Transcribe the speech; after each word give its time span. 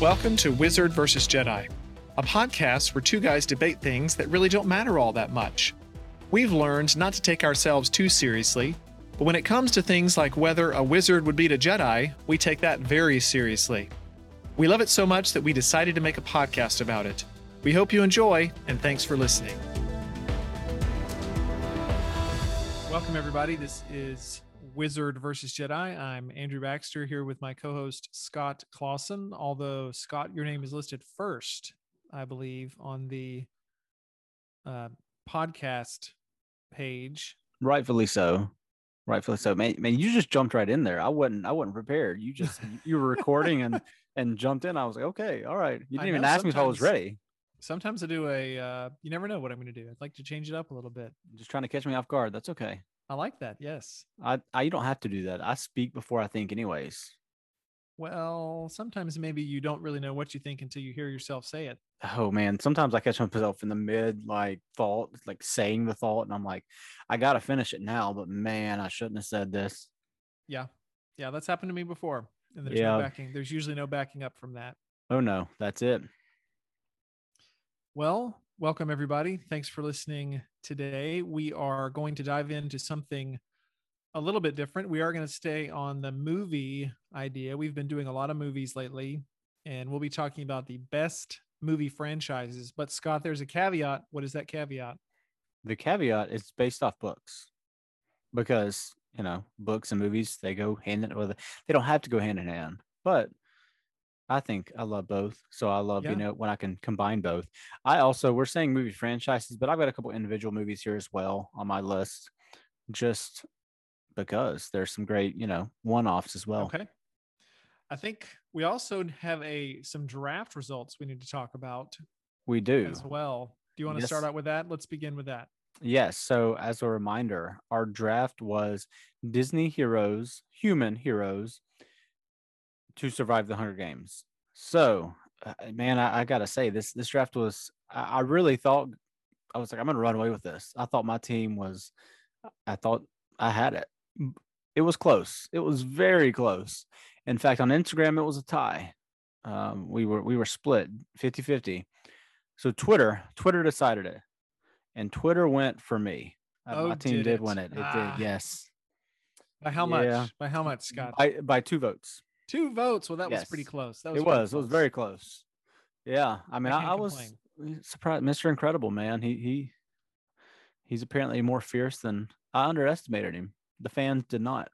Welcome 0.00 0.36
to 0.38 0.50
Wizard 0.50 0.92
vs. 0.92 1.28
Jedi, 1.28 1.70
a 2.18 2.22
podcast 2.24 2.94
where 2.96 3.00
two 3.00 3.20
guys 3.20 3.46
debate 3.46 3.80
things 3.80 4.16
that 4.16 4.28
really 4.28 4.48
don't 4.48 4.66
matter 4.66 4.98
all 4.98 5.12
that 5.12 5.30
much. 5.30 5.72
We've 6.32 6.52
learned 6.52 6.96
not 6.96 7.12
to 7.12 7.22
take 7.22 7.44
ourselves 7.44 7.88
too 7.88 8.08
seriously, 8.08 8.74
but 9.16 9.24
when 9.24 9.36
it 9.36 9.44
comes 9.44 9.70
to 9.70 9.82
things 9.82 10.18
like 10.18 10.36
whether 10.36 10.72
a 10.72 10.82
wizard 10.82 11.24
would 11.24 11.36
beat 11.36 11.52
a 11.52 11.58
Jedi, 11.58 12.12
we 12.26 12.36
take 12.36 12.58
that 12.60 12.80
very 12.80 13.20
seriously. 13.20 13.88
We 14.56 14.66
love 14.66 14.80
it 14.80 14.88
so 14.88 15.06
much 15.06 15.32
that 15.32 15.42
we 15.44 15.52
decided 15.52 15.94
to 15.94 16.00
make 16.00 16.18
a 16.18 16.22
podcast 16.22 16.80
about 16.80 17.06
it. 17.06 17.24
We 17.62 17.72
hope 17.72 17.92
you 17.92 18.02
enjoy, 18.02 18.50
and 18.66 18.80
thanks 18.82 19.04
for 19.04 19.16
listening. 19.16 19.56
Welcome, 22.90 23.14
everybody. 23.14 23.54
This 23.54 23.84
is 23.92 24.42
Wizard 24.74 25.20
versus 25.20 25.52
Jedi. 25.52 25.98
I'm 25.98 26.32
Andrew 26.34 26.60
Baxter 26.60 27.06
here 27.06 27.24
with 27.24 27.40
my 27.40 27.54
co-host 27.54 28.08
Scott 28.12 28.64
Clausen. 28.72 29.32
Although 29.32 29.92
Scott, 29.92 30.34
your 30.34 30.44
name 30.44 30.64
is 30.64 30.72
listed 30.72 31.02
first, 31.16 31.74
I 32.12 32.24
believe, 32.24 32.74
on 32.80 33.06
the 33.08 33.44
uh, 34.66 34.88
podcast 35.30 36.10
page. 36.72 37.36
Rightfully 37.60 38.06
so. 38.06 38.50
Rightfully 39.06 39.36
so. 39.36 39.54
Man, 39.54 39.76
man, 39.78 39.98
you 39.98 40.12
just 40.12 40.30
jumped 40.30 40.54
right 40.54 40.68
in 40.68 40.82
there. 40.82 41.00
I 41.00 41.08
wasn't 41.08 41.46
I 41.46 41.52
wasn't 41.52 41.74
prepared. 41.74 42.20
You 42.20 42.32
just 42.32 42.60
you 42.84 42.96
were 42.96 43.06
recording 43.06 43.62
and 43.62 43.80
and 44.16 44.36
jumped 44.36 44.64
in. 44.64 44.76
I 44.76 44.86
was 44.86 44.96
like, 44.96 45.04
okay, 45.06 45.44
all 45.44 45.56
right. 45.56 45.80
You 45.88 45.98
didn't 45.98 46.08
even 46.08 46.24
ask 46.24 46.44
me 46.44 46.50
if 46.50 46.56
I 46.56 46.62
was 46.62 46.80
ready. 46.80 47.18
Sometimes 47.60 48.02
I 48.02 48.06
do 48.06 48.28
a 48.28 48.58
uh, 48.58 48.90
you 49.02 49.10
never 49.10 49.28
know 49.28 49.38
what 49.38 49.52
I'm 49.52 49.58
gonna 49.58 49.72
do. 49.72 49.86
I'd 49.88 50.00
like 50.00 50.14
to 50.14 50.22
change 50.22 50.48
it 50.48 50.54
up 50.54 50.70
a 50.70 50.74
little 50.74 50.90
bit. 50.90 51.12
Just 51.36 51.50
trying 51.50 51.62
to 51.62 51.68
catch 51.68 51.86
me 51.86 51.94
off 51.94 52.08
guard. 52.08 52.32
That's 52.32 52.48
okay. 52.48 52.80
I 53.08 53.14
like 53.14 53.38
that. 53.40 53.56
Yes. 53.60 54.04
I, 54.22 54.40
I 54.52 54.62
you 54.62 54.70
don't 54.70 54.84
have 54.84 55.00
to 55.00 55.08
do 55.08 55.24
that. 55.24 55.44
I 55.44 55.54
speak 55.54 55.92
before 55.92 56.20
I 56.20 56.26
think, 56.26 56.52
anyways. 56.52 57.10
Well, 57.96 58.68
sometimes 58.72 59.18
maybe 59.18 59.42
you 59.42 59.60
don't 59.60 59.80
really 59.80 60.00
know 60.00 60.14
what 60.14 60.34
you 60.34 60.40
think 60.40 60.62
until 60.62 60.82
you 60.82 60.92
hear 60.92 61.08
yourself 61.08 61.44
say 61.44 61.66
it. 61.66 61.78
Oh 62.16 62.32
man, 62.32 62.58
sometimes 62.58 62.92
I 62.94 63.00
catch 63.00 63.20
myself 63.20 63.62
in 63.62 63.68
the 63.68 63.74
mid 63.76 64.26
like 64.26 64.60
thought, 64.76 65.10
like 65.26 65.42
saying 65.42 65.84
the 65.86 65.94
thought, 65.94 66.22
and 66.26 66.34
I'm 66.34 66.42
like, 66.44 66.64
I 67.08 67.16
gotta 67.18 67.40
finish 67.40 67.72
it 67.72 67.80
now, 67.80 68.12
but 68.12 68.26
man, 68.28 68.80
I 68.80 68.88
shouldn't 68.88 69.18
have 69.18 69.24
said 69.26 69.52
this. 69.52 69.88
Yeah, 70.48 70.66
yeah, 71.16 71.30
that's 71.30 71.46
happened 71.46 71.70
to 71.70 71.74
me 71.74 71.84
before, 71.84 72.28
and 72.56 72.66
there's 72.66 72.78
Yeah. 72.80 72.96
no 72.96 73.02
backing. 73.02 73.32
There's 73.32 73.50
usually 73.52 73.76
no 73.76 73.86
backing 73.86 74.22
up 74.24 74.32
from 74.40 74.54
that. 74.54 74.76
Oh 75.08 75.20
no, 75.20 75.48
that's 75.60 75.80
it. 75.82 76.02
Well, 77.94 78.36
welcome 78.58 78.88
everybody. 78.88 79.40
Thanks 79.50 79.68
for 79.68 79.82
listening 79.82 80.40
today. 80.62 81.22
We 81.22 81.52
are 81.52 81.90
going 81.90 82.14
to 82.14 82.22
dive 82.22 82.52
into 82.52 82.78
something 82.78 83.38
a 84.14 84.20
little 84.20 84.40
bit 84.40 84.54
different. 84.54 84.88
We 84.88 85.00
are 85.00 85.12
going 85.12 85.26
to 85.26 85.32
stay 85.32 85.70
on 85.70 86.00
the 86.00 86.12
movie 86.12 86.92
idea. 87.14 87.56
We've 87.56 87.74
been 87.74 87.88
doing 87.88 88.06
a 88.06 88.12
lot 88.12 88.30
of 88.30 88.36
movies 88.36 88.76
lately, 88.76 89.22
and 89.66 89.90
we'll 89.90 89.98
be 89.98 90.08
talking 90.08 90.44
about 90.44 90.66
the 90.66 90.78
best 90.92 91.40
movie 91.60 91.88
franchises. 91.88 92.72
But 92.76 92.92
Scott, 92.92 93.24
there's 93.24 93.40
a 93.40 93.46
caveat. 93.46 94.02
What 94.12 94.22
is 94.22 94.32
that 94.34 94.46
caveat? 94.46 94.98
The 95.64 95.74
caveat 95.74 96.30
is 96.30 96.52
based 96.56 96.84
off 96.84 96.98
books 97.00 97.46
because 98.32 98.92
you 99.18 99.24
know 99.24 99.44
books 99.58 99.90
and 99.90 100.00
movies 100.00 100.38
they 100.42 100.54
go 100.54 100.78
hand 100.84 101.04
in 101.04 101.16
with 101.16 101.32
they 101.66 101.72
don't 101.72 101.82
have 101.82 102.02
to 102.02 102.10
go 102.10 102.20
hand 102.20 102.38
in 102.38 102.46
hand, 102.46 102.76
but 103.04 103.30
I 104.28 104.40
think 104.40 104.72
I 104.78 104.84
love 104.84 105.06
both. 105.06 105.38
So 105.50 105.68
I 105.68 105.78
love, 105.80 106.04
Yeah. 106.04 106.10
you 106.10 106.16
know, 106.16 106.32
when 106.32 106.48
I 106.50 106.56
can 106.56 106.78
combine 106.82 107.20
both. 107.20 107.46
I 107.84 107.98
also, 107.98 108.32
we're 108.32 108.46
saying 108.46 108.72
movie 108.72 108.92
franchises, 108.92 109.56
but 109.56 109.68
I've 109.68 109.78
got 109.78 109.88
a 109.88 109.92
couple 109.92 110.10
individual 110.12 110.52
movies 110.52 110.82
here 110.82 110.96
as 110.96 111.12
well 111.12 111.50
on 111.54 111.66
my 111.66 111.80
list, 111.80 112.30
just 112.90 113.44
because 114.16 114.70
there's 114.72 114.92
some 114.92 115.04
great, 115.04 115.36
you 115.36 115.46
know, 115.46 115.70
one 115.82 116.06
offs 116.06 116.36
as 116.36 116.46
well. 116.46 116.62
Okay. 116.66 116.86
I 117.90 117.96
think 117.96 118.28
we 118.52 118.64
also 118.64 119.04
have 119.20 119.42
a 119.42 119.82
some 119.82 120.06
draft 120.06 120.56
results 120.56 120.98
we 120.98 121.06
need 121.06 121.20
to 121.20 121.28
talk 121.28 121.54
about 121.54 121.96
We 122.46 122.60
do. 122.60 122.86
as 122.90 123.04
well. 123.04 123.58
Do 123.76 123.82
you 123.82 123.86
want 123.86 123.98
to 123.98 124.02
Yes. 124.02 124.08
start 124.08 124.24
out 124.24 124.34
with 124.34 124.46
that? 124.46 124.68
Let's 124.68 124.86
begin 124.86 125.16
with 125.16 125.26
that. 125.26 125.48
Yes. 125.80 126.16
So, 126.16 126.56
as 126.56 126.80
a 126.82 126.88
reminder, 126.88 127.58
our 127.70 127.84
draft 127.84 128.40
was 128.40 128.86
Disney 129.28 129.68
heroes, 129.68 130.44
human 130.48 130.94
heroes 130.96 131.60
to 132.96 133.10
survive 133.10 133.46
the 133.46 133.56
Hunger 133.56 133.74
Games. 133.74 134.24
So, 134.54 135.14
uh, 135.44 135.54
man, 135.72 135.98
I, 135.98 136.20
I 136.20 136.24
got 136.24 136.38
to 136.38 136.46
say, 136.46 136.70
this 136.70 136.92
this 136.92 137.08
draft 137.08 137.36
was, 137.36 137.70
I, 137.90 138.02
I 138.02 138.20
really 138.20 138.56
thought, 138.56 138.88
I 139.54 139.58
was 139.58 139.70
like, 139.72 139.80
I'm 139.80 139.86
going 139.86 139.96
to 139.96 140.00
run 140.00 140.14
away 140.14 140.30
with 140.30 140.42
this. 140.42 140.72
I 140.76 140.84
thought 140.86 141.04
my 141.04 141.18
team 141.18 141.56
was, 141.56 141.92
I 142.66 142.76
thought 142.76 143.04
I 143.38 143.50
had 143.50 143.74
it. 143.74 143.86
It 144.74 144.80
was 144.82 144.96
close. 144.96 145.48
It 145.52 145.60
was 145.60 145.82
very 145.82 146.32
close. 146.32 146.86
In 147.26 147.38
fact, 147.38 147.60
on 147.60 147.68
Instagram, 147.68 148.18
it 148.18 148.22
was 148.22 148.36
a 148.36 148.42
tie. 148.42 148.94
Um, 149.44 149.88
we 149.88 150.06
were 150.06 150.22
we 150.22 150.36
were 150.36 150.44
split 150.46 150.88
50 151.16 151.42
50. 151.42 151.86
So 152.56 152.70
Twitter, 152.72 153.22
Twitter 153.36 153.62
decided 153.62 154.06
it 154.06 154.18
and 154.96 155.12
Twitter 155.12 155.46
went 155.48 155.80
for 155.80 155.98
me. 155.98 156.36
Uh, 156.66 156.74
Oh, 156.76 156.88
my 156.88 156.94
team 156.96 157.16
did 157.16 157.24
did, 157.24 157.40
win 157.40 157.58
it. 157.58 157.72
It 157.72 157.78
Ah. 157.78 158.14
did, 158.16 158.22
yes, 158.22 158.68
By 159.62 159.70
how 159.70 159.84
much? 159.86 160.30
By 160.38 160.48
how 160.48 160.62
much, 160.62 160.82
Scott? 160.82 161.14
by 161.18 161.36
by 161.42 161.60
two 161.60 161.78
votes. 161.78 162.22
Two 162.48 162.74
votes. 162.74 163.08
Well, 163.08 163.16
that 163.16 163.30
was 163.30 163.44
pretty 163.44 163.64
close. 163.64 164.02
That 164.02 164.12
was 164.12 164.22
It 164.22 164.26
was. 164.26 164.52
It 164.52 164.56
was 164.56 164.66
very 164.66 164.90
close. 164.90 165.44
Yeah, 166.04 166.38
I 166.52 166.58
mean, 166.58 166.72
I, 166.72 166.80
can't 166.80 166.90
I 166.92 166.94
was 166.94 167.34
surprised. 167.82 168.24
Mr. 168.24 168.50
Incredible, 168.50 168.90
man. 168.90 169.22
He 169.22 169.36
he 169.36 169.72
he's 170.84 171.02
apparently 171.02 171.40
more 171.42 171.60
fierce 171.60 171.98
than 171.98 172.28
I 172.52 172.66
underestimated 172.66 173.34
him. 173.34 173.54
The 173.80 173.88
fans 173.88 174.24
did 174.28 174.42
not. 174.42 174.70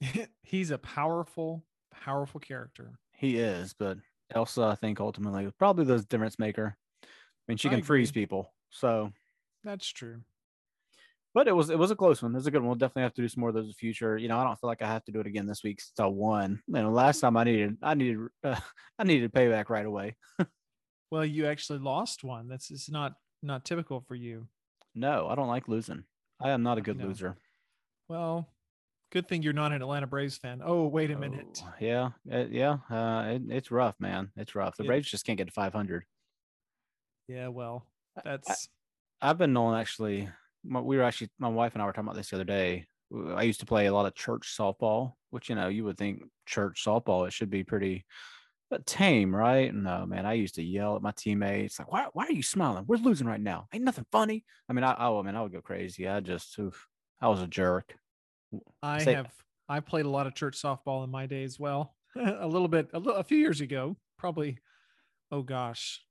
He's 0.42 0.70
a 0.70 0.78
powerful, 0.78 1.64
powerful 1.90 2.40
character. 2.40 2.98
He 3.16 3.38
is, 3.38 3.74
but 3.76 3.98
Elsa, 4.32 4.62
I 4.62 4.74
think, 4.74 5.00
ultimately 5.00 5.44
was 5.44 5.54
probably 5.58 5.84
the 5.84 6.00
difference 6.02 6.38
maker. 6.38 6.76
I 7.02 7.06
mean, 7.48 7.56
she 7.56 7.68
I 7.68 7.72
can 7.72 7.82
freeze 7.82 8.12
people. 8.12 8.52
So, 8.70 9.12
That's 9.64 9.88
true. 9.88 10.20
But 11.38 11.46
it 11.46 11.54
was 11.54 11.70
it 11.70 11.78
was 11.78 11.92
a 11.92 11.94
close 11.94 12.20
one. 12.20 12.32
It 12.32 12.34
was 12.34 12.48
a 12.48 12.50
good 12.50 12.62
one. 12.62 12.66
We'll 12.66 12.74
definitely 12.74 13.02
have 13.02 13.14
to 13.14 13.22
do 13.22 13.28
some 13.28 13.42
more 13.42 13.50
of 13.50 13.54
those 13.54 13.66
in 13.66 13.68
the 13.68 13.74
future. 13.74 14.18
You 14.18 14.26
know, 14.26 14.36
I 14.38 14.42
don't 14.42 14.58
feel 14.58 14.66
like 14.66 14.82
I 14.82 14.88
have 14.88 15.04
to 15.04 15.12
do 15.12 15.20
it 15.20 15.26
again 15.28 15.46
this 15.46 15.62
week 15.62 15.80
since 15.80 16.00
I 16.00 16.06
won. 16.06 16.60
You 16.66 16.82
know, 16.82 16.90
last 16.90 17.20
time 17.20 17.36
I 17.36 17.44
needed 17.44 17.76
I 17.80 17.94
needed 17.94 18.26
uh, 18.42 18.58
I 18.98 19.04
needed 19.04 19.32
payback 19.32 19.68
right 19.68 19.86
away. 19.86 20.16
Well, 21.12 21.24
you 21.24 21.46
actually 21.46 21.78
lost 21.78 22.24
one. 22.24 22.48
That's 22.48 22.72
it's 22.72 22.90
not 22.90 23.12
not 23.40 23.64
typical 23.64 24.00
for 24.00 24.16
you. 24.16 24.48
No, 24.96 25.28
I 25.28 25.36
don't 25.36 25.46
like 25.46 25.68
losing. 25.68 26.02
I 26.40 26.50
am 26.50 26.64
not 26.64 26.76
a 26.76 26.80
good 26.80 27.00
loser. 27.00 27.36
Well, 28.08 28.48
good 29.12 29.28
thing 29.28 29.44
you're 29.44 29.52
not 29.52 29.70
an 29.70 29.80
Atlanta 29.80 30.08
Braves 30.08 30.38
fan. 30.38 30.60
Oh, 30.64 30.88
wait 30.88 31.12
a 31.12 31.16
minute. 31.16 31.62
Oh, 31.62 31.72
yeah, 31.78 32.10
uh, 32.32 32.46
yeah. 32.50 32.78
Uh, 32.90 33.34
it, 33.34 33.42
it's 33.48 33.70
rough, 33.70 33.94
man. 34.00 34.32
It's 34.36 34.56
rough. 34.56 34.76
The 34.76 34.82
It- 34.82 34.86
Braves 34.88 35.08
just 35.08 35.24
can't 35.24 35.38
get 35.38 35.46
to 35.46 35.52
500. 35.52 36.04
Yeah, 37.28 37.46
well, 37.48 37.86
that's 38.24 38.68
I've 39.22 39.38
been 39.38 39.52
known 39.52 39.76
actually. 39.76 40.28
My, 40.64 40.80
we 40.80 40.96
were 40.96 41.04
actually 41.04 41.30
my 41.38 41.48
wife 41.48 41.74
and 41.74 41.82
I 41.82 41.86
were 41.86 41.92
talking 41.92 42.08
about 42.08 42.16
this 42.16 42.30
the 42.30 42.36
other 42.36 42.44
day. 42.44 42.86
I 43.34 43.42
used 43.42 43.60
to 43.60 43.66
play 43.66 43.86
a 43.86 43.92
lot 43.94 44.06
of 44.06 44.14
church 44.14 44.54
softball, 44.56 45.12
which 45.30 45.48
you 45.48 45.54
know 45.54 45.68
you 45.68 45.84
would 45.84 45.96
think 45.96 46.22
church 46.46 46.82
softball 46.84 47.26
it 47.26 47.32
should 47.32 47.50
be 47.50 47.64
pretty 47.64 48.04
but 48.70 48.84
tame, 48.84 49.34
right? 49.34 49.74
No, 49.74 50.04
man. 50.04 50.26
I 50.26 50.34
used 50.34 50.56
to 50.56 50.62
yell 50.62 50.96
at 50.96 51.02
my 51.02 51.12
teammates 51.16 51.78
like, 51.78 51.90
"Why? 51.90 52.06
Why 52.12 52.26
are 52.26 52.32
you 52.32 52.42
smiling? 52.42 52.84
We're 52.86 52.96
losing 52.96 53.26
right 53.26 53.40
now. 53.40 53.66
Ain't 53.72 53.84
nothing 53.84 54.06
funny." 54.12 54.44
I 54.68 54.72
mean, 54.74 54.84
I, 54.84 54.94
oh, 54.98 55.18
I 55.18 55.22
mean, 55.22 55.34
I 55.36 55.42
would 55.42 55.52
go 55.52 55.62
crazy. 55.62 56.06
I 56.06 56.20
just, 56.20 56.58
oof, 56.58 56.86
I 57.20 57.28
was 57.28 57.40
a 57.40 57.46
jerk. 57.46 57.94
I 58.82 59.02
say- 59.02 59.14
have 59.14 59.32
I 59.68 59.80
played 59.80 60.06
a 60.06 60.10
lot 60.10 60.26
of 60.26 60.34
church 60.34 60.60
softball 60.60 61.04
in 61.04 61.10
my 61.10 61.26
day 61.26 61.44
as 61.44 61.58
well. 61.58 61.94
a 62.16 62.46
little 62.46 62.68
bit 62.68 62.88
a, 62.92 62.98
li- 62.98 63.14
a 63.16 63.24
few 63.24 63.38
years 63.38 63.60
ago, 63.60 63.96
probably. 64.18 64.58
Oh 65.30 65.42
gosh, 65.42 66.02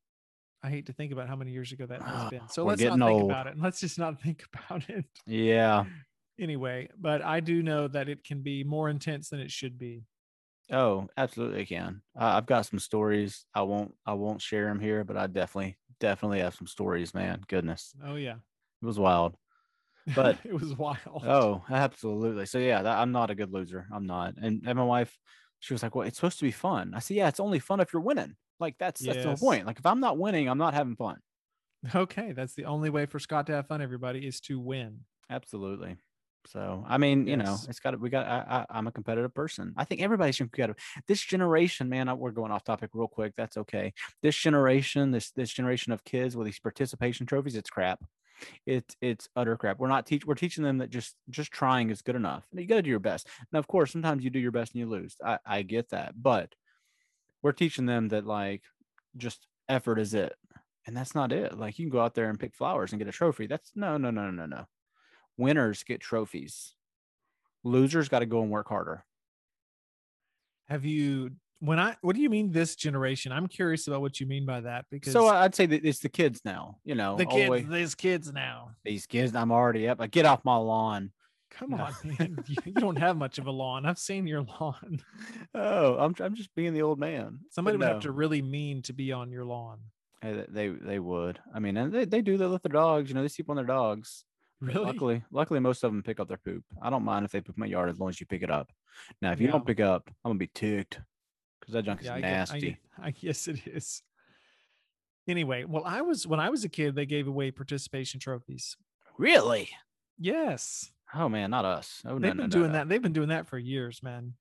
I 0.64 0.70
hate 0.70 0.88
to 0.88 0.94
think 0.94 1.12
about 1.12 1.28
how 1.30 1.36
many 1.36 1.52
years 1.52 1.72
ago 1.72 1.86
that 1.86 2.02
has 2.02 2.30
been. 2.32 2.48
So 2.50 2.64
We're 2.64 2.72
let's 2.72 2.82
not 2.84 2.92
think 3.00 3.22
old. 3.22 3.32
about 3.32 3.48
it. 3.48 3.54
and 3.54 3.62
Let's 3.62 3.80
just 3.80 4.00
not 4.00 4.22
think 4.22 4.44
about 4.54 4.90
it. 4.90 5.06
Yeah. 5.26 5.86
Anyway, 6.40 6.90
but 7.00 7.22
I 7.24 7.40
do 7.40 7.64
know 7.64 7.88
that 7.88 8.10
it 8.10 8.24
can 8.24 8.42
be 8.42 8.64
more 8.64 8.90
intense 8.90 9.30
than 9.30 9.40
it 9.40 9.50
should 9.52 9.78
be. 9.78 10.04
Oh, 10.72 11.08
absolutely 11.18 11.66
can. 11.66 12.02
Uh, 12.20 12.26
I've 12.26 12.46
got 12.46 12.66
some 12.66 12.80
stories. 12.80 13.46
I 13.56 13.62
won't. 13.62 13.94
I 14.06 14.14
won't 14.14 14.42
share 14.42 14.66
them 14.68 14.80
here, 14.82 15.04
but 15.06 15.16
I 15.18 15.28
definitely, 15.28 15.78
definitely 16.00 16.40
have 16.42 16.56
some 16.56 16.68
stories. 16.68 17.14
Man, 17.14 17.42
goodness, 17.48 17.94
Oh 18.06 18.16
yeah, 18.16 18.36
it 18.82 18.86
was 18.86 19.00
wild. 19.00 19.36
But- 20.14 20.38
it 20.44 20.54
was 20.54 20.76
wild. 20.78 21.24
Oh, 21.26 21.64
absolutely. 21.70 22.46
So 22.46 22.60
yeah, 22.60 22.82
that, 22.84 22.98
I'm 22.98 23.12
not 23.14 23.30
a 23.32 23.36
good 23.36 23.52
loser. 23.54 23.88
I'm 23.94 24.06
not. 24.06 24.36
And, 24.42 24.64
and 24.68 24.78
my 24.78 24.84
wife, 24.84 25.18
she 25.60 25.74
was 25.74 25.84
like, 25.84 25.96
"Well, 25.96 26.08
it's 26.08 26.18
supposed 26.18 26.40
to 26.40 26.46
be 26.46 26.52
fun." 26.52 26.94
I 26.96 27.00
said, 27.00 27.18
"Yeah, 27.18 27.28
it's 27.28 27.40
only 27.40 27.60
fun 27.60 27.80
if 27.80 27.94
you're 27.94 28.02
winning. 28.02 28.36
Like 28.60 28.76
that's 28.78 29.02
that's 29.02 29.20
the 29.20 29.24
whole 29.24 29.38
point. 29.38 29.66
Like 29.66 29.80
if 29.80 29.86
I'm 29.86 30.00
not 30.00 30.18
winning, 30.18 30.50
I'm 30.50 30.58
not 30.58 30.74
having 30.74 30.96
fun." 30.96 31.18
Okay, 31.94 32.32
that's 32.32 32.54
the 32.54 32.66
only 32.66 32.90
way 32.90 33.06
for 33.06 33.20
Scott 33.20 33.48
to 33.48 33.54
have 33.54 33.68
fun. 33.68 33.82
Everybody 33.82 34.28
is 34.28 34.42
to 34.42 34.60
win. 34.60 35.02
Absolutely. 35.30 35.98
So 36.48 36.84
I 36.88 36.98
mean, 36.98 37.28
you 37.28 37.36
know, 37.36 37.58
it's 37.68 37.80
got 37.80 37.92
to. 37.92 37.98
We 37.98 38.10
got. 38.10 38.26
I, 38.26 38.66
I, 38.70 38.78
I'm 38.78 38.88
a 38.88 38.92
competitive 38.92 39.34
person. 39.34 39.74
I 39.76 39.84
think 39.84 40.02
everybody's 40.02 40.38
competitive. 40.38 40.78
This 41.08 41.22
generation, 41.22 41.90
man. 41.90 42.08
I, 42.08 42.14
we're 42.14 42.32
going 42.32 42.52
off 42.52 42.64
topic 42.64 42.92
real 42.94 43.08
quick. 43.08 43.34
That's 43.36 43.58
okay. 43.58 43.94
This 44.22 44.36
generation, 44.36 45.12
this 45.12 45.32
this 45.32 45.52
generation 45.52 45.92
of 45.92 46.06
kids 46.06 46.38
with 46.38 46.46
these 46.46 46.60
participation 46.60 47.26
trophies, 47.26 47.56
it's 47.56 47.70
crap. 47.70 48.00
It's 48.66 48.96
it's 49.02 49.30
utter 49.36 49.58
crap. 49.58 49.80
We're 49.80 49.88
not 49.88 50.06
teach. 50.06 50.26
We're 50.26 50.36
teaching 50.36 50.64
them 50.64 50.80
that 50.80 50.90
just 50.90 51.16
just 51.30 51.52
trying 51.52 51.90
is 51.90 52.02
good 52.02 52.16
enough. 52.16 52.46
You 52.54 52.66
got 52.66 52.76
to 52.78 52.82
do 52.82 52.90
your 52.90 53.00
best. 53.00 53.28
Now, 53.52 53.60
of 53.60 53.68
course, 53.68 53.92
sometimes 53.92 54.24
you 54.24 54.30
do 54.30 54.40
your 54.40 54.52
best 54.52 54.74
and 54.74 54.80
you 54.80 54.88
lose. 54.88 55.16
I 55.24 55.40
I 55.46 55.62
get 55.64 55.90
that, 55.90 56.14
but 56.22 56.54
we're 57.42 57.52
teaching 57.52 57.86
them 57.86 58.10
that 58.10 58.26
like 58.26 58.64
just 59.16 59.48
effort 59.70 60.00
is 60.00 60.14
it. 60.14 60.34
And 60.86 60.96
that's 60.96 61.16
not 61.16 61.32
it. 61.34 61.58
Like 61.58 61.78
you 61.78 61.86
can 61.86 61.92
go 61.92 62.02
out 62.02 62.16
there 62.16 62.30
and 62.30 62.40
pick 62.40 62.56
flowers 62.56 62.92
and 62.92 63.00
get 63.00 63.10
a 63.10 63.12
trophy. 63.12 63.48
That's 63.48 63.72
no, 63.76 63.98
no, 63.98 64.10
no, 64.10 64.32
no, 64.32 64.46
no. 64.46 64.66
Winners 65.38 65.84
get 65.84 66.00
trophies. 66.00 66.74
Losers 67.64 68.10
got 68.10 68.20
to 68.20 68.26
go 68.26 68.42
and 68.42 68.50
work 68.50 68.70
harder. 68.70 69.04
Have 70.70 70.86
you 70.86 71.32
when 71.60 71.80
I 71.80 71.96
what 72.02 72.16
do 72.16 72.22
you 72.22 72.30
mean 72.30 72.52
this 72.52 72.76
generation? 72.76 73.32
I'm 73.32 73.48
curious 73.48 73.88
about 73.88 74.02
what 74.02 74.20
you 74.20 74.28
mean 74.28 74.46
by 74.46 74.62
that 74.62 74.86
because 74.92 75.14
So 75.14 75.28
I'd 75.28 75.56
say 75.56 75.66
that 75.66 75.86
it's 75.86 76.00
the 76.00 76.10
kids 76.10 76.42
now, 76.46 76.78
you 76.84 76.96
know. 76.96 77.16
the 77.18 77.26
kids, 77.26 77.68
these 77.70 77.96
kids 77.96 78.32
now. 78.34 78.72
these 78.84 79.06
kids, 79.06 79.36
I'm 79.36 79.52
already 79.52 79.88
up. 79.88 80.00
Like, 80.00 80.12
get 80.12 80.26
off 80.26 80.46
my 80.46 80.56
lawn. 80.56 81.12
Come 81.50 81.72
No. 81.72 81.86
on, 81.86 81.96
man. 82.04 82.44
you, 82.46 82.58
you 82.66 82.74
don't 82.82 82.98
have 82.98 83.18
much 83.18 83.38
of 83.40 83.48
a 83.48 83.52
lawn. 83.52 83.86
I've 83.86 83.98
seen 84.00 84.28
your 84.28 84.42
lawn. 84.44 85.02
Oh, 85.56 85.98
I'm 85.98 86.14
I'm 86.20 86.36
just 86.36 86.54
being 86.56 86.74
the 86.74 86.84
old 86.84 87.00
man. 87.00 87.40
But 87.42 87.54
Somebody 87.54 87.78
would 87.78 87.88
have 87.88 88.02
to 88.02 88.12
really 88.12 88.42
mean 88.42 88.82
to 88.84 88.94
be 88.94 89.12
on 89.12 89.32
your 89.32 89.46
lawn. 89.46 89.80
Hey, 90.22 90.46
they 90.48 90.68
they 90.70 91.00
would. 91.00 91.40
I 91.54 91.60
mean, 91.60 91.78
and 91.78 91.92
they, 91.92 92.06
they 92.06 92.22
do. 92.22 92.38
They 92.38 92.46
let 92.46 92.62
their 92.64 92.72
dogs. 92.72 93.10
You 93.10 93.16
know, 93.16 93.22
they 93.24 93.28
sleep 93.28 93.50
on 93.50 93.56
their 93.56 93.66
dogs. 93.66 94.24
Really? 94.60 94.86
Luckily, 94.86 95.24
luckily, 95.32 95.60
most 95.60 95.84
of 95.84 95.92
them 95.92 96.04
pick 96.04 96.20
up 96.20 96.28
their 96.28 96.38
poop. 96.38 96.64
I 96.82 96.90
don't 96.90 97.04
mind 97.04 97.26
if 97.26 97.32
they 97.32 97.42
poop 97.42 97.58
my 97.58 97.66
yard 97.68 97.90
as 97.90 98.00
long 98.00 98.10
as 98.10 98.20
you 98.20 98.26
pick 98.26 98.42
it 98.44 98.52
up. 98.52 98.72
Now, 99.22 99.32
if 99.32 99.40
you 99.40 99.46
Yeah. 99.48 99.54
don't 99.54 99.66
pick 99.66 99.80
up, 99.80 100.04
I'm 100.26 100.30
gonna 100.30 100.40
be 100.40 100.50
ticked 100.54 101.00
because 101.68 101.74
that 101.74 101.86
junk 101.86 102.00
is 102.02 102.06
Yeah, 102.08 102.14
I, 102.16 102.22
get- 102.22 102.28
nasty. 102.32 102.58
I, 102.58 102.60
get- 102.62 102.78
I 103.00 103.12
guess 103.12 103.48
it 103.48 103.60
is. 103.68 104.02
Anyway, 105.28 105.66
well, 105.66 105.84
I 105.86 106.02
was 106.02 106.26
when 106.26 106.40
I 106.40 106.50
was 106.50 106.64
a 106.64 106.70
kid, 106.70 106.96
they 106.96 107.06
gave 107.06 107.28
away 107.28 107.52
participation 107.52 108.20
trophies. 108.20 108.78
Really? 109.18 109.70
Yes, 110.18 110.92
Oh 111.16 111.30
man, 111.30 111.52
not 111.52 111.64
us. 111.66 112.02
Oh 112.06 112.20
they've 112.20 112.36
no, 112.36 112.44
been 112.44 112.50
no, 112.50 112.60
doing 112.60 112.72
no. 112.72 112.78
that. 112.80 112.90
They've 112.90 113.02
been 113.02 113.14
doing 113.14 113.30
that 113.30 113.48
for 113.48 113.58
years, 113.58 114.02
man. 114.04 114.34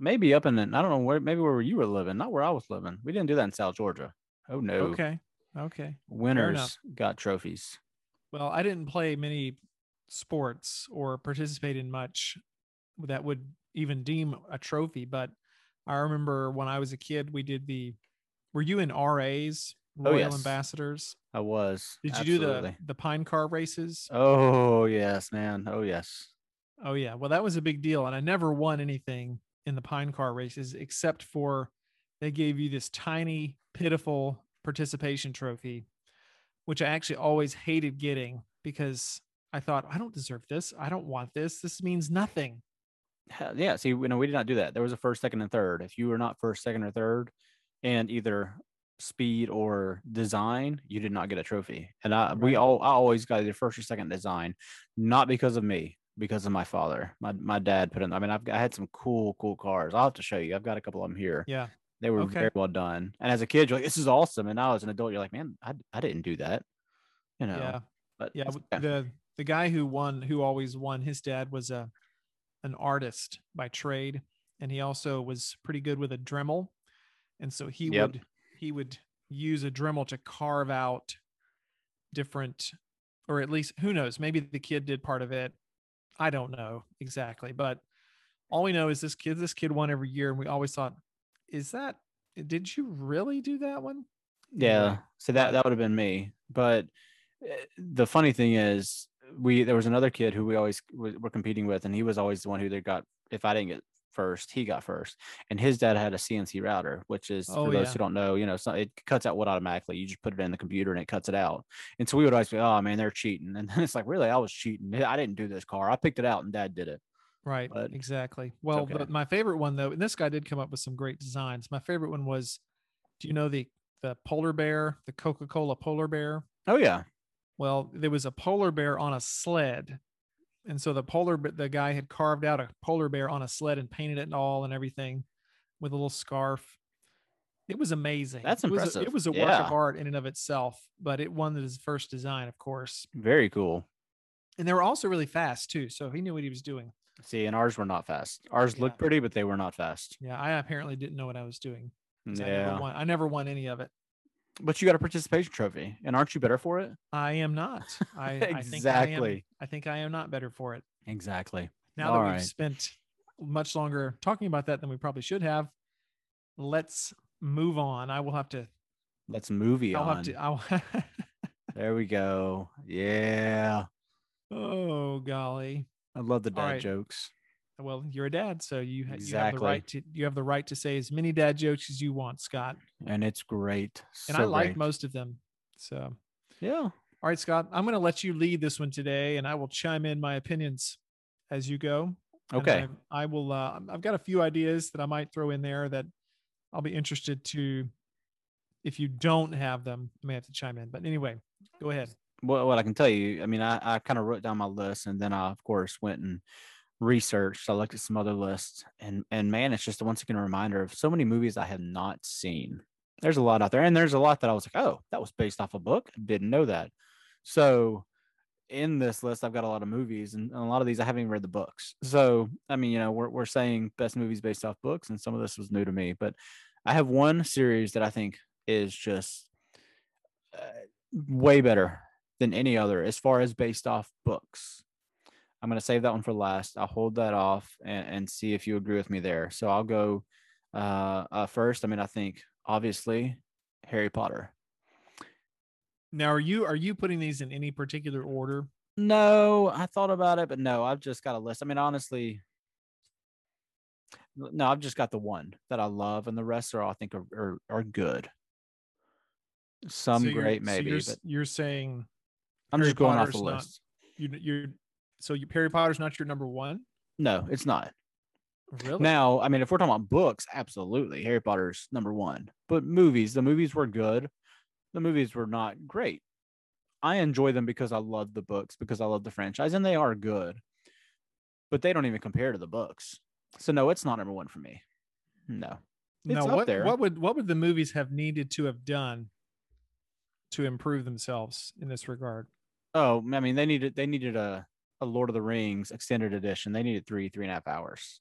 Maybe 0.00 0.34
up 0.34 0.46
in 0.46 0.56
the, 0.56 0.62
I 0.62 0.82
don't 0.82 0.90
know 0.90 0.98
where. 0.98 1.20
Maybe 1.20 1.40
where 1.40 1.60
you 1.60 1.76
were 1.76 1.86
living, 1.86 2.16
not 2.16 2.32
where 2.32 2.42
I 2.42 2.50
was 2.50 2.64
living. 2.70 2.98
We 3.04 3.12
didn't 3.12 3.26
do 3.28 3.34
that 3.36 3.44
in 3.44 3.52
South 3.52 3.76
Georgia. 3.76 4.12
Oh 4.48 4.60
no. 4.60 4.74
Okay, 4.74 5.18
okay. 5.56 5.96
Winners 6.08 6.78
got 6.94 7.16
trophies. 7.16 7.78
Well, 8.32 8.48
I 8.48 8.62
didn't 8.62 8.86
play 8.86 9.14
many 9.16 9.58
sports 10.08 10.86
or 10.90 11.18
participate 11.18 11.76
in 11.76 11.90
much 11.90 12.36
that 13.06 13.22
would 13.24 13.44
even 13.74 14.02
deem 14.02 14.34
a 14.50 14.58
trophy, 14.58 15.04
but 15.04 15.30
I 15.88 15.96
remember 15.96 16.50
when 16.50 16.68
I 16.68 16.78
was 16.78 16.92
a 16.92 16.96
kid, 16.96 17.32
we 17.32 17.42
did 17.42 17.66
the. 17.66 17.94
Were 18.52 18.62
you 18.62 18.78
in 18.78 18.92
RAs, 18.92 19.74
Oh, 20.00 20.04
Royal 20.04 20.18
yes. 20.20 20.34
Ambassadors? 20.34 21.16
I 21.34 21.40
was. 21.40 21.98
Did 22.04 22.18
you 22.18 22.24
do 22.24 22.38
the 22.38 22.74
the 22.86 22.94
pine 22.94 23.24
car 23.24 23.48
races? 23.48 24.08
Oh 24.12 24.84
yes, 24.84 25.32
man. 25.32 25.66
Oh 25.70 25.82
yes. 25.82 26.28
Oh 26.84 26.94
yeah, 26.94 27.14
well 27.14 27.30
that 27.30 27.42
was 27.42 27.56
a 27.56 27.62
big 27.62 27.82
deal, 27.82 28.06
and 28.06 28.14
I 28.14 28.20
never 28.20 28.52
won 28.52 28.80
anything 28.80 29.40
in 29.66 29.74
the 29.74 29.82
pine 29.82 30.12
car 30.12 30.32
races 30.32 30.74
except 30.74 31.22
for 31.24 31.70
they 32.20 32.30
gave 32.30 32.58
you 32.60 32.68
this 32.70 32.88
tiny, 32.90 33.56
pitiful 33.74 34.44
participation 34.64 35.32
trophy, 35.32 35.86
which 36.66 36.80
I 36.82 36.86
actually 36.86 37.16
always 37.16 37.54
hated 37.54 37.98
getting 37.98 38.42
because 38.62 39.20
I 39.52 39.60
thought 39.60 39.84
I 39.90 39.98
don't 39.98 40.14
deserve 40.14 40.42
this. 40.48 40.72
I 40.78 40.88
don't 40.88 41.06
want 41.06 41.30
this. 41.34 41.60
This 41.60 41.82
means 41.82 42.10
nothing. 42.10 42.62
Yeah, 43.56 43.76
see, 43.76 43.90
you 43.90 44.08
know, 44.08 44.18
we 44.18 44.26
did 44.26 44.32
not 44.32 44.46
do 44.46 44.56
that. 44.56 44.74
There 44.74 44.82
was 44.82 44.92
a 44.92 44.96
first, 44.96 45.20
second, 45.20 45.42
and 45.42 45.50
third. 45.50 45.82
If 45.82 45.98
you 45.98 46.08
were 46.08 46.18
not 46.18 46.38
first, 46.38 46.62
second, 46.62 46.82
or 46.84 46.90
third, 46.90 47.30
and 47.82 48.10
either 48.10 48.54
speed 48.98 49.48
or 49.48 50.00
design, 50.10 50.80
you 50.88 51.00
did 51.00 51.12
not 51.12 51.28
get 51.28 51.38
a 51.38 51.42
trophy. 51.42 51.90
And 52.02 52.14
I, 52.14 52.34
we 52.34 52.56
all, 52.56 52.82
I 52.82 52.88
always 52.88 53.24
got 53.26 53.40
either 53.40 53.52
first 53.54 53.78
or 53.78 53.82
second 53.82 54.08
design, 54.08 54.54
not 54.96 55.28
because 55.28 55.56
of 55.56 55.64
me, 55.64 55.98
because 56.16 56.46
of 56.46 56.52
my 56.52 56.64
father. 56.64 57.14
My 57.20 57.32
my 57.32 57.58
dad 57.60 57.92
put 57.92 58.02
in. 58.02 58.12
I 58.12 58.18
mean, 58.18 58.30
I've 58.30 58.48
I 58.48 58.58
had 58.58 58.74
some 58.74 58.88
cool, 58.92 59.36
cool 59.40 59.56
cars. 59.56 59.94
I'll 59.94 60.04
have 60.04 60.14
to 60.14 60.22
show 60.22 60.38
you. 60.38 60.54
I've 60.56 60.64
got 60.64 60.76
a 60.76 60.80
couple 60.80 61.04
of 61.04 61.10
them 61.10 61.16
here. 61.18 61.44
Yeah, 61.46 61.68
They 62.00 62.10
were 62.10 62.22
Okay. 62.22 62.38
very 62.40 62.50
well 62.54 62.66
done. 62.68 63.12
And 63.20 63.30
as 63.30 63.40
a 63.42 63.46
kid, 63.46 63.70
you're 63.70 63.78
like, 63.78 63.84
this 63.84 63.96
is 63.96 64.08
awesome. 64.08 64.48
And 64.48 64.56
now 64.56 64.74
as 64.74 64.82
an 64.82 64.88
adult, 64.88 65.12
you're 65.12 65.20
like, 65.20 65.32
man, 65.32 65.56
I, 65.62 65.74
I 65.92 66.00
didn't 66.00 66.22
do 66.22 66.36
that. 66.38 66.62
You 67.38 67.46
know. 67.46 67.56
yeah, 67.56 67.78
But 68.18 68.32
yeah. 68.34 68.44
w- 68.44 68.64
The 68.70 69.06
the 69.36 69.44
guy 69.44 69.68
who 69.68 69.86
won, 69.86 70.20
who 70.22 70.42
always 70.42 70.76
won, 70.76 71.00
his 71.02 71.20
dad 71.20 71.52
was 71.52 71.70
a 71.70 71.88
an 72.64 72.74
artist 72.74 73.40
by 73.54 73.68
trade, 73.68 74.22
and 74.60 74.70
he 74.72 74.80
also 74.80 75.20
was 75.22 75.56
pretty 75.64 75.80
good 75.80 75.98
with 75.98 76.12
a 76.12 76.18
Dremel, 76.18 76.68
and 77.40 77.52
so 77.52 77.68
he 77.68 77.90
Yep. 77.90 78.12
would 78.12 78.22
he 78.58 78.72
would 78.72 78.98
use 79.30 79.64
a 79.64 79.70
Dremel 79.70 80.06
to 80.08 80.18
carve 80.18 80.70
out 80.70 81.16
different, 82.14 82.70
or 83.28 83.40
at 83.40 83.50
least 83.50 83.72
who 83.80 83.92
knows, 83.92 84.18
maybe 84.18 84.40
the 84.40 84.58
kid 84.58 84.84
did 84.84 85.02
part 85.02 85.22
of 85.22 85.32
it. 85.32 85.52
I 86.18 86.30
don't 86.30 86.50
know 86.50 86.84
exactly, 87.00 87.52
but 87.52 87.80
all 88.50 88.62
we 88.64 88.72
know 88.72 88.88
is 88.88 89.00
this 89.00 89.14
kid 89.14 89.38
this 89.38 89.54
kid 89.54 89.72
won 89.72 89.90
every 89.90 90.10
year, 90.10 90.30
and 90.30 90.38
we 90.38 90.46
always 90.46 90.74
thought, 90.74 90.96
is 91.48 91.72
that 91.72 91.96
did 92.46 92.76
you 92.76 92.86
really 92.88 93.40
do 93.40 93.58
that 93.58 93.82
one? 93.82 94.04
Yeah. 94.52 94.98
So 95.18 95.32
that 95.32 95.52
that 95.52 95.64
would 95.64 95.72
have 95.72 95.78
been 95.78 95.94
me. 95.94 96.32
But 96.50 96.86
uh, 97.42 97.54
the 97.76 98.06
funny 98.06 98.32
thing 98.32 98.54
is, 98.54 99.08
we 99.38 99.64
there 99.64 99.74
was 99.74 99.86
another 99.86 100.10
kid 100.10 100.34
who 100.34 100.44
we 100.44 100.56
always 100.56 100.80
were 100.92 101.30
competing 101.30 101.66
with, 101.66 101.84
and 101.84 101.94
he 101.94 102.02
was 102.02 102.18
always 102.18 102.42
the 102.42 102.48
one 102.48 102.60
who 102.60 102.68
they 102.68 102.80
got. 102.80 103.04
If 103.30 103.44
I 103.44 103.54
didn't 103.54 103.68
get 103.68 103.80
first, 104.18 104.50
he 104.50 104.64
got 104.64 104.82
first. 104.82 105.16
And 105.48 105.60
his 105.60 105.78
dad 105.78 105.96
had 105.96 106.12
a 106.12 106.16
CNC 106.16 106.60
router, 106.60 107.04
which 107.06 107.30
is 107.30 107.48
Oh, 107.48 107.66
for 107.66 107.70
those 107.70 107.86
yeah. 107.86 107.92
who 107.92 107.98
don't 107.98 108.14
know, 108.14 108.34
you 108.34 108.46
know, 108.46 108.56
so 108.56 108.72
it 108.72 108.90
cuts 109.06 109.26
out 109.26 109.36
wood 109.36 109.46
automatically. 109.46 109.96
You 109.96 110.06
just 110.06 110.22
put 110.22 110.32
it 110.32 110.40
in 110.40 110.50
the 110.50 110.56
computer 110.56 110.90
and 110.92 111.00
it 111.00 111.06
cuts 111.06 111.28
it 111.28 111.36
out. 111.36 111.64
And 112.00 112.08
so 112.08 112.16
we 112.18 112.24
would 112.24 112.32
always 112.32 112.48
be, 112.48 112.58
oh 112.58 112.82
man, 112.82 112.98
they're 112.98 113.12
cheating. 113.12 113.54
And 113.56 113.68
then 113.68 113.80
it's 113.80 113.94
like, 113.94 114.06
really, 114.08 114.28
I 114.28 114.36
was 114.38 114.52
cheating. 114.52 114.92
I 114.94 115.16
didn't 115.16 115.36
do 115.36 115.46
this 115.46 115.64
car. 115.64 115.88
I 115.88 115.96
picked 115.96 116.18
it 116.18 116.24
out, 116.24 116.42
and 116.42 116.52
Dad 116.52 116.74
did 116.74 116.88
it. 116.88 117.00
Right, 117.44 117.70
but 117.72 117.92
exactly. 117.92 118.52
Well, 118.60 118.80
okay. 118.80 118.98
the, 118.98 119.06
my 119.06 119.24
favorite 119.24 119.58
one 119.58 119.76
though, 119.76 119.92
and 119.92 120.02
this 120.02 120.16
guy 120.16 120.28
did 120.28 120.44
come 120.44 120.58
up 120.58 120.70
with 120.70 120.80
some 120.80 120.96
great 120.96 121.18
designs. 121.18 121.70
My 121.70 121.78
favorite 121.78 122.10
one 122.10 122.24
was, 122.26 122.58
do 123.20 123.28
you 123.28 123.34
know 123.34 123.48
the 123.48 123.68
the 124.02 124.16
polar 124.26 124.52
bear, 124.52 124.98
the 125.06 125.12
Coca 125.12 125.46
Cola 125.46 125.76
polar 125.76 126.08
bear? 126.08 126.42
Oh 126.66 126.76
yeah, 126.76 127.04
Well, 127.58 127.90
there 127.92 128.10
was 128.10 128.24
a 128.24 128.30
polar 128.30 128.70
bear 128.70 128.98
on 128.98 129.12
a 129.12 129.20
sled, 129.20 129.98
and 130.66 130.80
so 130.80 130.92
the 130.92 131.02
polar 131.02 131.36
the 131.36 131.68
guy 131.68 131.92
had 131.92 132.08
carved 132.08 132.44
out 132.44 132.60
a 132.60 132.68
polar 132.82 133.08
bear 133.08 133.28
on 133.28 133.42
a 133.42 133.48
sled 133.48 133.78
and 133.78 133.90
painted 133.90 134.18
it 134.18 134.22
and 134.22 134.34
all 134.34 134.64
and 134.64 134.72
everything, 134.72 135.24
with 135.80 135.92
a 135.92 135.96
little 135.96 136.08
scarf. 136.10 136.78
It 137.68 137.78
was 137.78 137.92
amazing. 137.92 138.42
That's 138.44 138.64
it 138.64 138.70
was 138.70 138.78
a- 138.78 138.82
impressive. 138.84 139.02
it 139.02 139.12
was 139.12 139.26
a 139.26 139.32
work 139.32 139.50
of 139.60 139.72
art 139.72 139.96
in 139.96 140.06
and 140.06 140.16
of 140.16 140.24
itself, 140.24 140.80
but 141.00 141.20
it 141.20 141.30
won 141.32 141.54
his 141.54 141.76
first 141.76 142.10
design, 142.10 142.48
of 142.48 142.56
course. 142.58 143.06
very 143.14 143.50
cool. 143.50 143.86
And 144.56 144.66
they 144.66 144.72
were 144.72 144.82
also 144.82 145.06
really 145.08 145.26
fast 145.26 145.70
too, 145.70 145.88
so 145.88 146.10
he 146.10 146.20
knew 146.20 146.34
what 146.34 146.42
he 146.42 146.48
was 146.48 146.62
doing. 146.62 146.92
See, 147.22 147.44
and 147.46 147.54
ours 147.54 147.76
were 147.76 147.84
not 147.84 148.06
fast. 148.06 148.46
Ours 148.50 148.74
Yeah. 148.76 148.82
looked 148.84 148.98
pretty, 148.98 149.18
but 149.20 149.32
they 149.32 149.44
were 149.44 149.56
not 149.56 149.74
fast. 149.74 150.16
Yeah, 150.20 150.40
I 150.40 150.52
apparently 150.52 150.96
didn't 150.96 151.16
know 151.16 151.26
what 151.26 151.36
I 151.36 151.42
was 151.42 151.58
doing. 151.58 151.90
'cause 152.26 152.40
I 152.40 152.46
Yeah. 152.46 152.66
never 152.66 152.80
won. 152.80 152.96
I 152.96 153.04
never 153.04 153.26
won 153.26 153.48
any 153.48 153.66
of 153.66 153.80
it. 153.80 153.90
But 154.60 154.80
you 154.80 154.86
got 154.86 154.94
a 154.94 154.98
participation 154.98 155.52
trophy, 155.52 155.96
and 156.04 156.16
aren't 156.16 156.34
you 156.34 156.40
better 156.40 156.58
for 156.58 156.80
it? 156.80 156.90
I 157.12 157.32
am 157.32 157.54
not. 157.54 157.84
I, 158.16 158.30
I 158.32 158.38
think 158.40 158.54
I 158.54 158.58
am. 158.58 158.74
Exactly. 158.74 159.44
I 159.60 159.66
think 159.66 159.86
I 159.86 159.98
am 159.98 160.12
not 160.12 160.30
better 160.30 160.50
for 160.50 160.74
it. 160.74 160.82
Exactly. 161.06 161.70
Now 161.96 162.08
All 162.12 162.14
that 162.20 162.24
we've 162.24 162.32
right. 162.34 162.42
spent 162.42 162.90
much 163.40 163.74
longer 163.76 164.16
talking 164.20 164.46
about 164.46 164.66
that 164.66 164.80
than 164.80 164.90
we 164.90 164.96
probably 164.96 165.22
should 165.22 165.42
have, 165.42 165.68
let's 166.56 167.12
move 167.40 167.78
on. 167.78 168.10
I 168.10 168.20
will 168.20 168.32
have 168.32 168.48
to. 168.50 168.66
Let's 169.28 169.50
movie 169.50 169.94
I'll 169.94 170.04
on. 170.04 170.16
have 170.16 170.24
to. 170.26 170.34
I'll, 170.34 170.64
There 171.74 171.94
we 171.94 172.06
go. 172.06 172.70
Yeah. 172.86 173.84
oh 174.50 175.20
golly. 175.20 175.86
I 176.16 176.20
love 176.20 176.42
the 176.42 176.50
dad 176.50 176.62
right. 176.62 176.80
jokes. 176.80 177.30
Well, 177.80 178.04
you're 178.10 178.26
a 178.26 178.30
dad, 178.30 178.62
so 178.62 178.80
you, 178.80 179.04
ha- 179.04 179.10
you 179.12 179.12
have 179.12 179.18
the 179.18 179.24
Exactly. 179.24 179.66
right 179.66 179.86
to 179.88 180.02
you 180.12 180.24
have 180.24 180.34
the 180.34 180.42
right 180.42 180.66
to 180.66 180.74
say 180.74 180.98
as 180.98 181.12
many 181.12 181.30
dad 181.30 181.56
jokes 181.56 181.90
as 181.90 182.00
you 182.00 182.12
want, 182.12 182.40
Scott. 182.40 182.76
And 183.06 183.22
it's 183.22 183.42
great. 183.42 184.02
And 184.28 184.36
So 184.36 184.42
I 184.42 184.46
like 184.46 184.66
great. 184.68 184.76
most 184.76 185.04
of 185.04 185.12
them. 185.12 185.36
So 185.76 186.14
Yeah. 186.60 186.88
All 187.20 187.28
right, 187.28 187.38
Scott, 187.38 187.68
I'm 187.72 187.84
going 187.84 187.94
to 187.94 187.98
let 188.00 188.22
you 188.22 188.32
lead 188.32 188.60
this 188.60 188.78
one 188.78 188.90
today, 188.92 189.38
and 189.38 189.46
I 189.46 189.54
will 189.56 189.66
chime 189.68 190.06
in 190.06 190.20
my 190.20 190.34
opinions 190.36 190.98
as 191.50 191.68
you 191.68 191.76
go. 191.78 192.14
Okay. 192.54 192.86
I, 193.10 193.22
I 193.22 193.26
will. 193.26 193.52
Uh, 193.52 193.80
I've 193.88 194.00
got 194.00 194.14
a 194.14 194.18
few 194.18 194.40
ideas 194.40 194.90
that 194.92 195.00
I 195.00 195.06
might 195.06 195.32
throw 195.32 195.50
in 195.50 195.60
there 195.60 195.88
that 195.88 196.06
I'll 196.72 196.80
be 196.80 196.94
interested 196.94 197.44
to. 197.46 197.88
If 198.84 199.00
you 199.00 199.08
don't 199.08 199.52
have 199.52 199.82
them, 199.84 200.10
I 200.22 200.26
may 200.28 200.34
have 200.34 200.46
to 200.46 200.52
chime 200.52 200.78
in. 200.78 200.88
But 200.90 201.04
anyway, 201.04 201.36
go 201.82 201.90
ahead. 201.90 202.08
Well, 202.42 202.66
what 202.68 202.78
I 202.78 202.84
can 202.84 202.94
tell 202.94 203.08
you, 203.08 203.42
I 203.42 203.46
mean, 203.46 203.60
I, 203.60 203.80
I 203.82 203.98
kind 203.98 204.18
of 204.18 204.24
wrote 204.24 204.42
down 204.42 204.58
my 204.58 204.66
list 204.66 205.08
and 205.08 205.20
then 205.20 205.32
I, 205.32 205.50
of 205.50 205.62
course, 205.64 205.98
went 206.00 206.20
and 206.22 206.40
researched. 207.00 207.68
I 207.68 207.74
looked 207.74 207.94
at 207.94 208.00
some 208.00 208.16
other 208.16 208.32
lists 208.32 208.84
and, 209.00 209.24
and 209.30 209.50
man, 209.50 209.72
it's 209.72 209.84
just 209.84 210.00
a 210.00 210.04
once 210.04 210.22
again 210.22 210.36
a 210.36 210.42
reminder 210.42 210.82
of 210.82 210.94
so 210.94 211.10
many 211.10 211.24
movies 211.24 211.56
I 211.56 211.66
have 211.66 211.80
not 211.80 212.24
seen. 212.24 212.82
There's 213.22 213.36
a 213.36 213.42
lot 213.42 213.62
out 213.62 213.72
there. 213.72 213.82
And 213.82 213.96
there's 213.96 214.14
a 214.14 214.18
lot 214.18 214.40
that 214.40 214.50
I 214.50 214.52
was 214.52 214.66
like, 214.66 214.82
oh, 214.82 215.00
that 215.10 215.20
was 215.20 215.32
based 215.32 215.60
off 215.60 215.74
a 215.74 215.78
book. 215.78 216.10
Didn't 216.22 216.50
know 216.50 216.64
that. 216.64 216.90
So 217.42 218.04
in 218.68 218.98
this 218.98 219.22
list, 219.22 219.44
I've 219.44 219.52
got 219.52 219.64
a 219.64 219.68
lot 219.68 219.82
of 219.82 219.88
movies 219.88 220.34
and, 220.34 220.50
and 220.50 220.60
a 220.60 220.64
lot 220.64 220.80
of 220.80 220.86
these 220.86 221.00
I 221.00 221.04
haven't 221.04 221.22
even 221.22 221.30
read 221.30 221.42
the 221.42 221.48
books. 221.48 221.94
So, 222.02 222.50
I 222.68 222.76
mean, 222.76 222.92
you 222.92 222.98
know, 222.98 223.10
we're, 223.10 223.28
we're 223.28 223.46
saying 223.46 223.92
best 223.96 224.16
movies 224.16 224.40
based 224.40 224.64
off 224.64 224.76
books 224.82 225.10
and 225.10 225.20
some 225.20 225.34
of 225.34 225.40
this 225.40 225.58
was 225.58 225.70
new 225.70 225.84
to 225.84 225.92
me, 225.92 226.12
but 226.12 226.34
I 226.84 226.92
have 226.94 227.06
one 227.06 227.44
series 227.44 227.92
that 227.92 228.02
I 228.02 228.10
think 228.10 228.38
is 228.66 228.94
just 228.94 229.48
uh, 230.54 230.86
way 231.12 231.60
better 231.60 232.00
than 232.38 232.54
any 232.54 232.76
other 232.76 233.02
as 233.02 233.18
far 233.18 233.40
as 233.40 233.54
based 233.54 233.86
off 233.86 234.10
books. 234.24 234.84
I'm 235.62 235.68
going 235.68 235.78
to 235.80 235.84
save 235.84 236.02
that 236.02 236.12
one 236.12 236.22
for 236.22 236.32
last. 236.32 236.78
I'll 236.78 236.86
hold 236.86 237.16
that 237.16 237.34
off 237.34 237.68
and, 237.84 238.06
and 238.08 238.30
see 238.30 238.54
if 238.54 238.66
you 238.66 238.76
agree 238.76 238.96
with 238.96 239.10
me 239.10 239.20
there. 239.20 239.50
So 239.50 239.68
I'll 239.68 239.84
go 239.84 240.24
Uh, 240.74 241.24
uh, 241.32 241.46
first, 241.46 241.84
I 241.84 241.88
mean, 241.88 241.98
I 241.98 242.06
think 242.06 242.40
obviously 242.66 243.36
Harry 243.86 244.10
Potter. 244.10 244.52
Now, 246.12 246.28
are 246.28 246.40
you 246.40 246.64
are 246.66 246.76
you 246.76 246.94
putting 246.94 247.18
these 247.18 247.40
in 247.40 247.50
any 247.52 247.70
particular 247.70 248.22
order? 248.22 248.66
No, 248.96 249.68
I 249.68 249.86
thought 249.86 250.10
about 250.10 250.38
it, 250.38 250.48
but 250.48 250.58
no, 250.58 250.84
I've 250.84 251.00
just 251.00 251.22
got 251.24 251.34
a 251.36 251.38
list. 251.38 251.62
I 251.62 251.66
mean, 251.66 251.78
honestly, 251.78 252.40
no, 254.36 254.66
I've 254.66 254.80
just 254.80 254.96
got 254.96 255.10
the 255.10 255.18
one 255.18 255.54
that 255.70 255.80
I 255.80 255.84
love, 255.86 256.28
and 256.28 256.36
the 256.36 256.44
rest 256.44 256.74
are 256.74 256.82
all 256.82 256.90
I 256.90 256.94
think 256.94 257.14
are 257.14 257.24
are, 257.34 257.58
are 257.68 257.82
good. 257.82 258.28
Some 259.88 260.24
So 260.24 260.32
great, 260.32 260.60
so 260.62 260.64
maybe, 260.66 260.90
you're, 260.90 261.00
but 261.06 261.18
you're 261.24 261.44
saying 261.44 262.06
I'm 262.72 262.80
Harry 262.80 262.90
just 262.90 262.96
going 262.98 263.18
off 263.18 263.30
Potter's 263.30 263.34
the 263.40 263.50
not- 263.50 263.54
list. 263.56 263.80
you 264.16 264.28
you're 264.40 264.66
so 265.20 265.34
you, 265.34 265.46
Harry 265.52 265.70
Potter's 265.70 265.98
not 265.98 266.18
your 266.18 266.26
number 266.26 266.46
one. 266.46 266.80
No, 267.18 267.46
it's 267.50 267.66
not. 267.66 267.92
Really? 268.84 269.02
Now, 269.02 269.40
I 269.40 269.48
mean, 269.48 269.62
if 269.62 269.70
we're 269.70 269.78
talking 269.78 269.94
about 269.94 270.10
books, 270.10 270.46
absolutely, 270.52 271.22
Harry 271.24 271.40
Potter's 271.40 271.88
number 271.90 272.12
one. 272.12 272.50
But 272.68 272.84
movies, 272.84 273.34
the 273.34 273.42
movies 273.42 273.74
were 273.74 273.86
good. 273.86 274.28
The 274.94 275.00
movies 275.00 275.34
were 275.34 275.46
not 275.46 275.86
great. 275.86 276.22
I 277.02 277.16
enjoy 277.16 277.52
them 277.52 277.66
because 277.66 277.92
I 277.92 277.98
love 277.98 278.34
the 278.34 278.42
books, 278.42 278.76
because 278.76 279.00
I 279.00 279.06
love 279.06 279.24
the 279.24 279.30
franchise, 279.30 279.74
and 279.74 279.84
they 279.84 279.96
are 279.96 280.14
good. 280.14 280.58
But 281.70 281.82
they 281.82 281.92
don't 281.92 282.06
even 282.06 282.20
compare 282.20 282.52
to 282.52 282.58
the 282.58 282.66
books. 282.66 283.18
So 283.58 283.72
no, 283.72 283.90
it's 283.90 284.04
not 284.04 284.18
number 284.18 284.32
one 284.32 284.48
for 284.48 284.58
me. 284.58 284.82
No. 285.46 285.78
it's 286.24 286.46
up 286.46 286.50
what 286.50 286.66
there. 286.66 286.84
what 286.84 286.98
would 286.98 287.18
what 287.18 287.36
would 287.36 287.46
the 287.46 287.54
movies 287.54 287.92
have 287.92 288.10
needed 288.10 288.50
to 288.52 288.64
have 288.64 288.84
done 288.84 289.30
to 290.52 290.64
improve 290.64 291.04
themselves 291.04 291.72
in 291.80 291.88
this 291.88 292.08
regard? 292.08 292.48
Oh, 292.94 293.24
I 293.32 293.40
mean, 293.40 293.54
they 293.54 293.66
needed 293.66 293.94
they 293.94 294.06
needed 294.06 294.36
a, 294.36 294.66
a 295.00 295.06
Lord 295.06 295.30
of 295.30 295.34
the 295.34 295.42
Rings 295.42 295.90
extended 295.90 296.34
edition. 296.34 296.72
They 296.72 296.82
needed 296.82 297.06
three, 297.06 297.28
three 297.28 297.44
and 297.44 297.50
a 297.50 297.54
half 297.54 297.68
hours. 297.68 298.20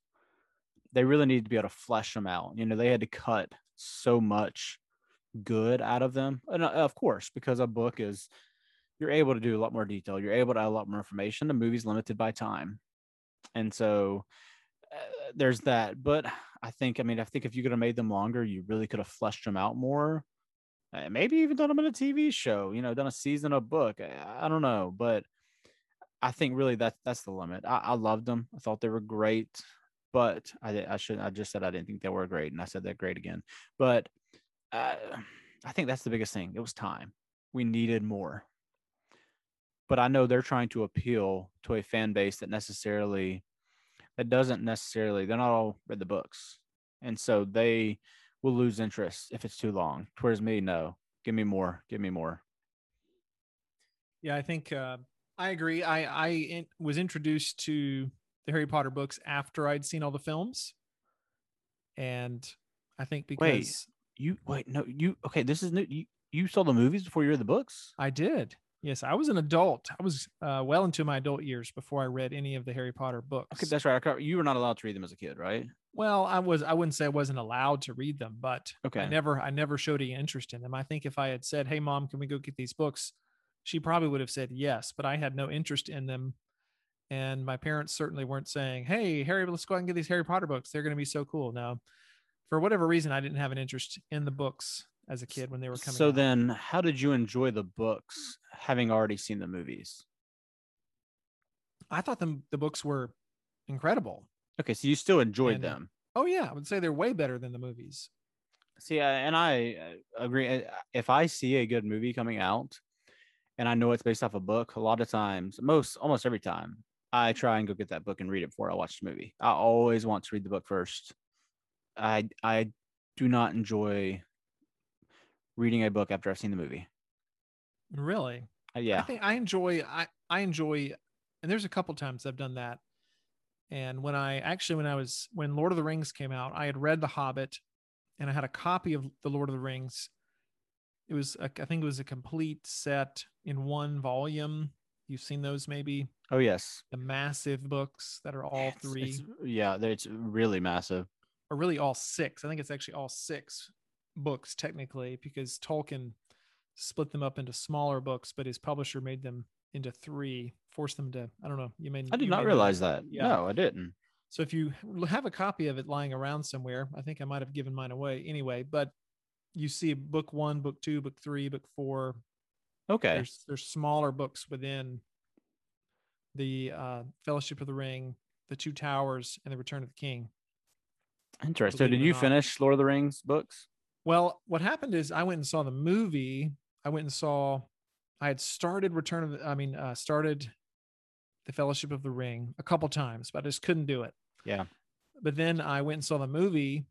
They 0.93 1.03
really 1.03 1.25
needed 1.25 1.45
to 1.45 1.49
be 1.49 1.57
able 1.57 1.69
to 1.69 1.75
flesh 1.75 2.13
them 2.13 2.27
out. 2.27 2.53
You 2.55 2.65
know, 2.65 2.75
they 2.75 2.87
had 2.87 3.01
to 3.01 3.07
cut 3.07 3.51
so 3.75 4.21
much 4.21 4.79
good 5.43 5.81
out 5.81 6.01
of 6.01 6.13
them. 6.13 6.41
And 6.47 6.63
uh, 6.63 6.69
of 6.69 6.95
course, 6.95 7.29
because 7.33 7.59
a 7.59 7.67
book 7.67 7.99
is 7.99 8.29
you're 8.99 9.11
able 9.11 9.33
to 9.33 9.39
do 9.39 9.57
a 9.57 9.61
lot 9.61 9.73
more 9.73 9.85
detail. 9.85 10.19
You're 10.19 10.33
able 10.33 10.53
to 10.55 10.59
add 10.59 10.67
a 10.67 10.69
lot 10.69 10.87
more 10.87 10.99
information. 10.99 11.47
The 11.47 11.53
movie's 11.53 11.85
limited 11.85 12.17
by 12.17 12.31
time. 12.31 12.79
And 13.53 13.73
so 13.73 14.25
uh, 14.91 15.31
there's 15.35 15.61
that. 15.61 16.01
But 16.01 16.25
I 16.63 16.71
think, 16.71 16.99
I 16.99 17.03
mean, 17.03 17.19
I 17.19 17.23
think 17.23 17.45
if 17.45 17.55
you 17.55 17.63
could 17.63 17.71
have 17.71 17.79
made 17.79 17.95
them 17.95 18.09
longer, 18.09 18.43
you 18.43 18.63
really 18.67 18.87
could 18.87 18.99
have 18.99 19.07
fleshed 19.07 19.45
them 19.45 19.57
out 19.57 19.75
more. 19.75 20.23
Uh, 20.93 21.09
maybe 21.09 21.37
even 21.37 21.57
done 21.57 21.67
them 21.67 21.79
in 21.79 21.85
a 21.85 21.91
TV 21.91 22.33
show, 22.33 22.71
you 22.71 22.81
know, 22.81 22.93
done 22.93 23.07
a 23.07 23.11
season 23.11 23.53
of 23.53 23.69
book. 23.69 23.99
I, 23.99 24.45
I 24.45 24.47
don't 24.47 24.61
know. 24.61 24.93
But 24.95 25.23
I 26.21 26.31
think 26.31 26.55
really 26.55 26.75
that 26.75 26.95
that's 27.05 27.23
the 27.23 27.31
limit. 27.31 27.63
I, 27.65 27.77
I 27.77 27.93
loved 27.93 28.25
them. 28.25 28.47
I 28.55 28.59
thought 28.59 28.81
they 28.81 28.89
were 28.89 28.99
great, 28.99 29.61
but 30.13 30.51
I 30.61 30.85
I 30.89 30.97
should 30.97 31.19
I 31.19 31.29
just 31.29 31.51
said 31.51 31.63
I 31.63 31.71
didn't 31.71 31.87
think 31.87 32.01
they 32.01 32.09
were 32.09 32.27
great, 32.27 32.51
and 32.51 32.61
I 32.61 32.65
said 32.65 32.83
that 32.83 32.97
great 32.97 33.17
again. 33.17 33.43
But 33.77 34.09
uh, 34.71 34.95
I 35.63 35.71
think 35.71 35.87
that's 35.87 36.03
the 36.03 36.09
biggest 36.09 36.33
thing. 36.33 36.53
It 36.55 36.59
was 36.59 36.73
time. 36.73 37.13
We 37.53 37.63
needed 37.63 38.03
more. 38.03 38.45
But 39.89 39.99
I 39.99 40.07
know 40.07 40.27
they're 40.27 40.41
trying 40.41 40.69
to 40.69 40.83
appeal 40.83 41.49
to 41.63 41.75
a 41.75 41.83
fan 41.83 42.13
base 42.13 42.37
that 42.37 42.49
necessarily 42.49 43.43
that 44.17 44.29
doesn't 44.29 44.63
necessarily 44.63 45.25
they're 45.25 45.37
not 45.37 45.51
all 45.51 45.77
read 45.87 45.99
the 45.99 46.05
books, 46.05 46.59
and 47.01 47.17
so 47.19 47.45
they 47.45 47.99
will 48.41 48.53
lose 48.53 48.79
interest 48.79 49.29
if 49.31 49.45
it's 49.45 49.57
too 49.57 49.71
long. 49.71 50.07
Whereas 50.19 50.41
me, 50.41 50.61
no, 50.61 50.97
give 51.23 51.35
me 51.35 51.43
more, 51.43 51.83
give 51.89 52.01
me 52.01 52.09
more. 52.09 52.41
Yeah, 54.21 54.35
I 54.35 54.41
think 54.41 54.73
uh, 54.73 54.97
I 55.37 55.49
agree. 55.49 55.83
I 55.83 56.03
I 56.03 56.27
in, 56.29 56.65
was 56.79 56.97
introduced 56.97 57.59
to 57.65 58.11
the 58.45 58.51
Harry 58.51 58.67
Potter 58.67 58.89
books 58.89 59.19
after 59.25 59.67
I'd 59.67 59.85
seen 59.85 60.03
all 60.03 60.11
the 60.11 60.19
films, 60.19 60.73
and 61.95 62.47
I 62.99 63.05
think 63.05 63.27
because 63.27 63.41
Wait. 63.41 63.87
You 64.19 64.35
wait, 64.47 64.67
no, 64.67 64.83
you 64.87 65.15
okay? 65.27 65.43
This 65.43 65.61
is 65.61 65.71
new. 65.71 65.85
You 65.87 66.05
you 66.31 66.47
saw 66.47 66.63
the 66.63 66.73
movies 66.73 67.03
before 67.03 67.23
you 67.23 67.29
read 67.29 67.39
the 67.39 67.45
books? 67.45 67.93
I 67.99 68.09
did. 68.09 68.55
Yes, 68.81 69.03
I 69.03 69.13
was 69.13 69.29
an 69.29 69.37
adult. 69.37 69.89
I 69.99 70.03
was 70.03 70.27
uh, 70.41 70.63
well 70.65 70.85
into 70.85 71.03
my 71.05 71.17
adult 71.17 71.43
years 71.43 71.71
before 71.71 72.01
I 72.01 72.05
read 72.05 72.33
any 72.33 72.55
of 72.55 72.65
the 72.65 72.73
Harry 72.73 72.91
Potter 72.91 73.21
books. 73.21 73.55
Okay, 73.57 73.67
that's 73.69 73.85
right. 73.85 74.21
You 74.21 74.37
were 74.37 74.43
not 74.43 74.55
allowed 74.55 74.77
to 74.77 74.87
read 74.87 74.95
them 74.95 75.03
as 75.03 75.11
a 75.11 75.15
kid, 75.15 75.37
right? 75.37 75.67
well, 75.93 76.25
I 76.25 76.39
was. 76.39 76.63
I 76.63 76.73
wouldn't 76.73 76.95
say 76.95 77.05
I 77.05 77.09
wasn't 77.09 77.37
allowed 77.37 77.83
to 77.83 77.93
read 77.93 78.17
them, 78.17 78.37
but 78.39 78.73
Okay. 78.87 79.01
I 79.01 79.07
never. 79.07 79.39
I 79.39 79.51
never 79.51 79.77
showed 79.77 80.01
any 80.01 80.15
interest 80.15 80.53
in 80.53 80.61
them. 80.61 80.73
I 80.73 80.81
think 80.81 81.05
if 81.05 81.19
I 81.19 81.27
had 81.27 81.45
said, 81.45 81.67
"Hey, 81.67 81.79
mom, 81.79 82.07
can 82.07 82.19
we 82.19 82.25
go 82.25 82.39
get 82.39 82.55
these 82.55 82.73
books?" 82.73 83.13
She 83.67 83.81
probably 83.81 84.07
would 84.07 84.21
have 84.21 84.29
said 84.29 84.49
yes, 84.49 84.93
but 84.95 85.05
I 85.05 85.17
had 85.17 85.35
no 85.35 85.51
interest 85.51 85.89
in 85.89 86.05
them. 86.05 86.35
And 87.09 87.45
my 87.45 87.57
parents 87.57 87.93
certainly 87.93 88.23
weren't 88.23 88.47
saying, 88.47 88.85
"Hey, 88.85 89.23
Harry, 89.23 89.45
let's 89.45 89.65
go 89.65 89.75
out 89.75 89.79
and 89.79 89.87
get 89.87 89.93
these 89.93 90.07
Harry 90.07 90.23
Potter 90.23 90.47
books. 90.47 90.69
They're 90.69 90.83
going 90.83 90.95
to 90.95 90.97
be 90.97 91.03
so 91.03 91.25
cool." 91.25 91.51
Now, 91.51 91.81
for 92.47 92.61
whatever 92.61 92.87
reason, 92.87 93.11
I 93.11 93.19
didn't 93.19 93.39
have 93.39 93.51
an 93.51 93.57
interest 93.57 93.99
in 94.09 94.23
the 94.23 94.31
books 94.31 94.87
as 95.09 95.21
a 95.21 95.27
kid 95.27 95.51
when 95.51 95.59
they 95.59 95.67
were 95.67 95.75
coming. 95.75 95.97
So 95.97 96.07
out. 96.07 96.15
then, 96.15 96.49
how 96.49 96.79
did 96.79 96.99
you 96.99 97.11
enjoy 97.11 97.51
the 97.51 97.63
books 97.63 98.37
having 98.53 98.89
already 98.89 99.17
seen 99.17 99.39
the 99.39 99.47
movies? 99.47 100.05
I 101.91 101.99
thought 101.99 102.19
them 102.19 102.43
the 102.51 102.57
books 102.57 102.85
were 102.85 103.11
incredible. 103.67 104.25
Okay, 104.61 104.73
so 104.73 104.87
you 104.87 104.95
still 104.95 105.19
enjoyed 105.19 105.55
And, 105.55 105.63
them. 105.63 105.89
Oh 106.15 106.25
yeah, 106.25 106.47
I 106.49 106.53
would 106.53 106.67
say 106.67 106.79
they're 106.79 106.93
way 106.93 107.11
better 107.11 107.37
than 107.37 107.51
the 107.51 107.59
movies. 107.59 108.09
See, 108.79 108.99
and 109.01 109.35
I 109.35 109.75
uh, 110.19 110.23
agree. 110.23 110.63
If 110.93 111.09
I 111.09 111.25
see 111.25 111.57
a 111.57 111.65
good 111.65 111.83
movie 111.83 112.13
coming 112.13 112.37
out, 112.37 112.79
and 113.57 113.67
I 113.69 113.75
know 113.75 113.91
it's 113.91 114.03
based 114.03 114.23
off 114.23 114.33
a 114.35 114.39
book, 114.39 114.75
a 114.75 114.79
lot 114.79 115.01
of 115.01 115.09
times, 115.09 115.59
most 115.61 115.97
almost 115.97 116.25
every 116.25 116.39
time, 116.39 116.83
I 117.13 117.33
try 117.33 117.59
and 117.59 117.67
go 117.67 117.73
get 117.73 117.89
that 117.89 118.05
book 118.05 118.21
and 118.21 118.29
read 118.31 118.43
it 118.43 118.47
before 118.51 118.71
I 118.71 118.75
watch 118.75 118.99
the 118.99 119.09
movie. 119.09 119.35
I 119.39 119.51
always 119.51 120.05
want 120.05 120.25
to 120.25 120.35
read 120.35 120.43
the 120.43 120.49
book 120.49 120.67
first. 120.67 121.13
I 121.97 122.29
I 122.43 122.71
do 123.17 123.27
not 123.29 123.53
enjoy 123.53 124.23
reading 125.57 125.83
a 125.83 125.91
book 125.91 126.09
after 126.11 126.29
I've 126.29 126.39
seen 126.39 126.51
the 126.51 126.57
movie. 126.57 126.87
Really, 127.91 128.49
Uh, 128.75 128.79
I 128.97 129.01
yeah, 129.01 129.07
think 129.07 129.23
I 129.23 129.33
enjoy. 129.33 129.81
I 129.81 130.07
I 130.29 130.41
enjoy, 130.41 130.93
and 131.41 131.51
there's 131.51 131.63
a 131.65 131.69
couple 131.69 131.95
times 131.95 132.25
I've 132.25 132.35
done 132.35 132.55
that. 132.55 132.79
And 133.71 134.03
when 134.03 134.15
I 134.15 134.39
actually 134.39 134.77
when 134.77 134.87
I 134.87 134.95
was 134.95 135.29
when 135.33 135.55
Lord 135.55 135.71
of 135.73 135.77
the 135.77 135.83
Rings 135.83 136.11
came 136.13 136.31
out, 136.31 136.53
I 136.55 136.65
had 136.65 136.77
read 136.77 137.01
The 137.01 137.07
Hobbit, 137.07 137.57
and 138.19 138.29
I 138.29 138.33
had 138.33 138.43
a 138.45 138.49
copy 138.49 138.93
of 138.93 139.05
the 139.23 139.29
Lord 139.29 139.49
of 139.49 139.53
the 139.53 139.59
Rings. 139.59 140.09
It 141.09 141.13
was 141.13 141.35
a, 141.39 141.49
I 141.59 141.65
think 141.65 141.81
it 141.81 141.85
was 141.85 141.99
a 141.99 142.03
complete 142.03 142.65
set 142.67 143.25
in 143.45 143.63
one 143.65 144.01
volume. 144.01 144.71
You've 145.07 145.21
seen 145.21 145.41
those 145.41 145.67
maybe 145.67 146.07
oh 146.31 146.37
yes, 146.39 146.83
the 146.91 146.97
massive 146.97 147.63
books 147.63 148.19
that 148.25 148.35
are 148.35 148.43
all 148.43 148.67
It's- 148.67 148.81
three 148.81 149.03
it's- 149.03 149.21
yeah, 149.45 149.77
it's 149.81 150.05
really 150.07 150.59
massive. 150.59 151.07
or 151.49 151.55
really 151.57 151.77
all 151.79 151.93
six. 151.93 152.43
I 152.43 152.49
think 152.49 152.59
it's 152.59 152.71
actually 152.71 152.95
all 152.95 153.07
six 153.09 153.71
books 154.17 154.53
technically 154.53 155.17
because 155.23 155.57
Tolkien 155.59 156.11
split 156.75 157.11
them 157.11 157.23
up 157.23 157.39
into 157.39 157.53
smaller 157.53 158.01
books, 158.01 158.33
but 158.35 158.45
his 158.45 158.57
publisher 158.57 158.99
made 158.99 159.23
them 159.23 159.45
into 159.73 159.91
three, 159.91 160.53
forced 160.71 160.97
them 160.97 161.11
to. 161.13 161.29
I 161.43 161.47
don't 161.47 161.57
know. 161.57 161.71
You 161.79 161.89
may. 161.91 162.03
I 162.11 162.17
did 162.17 162.29
not 162.29 162.45
realize 162.45 162.79
that. 162.81 163.03
Yeah. 163.09 163.29
No, 163.29 163.47
I 163.47 163.53
didn't. 163.53 163.93
So 164.29 164.41
if 164.41 164.53
you 164.53 164.73
have 165.07 165.25
a 165.25 165.31
copy 165.31 165.67
of 165.67 165.77
it 165.77 165.87
lying 165.87 166.11
around 166.13 166.43
somewhere, 166.43 166.89
I 166.97 167.01
think 167.01 167.21
I 167.21 167.25
might 167.25 167.41
have 167.41 167.53
given 167.53 167.73
mine 167.73 167.91
away 167.91 168.25
anyway. 168.27 168.63
But 168.63 168.91
you 169.57 169.67
see 169.67 169.93
book 169.93 170.33
one, 170.33 170.61
book 170.61 170.81
two, 170.81 171.01
book 171.01 171.15
three, 171.21 171.49
book 171.49 171.63
four. 171.75 172.15
Okay. 172.89 173.15
There's 173.15 173.43
there's 173.47 173.65
smaller 173.65 174.11
books 174.11 174.49
within 174.49 175.01
the 176.35 176.71
uh, 176.75 177.03
Fellowship 177.25 177.59
of 177.59 177.67
the 177.67 177.73
Ring, 177.73 178.15
the 178.49 178.55
Two 178.55 178.71
Towers, 178.71 179.39
and 179.43 179.51
the 179.51 179.57
Return 179.57 179.83
of 179.83 179.89
the 179.89 179.95
King. 179.95 180.29
Interesting. 181.45 181.77
So 181.77 181.87
did 181.87 181.99
you 181.99 182.13
not. 182.13 182.21
finish 182.21 182.59
Lord 182.59 182.73
of 182.73 182.77
the 182.77 182.85
Rings 182.85 183.21
books? 183.21 183.67
Well, 184.05 184.41
what 184.47 184.61
happened 184.61 184.95
is 184.95 185.11
I 185.11 185.23
went 185.23 185.39
and 185.39 185.47
saw 185.47 185.63
the 185.63 185.71
movie. 185.71 186.51
I 186.85 186.89
went 186.89 187.05
and 187.05 187.13
saw. 187.13 187.61
I 188.21 188.27
had 188.27 188.39
started 188.39 188.93
Return 188.93 189.23
of. 189.23 189.31
The, 189.31 189.45
I 189.45 189.55
mean, 189.55 189.75
uh, 189.75 189.95
started 189.95 190.49
the 191.47 191.53
Fellowship 191.53 191.91
of 191.91 192.03
the 192.03 192.11
Ring 192.11 192.53
a 192.59 192.63
couple 192.63 192.87
times, 192.89 193.31
but 193.31 193.39
I 193.39 193.47
just 193.47 193.61
couldn't 193.63 193.87
do 193.87 194.03
it. 194.03 194.13
Yeah. 194.45 194.65
But 195.21 195.35
then 195.35 195.59
I 195.59 195.81
went 195.81 195.95
and 195.95 196.05
saw 196.05 196.19
the 196.19 196.27
movie 196.27 196.85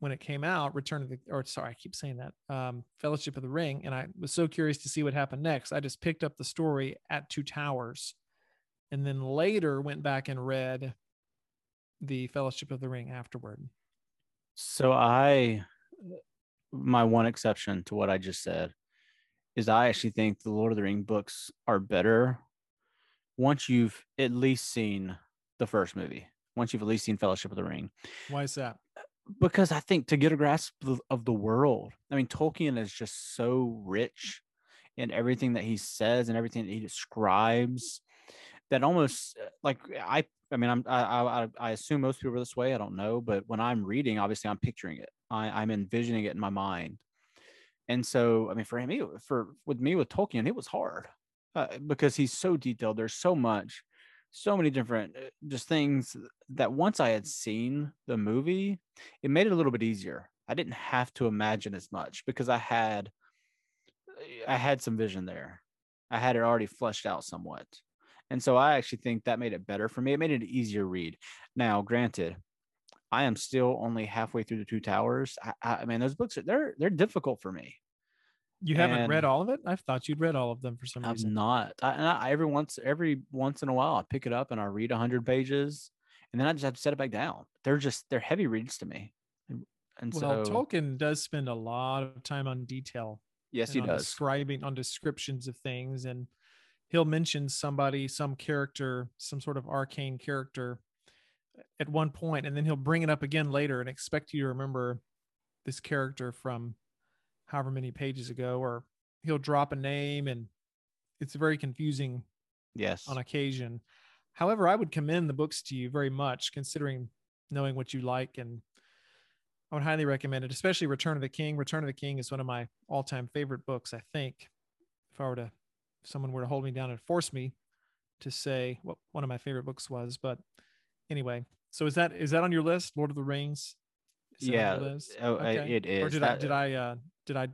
when 0.00 0.12
it 0.12 0.20
came 0.20 0.44
out. 0.44 0.74
Return 0.74 1.02
of 1.02 1.08
the. 1.08 1.18
Or 1.28 1.44
sorry, 1.44 1.70
I 1.70 1.74
keep 1.74 1.94
saying 1.94 2.18
that. 2.18 2.54
Um, 2.54 2.84
Fellowship 2.98 3.36
of 3.36 3.42
the 3.42 3.48
Ring, 3.48 3.82
and 3.84 3.94
I 3.94 4.06
was 4.18 4.32
so 4.32 4.48
curious 4.48 4.78
to 4.78 4.88
see 4.88 5.02
what 5.02 5.14
happened 5.14 5.42
next. 5.42 5.72
I 5.72 5.80
just 5.80 6.00
picked 6.00 6.24
up 6.24 6.36
the 6.36 6.44
story 6.44 6.96
at 7.10 7.28
Two 7.30 7.42
Towers, 7.42 8.14
and 8.90 9.06
then 9.06 9.22
later 9.22 9.80
went 9.80 10.02
back 10.02 10.28
and 10.28 10.44
read 10.44 10.94
the 12.00 12.28
Fellowship 12.28 12.70
of 12.70 12.80
the 12.80 12.88
Ring 12.88 13.10
afterward. 13.10 13.68
So 14.54 14.92
I, 14.92 15.64
my 16.72 17.04
one 17.04 17.26
exception 17.26 17.84
to 17.84 17.94
what 17.94 18.10
I 18.10 18.18
just 18.18 18.42
said 18.42 18.74
is 19.56 19.68
I 19.68 19.88
actually 19.88 20.10
think 20.10 20.42
the 20.42 20.50
Lord 20.50 20.72
of 20.72 20.76
the 20.76 20.82
Ring 20.82 21.02
books 21.02 21.50
are 21.66 21.80
better 21.80 22.38
once 23.36 23.68
you've 23.68 24.04
at 24.18 24.32
least 24.32 24.70
seen 24.70 25.16
the 25.58 25.66
first 25.66 25.96
movie. 25.96 26.26
Once 26.56 26.72
you've 26.72 26.82
at 26.82 26.88
least 26.88 27.04
seen 27.04 27.16
Fellowship 27.16 27.52
of 27.52 27.56
the 27.56 27.64
Ring, 27.64 27.90
Why 28.30 28.42
is 28.42 28.54
that? 28.56 28.78
Because 29.40 29.72
I 29.72 29.80
think 29.80 30.08
to 30.08 30.16
get 30.16 30.32
a 30.32 30.36
grasp 30.36 30.74
of- 31.10 31.24
the 31.24 31.32
world, 31.32 31.92
I 32.10 32.16
mean, 32.16 32.26
Tolkien 32.26 32.78
is 32.78 32.92
just 32.92 33.34
so 33.36 33.82
rich 33.84 34.42
in 34.96 35.10
everything 35.12 35.54
that 35.54 35.64
he 35.64 35.76
says 35.76 36.28
and 36.28 36.36
everything 36.36 36.66
that 36.66 36.72
he 36.72 36.80
describes. 36.80 38.00
that 38.70 38.84
almost 38.84 39.36
uh, 39.42 39.48
like 39.62 39.78
I 40.00 40.24
I 40.52 40.56
mean 40.58 40.70
I'm 40.70 40.84
I 40.86 41.02
I, 41.02 41.48
I 41.60 41.70
assume 41.72 42.02
most 42.02 42.20
people 42.20 42.36
are 42.36 42.40
this 42.40 42.56
way. 42.56 42.74
I 42.74 42.78
don't 42.78 42.96
know, 42.96 43.20
but 43.20 43.44
when 43.48 43.60
I'm 43.60 43.84
reading, 43.84 44.18
obviously 44.18 44.50
I'm 44.50 44.58
picturing 44.58 44.98
it. 44.98 45.10
I, 45.30 45.48
I'm 45.50 45.70
envisioning 45.70 46.24
it 46.24 46.34
in 46.34 46.40
my 46.40 46.50
mind. 46.50 46.98
And 47.88 48.04
so, 48.04 48.50
I 48.50 48.54
mean, 48.54 48.64
for 48.64 48.84
me, 48.86 49.02
for 49.26 49.48
with 49.66 49.80
me 49.80 49.94
with 49.94 50.08
Tolkien, 50.10 50.46
it 50.46 50.54
was 50.54 50.66
hard 50.66 51.08
uh, 51.54 51.78
because 51.86 52.16
he's 52.16 52.32
so 52.32 52.56
detailed. 52.56 52.96
There's 52.96 53.14
so 53.14 53.34
much, 53.34 53.82
so 54.30 54.56
many 54.56 54.70
different 54.70 55.16
uh, 55.16 55.30
just 55.46 55.68
things 55.68 56.16
that 56.50 56.72
once 56.72 57.00
I 57.00 57.10
had 57.10 57.26
seen 57.26 57.92
the 58.06 58.16
movie, 58.16 58.78
it 59.22 59.30
made 59.30 59.46
it 59.46 59.52
a 59.52 59.56
little 59.56 59.72
bit 59.72 59.82
easier. 59.82 60.28
I 60.48 60.54
didn't 60.54 60.74
have 60.74 61.12
to 61.14 61.26
imagine 61.26 61.74
as 61.74 61.90
much 61.92 62.24
because 62.26 62.48
I 62.48 62.58
had 62.58 63.10
I 64.46 64.56
had 64.56 64.80
some 64.80 64.96
vision 64.96 65.26
there. 65.26 65.62
I 66.10 66.18
had 66.18 66.36
it 66.36 66.42
already 66.42 66.66
fleshed 66.66 67.06
out 67.06 67.24
somewhat. 67.24 67.66
And 68.30 68.42
so 68.42 68.56
I 68.56 68.74
actually 68.74 68.98
think 68.98 69.24
that 69.24 69.38
made 69.38 69.52
it 69.52 69.66
better 69.66 69.88
for 69.88 70.00
me. 70.00 70.12
It 70.12 70.18
made 70.18 70.30
it 70.30 70.42
an 70.42 70.48
easier 70.48 70.84
read. 70.84 71.16
Now, 71.56 71.82
granted, 71.82 72.36
I 73.10 73.24
am 73.24 73.36
still 73.36 73.78
only 73.82 74.04
halfway 74.04 74.42
through 74.42 74.58
the 74.58 74.64
two 74.64 74.80
towers. 74.80 75.38
I, 75.42 75.52
I 75.62 75.84
mean, 75.86 76.00
those 76.00 76.14
books 76.14 76.36
are 76.36 76.42
they're 76.42 76.74
they're 76.78 76.90
difficult 76.90 77.40
for 77.40 77.52
me. 77.52 77.76
You 78.62 78.74
haven't 78.74 78.98
And- 78.98 79.08
read 79.10 79.24
all 79.24 79.40
of 79.42 79.48
it? 79.50 79.60
I 79.64 79.76
thought 79.76 80.08
you'd 80.08 80.20
read 80.20 80.34
all 80.34 80.50
of 80.50 80.60
them 80.62 80.76
for 80.76 80.86
some 80.86 81.02
reason. 81.02 81.08
I'm 81.10 81.14
reason. 81.14 81.34
not. 81.34 81.72
I, 81.82 81.92
and 81.92 82.06
I, 82.06 82.30
every 82.30 82.46
once 82.46 82.78
every 82.82 83.22
once 83.30 83.62
in 83.62 83.68
a 83.68 83.74
while, 83.74 83.94
I 83.96 84.02
pick 84.08 84.26
it 84.26 84.32
up 84.32 84.50
and 84.50 84.60
I 84.60 84.64
read 84.64 84.90
hundred 84.90 85.24
pages, 85.24 85.90
and 86.32 86.40
then 86.40 86.48
I 86.48 86.52
just 86.52 86.64
have 86.64 86.74
to 86.74 86.80
set 86.80 86.92
it 86.92 86.96
back 86.96 87.10
down. 87.10 87.44
They're 87.64 87.78
just 87.78 88.04
they're 88.10 88.18
heavy 88.20 88.46
reads 88.46 88.78
to 88.78 88.86
me. 88.86 89.12
And, 90.00 90.12
well, 90.14 90.44
so 90.44 90.52
Tolkien 90.52 90.96
does 90.96 91.22
spend 91.22 91.48
a 91.48 91.54
lot 91.54 92.04
of 92.04 92.22
time 92.22 92.46
on 92.46 92.64
detail. 92.66 93.20
yes, 93.50 93.72
he 93.72 93.80
does. 93.80 94.02
describing 94.02 94.62
on 94.62 94.74
descriptions 94.74 95.48
of 95.48 95.56
things 95.56 96.04
and 96.04 96.28
he'll 96.88 97.04
mention 97.04 97.48
somebody 97.48 98.06
some 98.06 98.36
character 98.36 99.08
some 99.18 99.40
sort 99.40 99.56
of 99.56 99.66
arcane 99.68 100.16
character 100.16 100.78
at 101.80 101.88
one 101.88 102.10
point 102.10 102.46
and 102.46 102.56
then 102.56 102.64
he'll 102.64 102.76
bring 102.76 103.02
it 103.02 103.10
up 103.10 103.24
again 103.24 103.50
later 103.50 103.80
and 103.80 103.88
expect 103.88 104.32
you 104.32 104.42
to 104.42 104.46
remember 104.48 105.00
this 105.66 105.80
character 105.80 106.30
from 106.30 106.76
however 107.48 107.70
many 107.70 107.90
pages 107.90 108.30
ago 108.30 108.58
or 108.60 108.84
he'll 109.24 109.38
drop 109.38 109.72
a 109.72 109.76
name 109.76 110.28
and 110.28 110.46
it's 111.20 111.34
very 111.34 111.58
confusing 111.58 112.22
Yes. 112.74 113.08
on 113.08 113.18
occasion 113.18 113.80
however 114.34 114.68
i 114.68 114.74
would 114.76 114.92
commend 114.92 115.28
the 115.28 115.32
books 115.34 115.62
to 115.62 115.74
you 115.74 115.90
very 115.90 116.10
much 116.10 116.52
considering 116.52 117.08
knowing 117.50 117.74
what 117.74 117.92
you 117.92 118.00
like 118.02 118.38
and 118.38 118.60
i 119.72 119.74
would 119.74 119.82
highly 119.82 120.04
recommend 120.04 120.44
it 120.44 120.52
especially 120.52 120.86
return 120.86 121.16
of 121.16 121.20
the 121.20 121.28
king 121.28 121.56
return 121.56 121.82
of 121.82 121.88
the 121.88 121.92
king 121.92 122.18
is 122.18 122.30
one 122.30 122.38
of 122.40 122.46
my 122.46 122.68
all-time 122.88 123.28
favorite 123.34 123.66
books 123.66 123.92
i 123.92 124.00
think 124.12 124.48
if 125.12 125.20
i 125.20 125.24
were 125.26 125.34
to 125.34 125.50
if 126.02 126.08
someone 126.08 126.30
were 126.30 126.42
to 126.42 126.46
hold 126.46 126.62
me 126.62 126.70
down 126.70 126.90
and 126.90 127.00
force 127.00 127.32
me 127.32 127.52
to 128.20 128.30
say 128.30 128.78
what 128.82 128.96
one 129.12 129.24
of 129.24 129.28
my 129.28 129.38
favorite 129.38 129.64
books 129.64 129.90
was 129.90 130.16
but 130.16 130.38
anyway 131.10 131.44
so 131.70 131.84
is 131.86 131.94
that 131.94 132.12
is 132.12 132.30
that 132.30 132.44
on 132.44 132.52
your 132.52 132.62
list 132.62 132.92
lord 132.96 133.10
of 133.10 133.16
the 133.16 133.22
rings 133.24 133.74
Is 134.40 134.48
yeah. 134.48 134.78
Oh, 135.20 135.32
Okay. 135.36 135.74
it 135.74 135.86
is. 135.86 136.04
or 136.04 136.10
did 136.10 136.22
That- 136.22 136.38
i 136.38 136.40
did 136.40 136.50
i 136.52 136.72
uh 136.74 136.94
did 137.28 137.36
i 137.36 137.46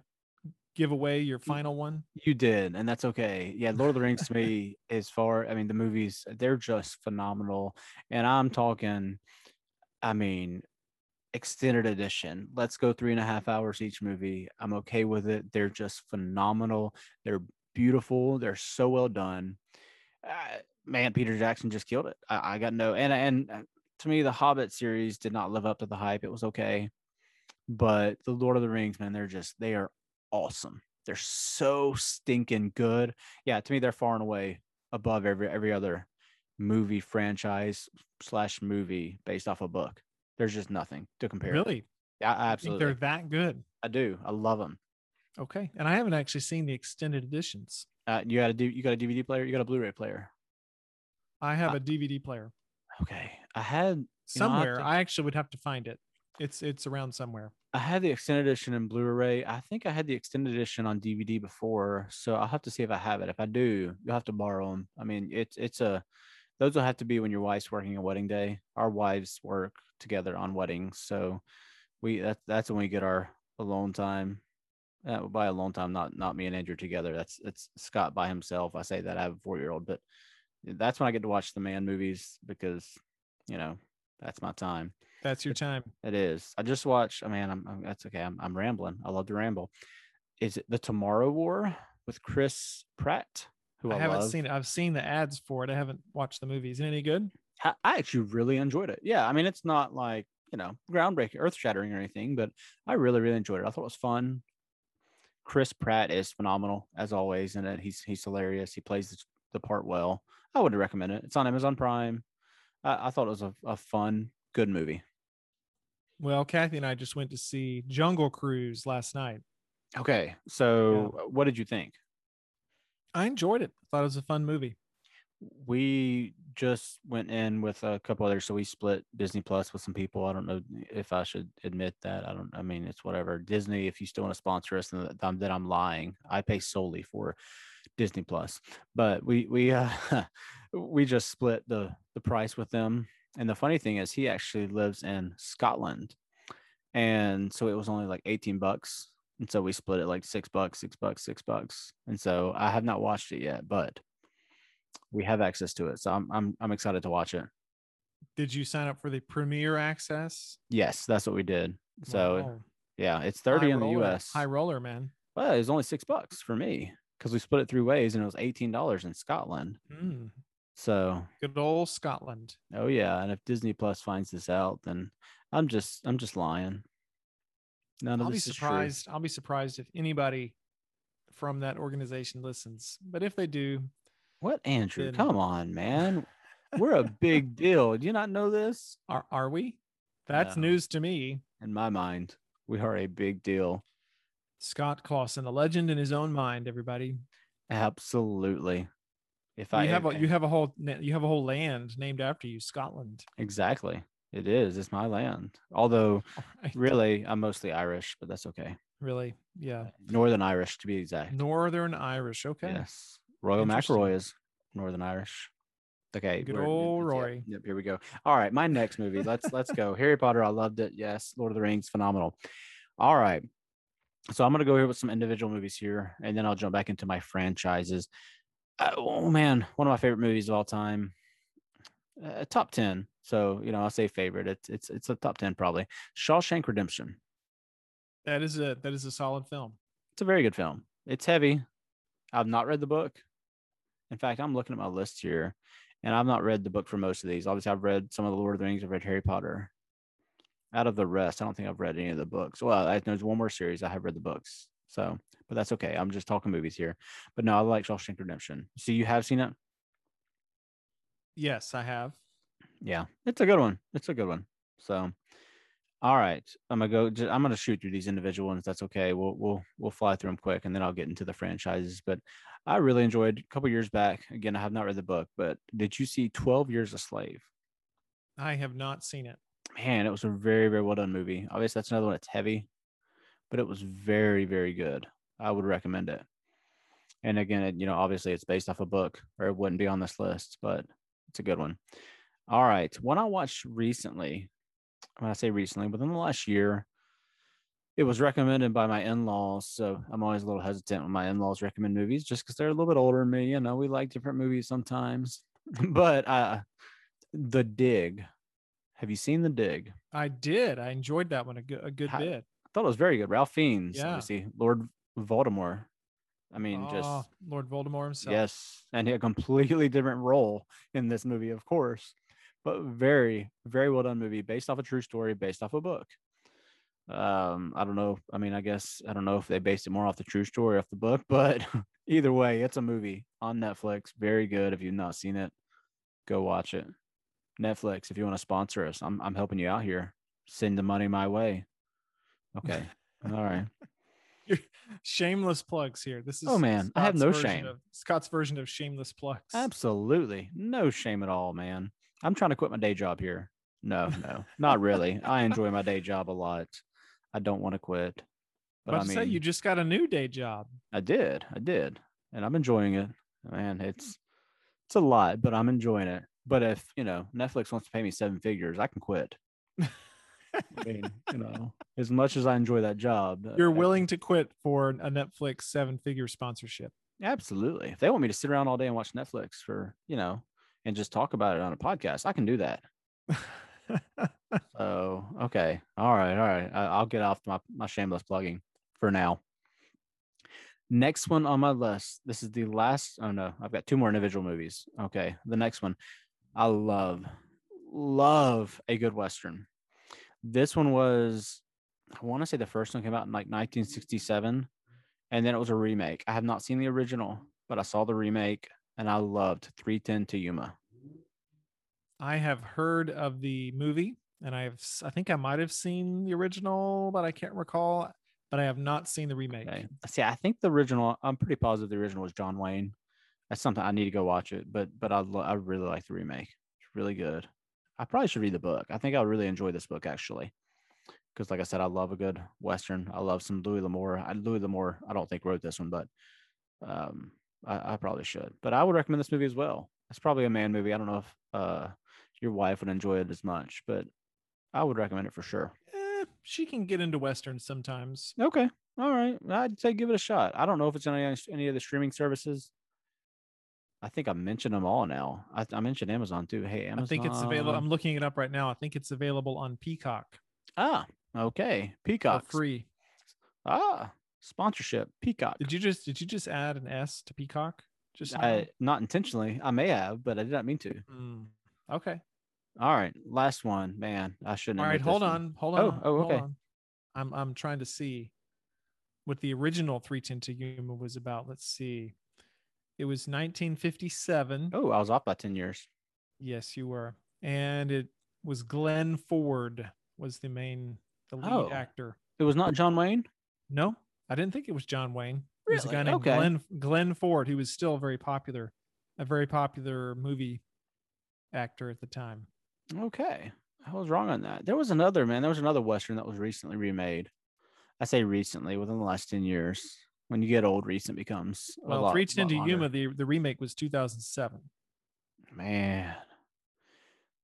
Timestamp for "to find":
55.50-55.86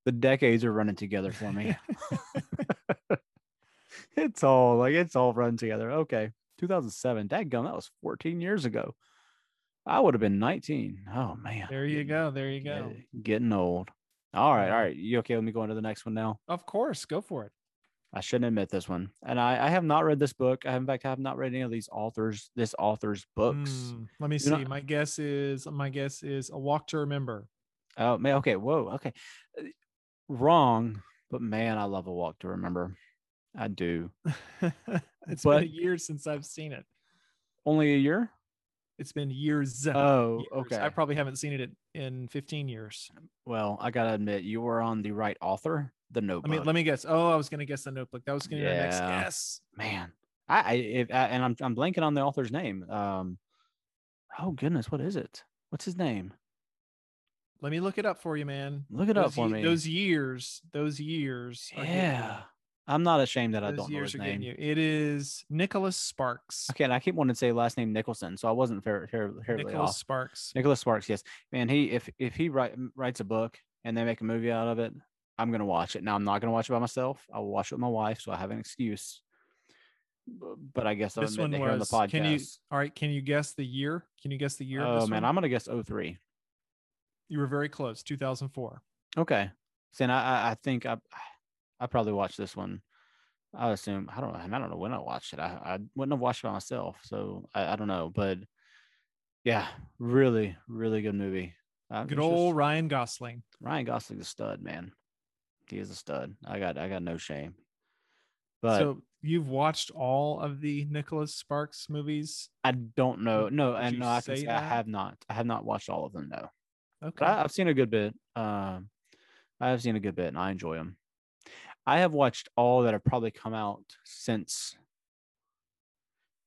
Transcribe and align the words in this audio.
the 0.04 0.12
decades 0.12 0.64
are 0.64 0.72
running 0.72 0.96
together 0.96 1.32
for 1.32 1.52
me. 1.52 1.76
it's 4.16 4.42
all 4.42 4.76
like 4.76 4.94
it's 4.94 5.16
all 5.16 5.32
run 5.32 5.56
together. 5.56 5.90
Okay, 5.92 6.30
2007. 6.58 7.28
Dadgum, 7.28 7.64
that 7.64 7.74
was 7.74 7.90
14 8.02 8.40
years 8.40 8.64
ago. 8.64 8.94
I 9.86 10.00
would 10.00 10.14
have 10.14 10.20
been 10.20 10.38
19. 10.38 11.04
Oh 11.14 11.34
man. 11.36 11.66
there 11.70 11.86
you 11.86 12.04
go. 12.04 12.30
There 12.30 12.50
you 12.50 12.62
go. 12.62 12.92
Getting 13.22 13.52
old. 13.52 13.90
All 14.32 14.54
right. 14.54 14.70
All 14.70 14.78
right. 14.78 14.94
You 14.94 15.18
okay 15.18 15.34
with 15.34 15.44
me 15.44 15.52
going 15.52 15.70
to 15.70 15.74
the 15.74 15.80
next 15.80 16.06
one 16.06 16.14
now? 16.14 16.38
Of 16.46 16.64
course, 16.66 17.04
go 17.04 17.20
for 17.20 17.44
it. 17.44 17.52
I 18.12 18.20
shouldn't 18.20 18.46
admit 18.48 18.70
this 18.70 18.88
one, 18.88 19.10
and 19.24 19.38
I, 19.38 19.66
I 19.66 19.68
have 19.68 19.84
not 19.84 20.04
read 20.04 20.18
this 20.18 20.32
book. 20.32 20.66
I, 20.66 20.72
have, 20.72 20.82
in 20.82 20.86
fact, 20.86 21.04
I 21.04 21.10
have 21.10 21.20
not 21.20 21.36
read 21.36 21.52
any 21.54 21.60
of 21.60 21.70
these 21.70 21.88
authors, 21.92 22.50
this 22.56 22.74
author's 22.78 23.24
books. 23.36 23.92
Hmm, 23.94 24.04
let 24.18 24.30
me 24.30 24.38
Do 24.38 24.44
see. 24.44 24.50
not- 24.50 24.68
my 24.68 24.80
guess 24.80 25.18
is 25.20 25.66
my 25.68 25.88
guess 25.90 26.22
is 26.22 26.50
a 26.50 26.58
walk 26.58 26.88
to 26.88 26.98
remember. 26.98 27.46
Oh 27.96 28.18
man, 28.18 28.36
okay, 28.36 28.56
whoa, 28.56 28.90
okay, 28.94 29.12
Uh, 29.58 29.64
wrong, 30.28 31.02
but 31.30 31.40
man, 31.40 31.78
I 31.78 31.84
love 31.84 32.06
a 32.08 32.12
walk 32.12 32.38
to 32.40 32.48
remember. 32.48 32.96
I 33.56 33.68
do. 33.68 34.10
it's 35.28 35.44
been 35.44 35.62
a 35.62 35.62
year 35.62 35.98
since 35.98 36.26
I've 36.26 36.44
seen 36.44 36.72
it. 36.72 36.84
Only 37.66 37.94
a 37.94 37.98
year? 37.98 38.30
It's 38.98 39.12
been 39.12 39.30
years. 39.30 39.86
Oh, 39.86 40.38
years. 40.38 40.46
okay. 40.66 40.78
I 40.80 40.88
probably 40.88 41.14
haven't 41.14 41.36
seen 41.36 41.52
it 41.52 41.70
in 41.94 42.28
15 42.28 42.68
years. 42.68 43.10
Well, 43.46 43.78
I 43.80 43.90
gotta 43.90 44.12
admit, 44.14 44.42
you 44.44 44.60
were 44.60 44.80
on 44.80 45.02
the 45.02 45.12
right 45.12 45.36
author. 45.40 45.92
The 46.12 46.20
Notebook. 46.20 46.50
me 46.50 46.58
let 46.58 46.74
me 46.74 46.82
guess. 46.82 47.04
Oh, 47.08 47.30
I 47.30 47.36
was 47.36 47.48
gonna 47.48 47.64
guess 47.64 47.84
the 47.84 47.92
Notebook. 47.92 48.24
That 48.24 48.32
was 48.32 48.46
gonna 48.46 48.62
be 48.62 48.68
my 48.68 48.74
next 48.74 48.98
guess. 49.00 49.60
man. 49.76 50.12
I, 50.48 50.60
I 50.60 50.72
if 50.74 51.10
I, 51.12 51.26
and 51.26 51.44
I'm 51.44 51.56
I'm 51.60 51.76
blanking 51.76 52.02
on 52.02 52.14
the 52.14 52.22
author's 52.22 52.50
name. 52.50 52.84
Um, 52.90 53.38
oh 54.38 54.50
goodness, 54.50 54.90
what 54.90 55.00
is 55.00 55.16
it? 55.16 55.44
What's 55.70 55.84
his 55.84 55.96
name? 55.96 56.32
Let 57.62 57.70
me 57.70 57.80
look 57.80 57.98
it 57.98 58.06
up 58.06 58.22
for 58.22 58.36
you, 58.36 58.46
man. 58.46 58.86
Look 58.90 59.08
it 59.08 59.16
up 59.18 59.26
Those 59.26 59.34
for 59.34 59.46
ye- 59.46 59.52
me. 59.52 59.62
Those 59.62 59.86
years, 59.86 60.62
those 60.72 60.98
years. 60.98 61.70
are 61.76 61.84
getting 61.84 61.94
you. 61.94 62.00
Yeah, 62.00 62.40
I'm 62.88 63.02
not 63.02 63.20
ashamed 63.20 63.54
that 63.54 63.62
I 63.62 63.70
don't 63.72 63.88
know 63.90 64.00
his 64.00 64.14
name. 64.14 64.40
you. 64.40 64.54
It 64.58 64.78
is 64.78 65.44
Nicholas 65.50 65.96
Sparks. 65.96 66.68
Okay, 66.72 66.84
and 66.84 66.92
I 66.92 66.98
keep 67.00 67.14
wanting 67.14 67.34
to 67.34 67.38
say 67.38 67.52
last 67.52 67.76
name 67.76 67.92
Nicholson, 67.92 68.36
so 68.36 68.48
I 68.48 68.52
wasn't 68.52 68.82
fair, 68.82 69.06
fair, 69.10 69.30
fairly 69.46 69.64
Nicholas 69.64 69.90
off. 69.90 69.96
Sparks. 69.96 70.52
Nicholas 70.56 70.80
Sparks, 70.80 71.08
yes, 71.08 71.22
man. 71.52 71.68
He 71.68 71.90
if 71.90 72.08
if 72.18 72.34
he 72.34 72.48
write, 72.48 72.74
writes 72.96 73.20
a 73.20 73.24
book 73.24 73.58
and 73.84 73.96
they 73.96 74.04
make 74.04 74.22
a 74.22 74.24
movie 74.24 74.50
out 74.50 74.66
of 74.68 74.78
it, 74.78 74.92
I'm 75.40 75.50
gonna 75.50 75.64
watch 75.66 75.96
it. 75.96 76.04
Now 76.04 76.14
I'm 76.14 76.24
not 76.24 76.40
gonna 76.40 76.52
watch 76.52 76.68
it 76.68 76.72
by 76.72 76.78
myself. 76.78 77.24
I'll 77.32 77.46
watch 77.46 77.72
it 77.72 77.74
with 77.76 77.80
my 77.80 77.88
wife, 77.88 78.20
so 78.20 78.32
I 78.32 78.36
have 78.36 78.50
an 78.50 78.58
excuse. 78.58 79.22
But 80.74 80.86
I 80.86 80.94
guess 80.94 81.16
I'll 81.16 81.22
This 81.24 81.36
one 81.36 81.50
to 81.50 81.56
on 81.60 81.72
the 81.72 81.78
was. 81.78 81.90
podcast. 81.90 82.10
Can 82.10 82.24
you? 82.24 82.38
All 82.70 82.78
right. 82.78 82.94
Can 82.94 83.10
you 83.10 83.20
guess 83.22 83.52
the 83.54 83.64
year? 83.64 84.04
Can 84.22 84.30
you 84.30 84.38
guess 84.38 84.56
the 84.56 84.64
year? 84.64 84.82
of 84.82 85.02
oh 85.02 85.06
man, 85.06 85.22
one? 85.22 85.24
I'm 85.24 85.34
gonna 85.34 85.48
guess 85.48 85.66
03. 85.66 86.18
You 87.28 87.38
were 87.38 87.46
very 87.46 87.68
close. 87.68 88.02
2004. 88.02 88.82
Okay. 89.18 89.50
See, 89.92 90.04
and 90.04 90.12
I, 90.12 90.22
I- 90.22 90.50
I 90.50 90.54
think 90.62 90.86
I, 90.86 90.98
I 91.80 91.86
probably 91.86 92.12
watched 92.12 92.36
this 92.36 92.54
one. 92.56 92.82
I 93.52 93.70
assume 93.70 94.08
I 94.14 94.20
don't 94.20 94.32
know. 94.32 94.38
I 94.38 94.58
don't 94.58 94.70
know 94.70 94.76
when 94.76 94.92
I 94.92 94.98
watched 94.98 95.32
it. 95.32 95.40
I, 95.40 95.46
I 95.64 95.78
wouldn't 95.96 96.12
have 96.12 96.20
watched 96.20 96.44
it 96.44 96.46
by 96.46 96.52
myself, 96.52 96.98
so 97.02 97.48
I, 97.54 97.72
I 97.72 97.76
don't 97.76 97.88
know. 97.88 98.12
But 98.14 98.38
yeah, 99.42 99.66
really, 99.98 100.56
really 100.68 101.02
good 101.02 101.14
movie. 101.16 101.54
Uh, 101.90 102.04
Good 102.04 102.20
old 102.20 102.54
Ryan 102.54 102.86
Gosling. 102.86 103.42
Ryan 103.60 103.84
Gosling's 103.86 104.22
a 104.22 104.24
stud, 104.24 104.62
man. 104.62 104.92
He 105.70 105.78
is 105.78 105.90
a 105.90 105.94
stud. 105.94 106.34
I 106.44 106.58
got, 106.58 106.76
I 106.76 106.88
got 106.88 107.02
no 107.02 107.16
shame. 107.16 107.54
But 108.62 108.78
so 108.78 109.02
you've 109.22 109.48
watched 109.48 109.90
all 109.90 110.40
of 110.40 110.60
the 110.60 110.86
Nicholas 110.90 111.34
Sparks 111.34 111.88
movies? 111.88 112.48
I 112.64 112.72
don't 112.72 113.22
know. 113.22 113.48
No, 113.48 113.72
Would 113.72 113.82
and 113.82 113.98
no, 114.00 114.08
I 114.08 114.20
can 114.20 114.36
say 114.36 114.44
say 114.44 114.48
I 114.48 114.60
have 114.60 114.86
not. 114.86 115.16
I 115.28 115.34
have 115.34 115.46
not 115.46 115.64
watched 115.64 115.88
all 115.88 116.04
of 116.04 116.12
them. 116.12 116.28
No. 116.30 116.48
Okay. 117.02 117.16
But 117.18 117.28
I, 117.28 117.42
I've 117.42 117.52
seen 117.52 117.68
a 117.68 117.74
good 117.74 117.90
bit. 117.90 118.14
Um, 118.36 118.88
I 119.60 119.70
have 119.70 119.82
seen 119.82 119.96
a 119.96 120.00
good 120.00 120.16
bit, 120.16 120.28
and 120.28 120.38
I 120.38 120.50
enjoy 120.50 120.76
them. 120.76 120.96
I 121.86 121.98
have 122.00 122.12
watched 122.12 122.48
all 122.56 122.82
that 122.82 122.92
have 122.92 123.04
probably 123.04 123.30
come 123.30 123.54
out 123.54 123.84
since 124.04 124.76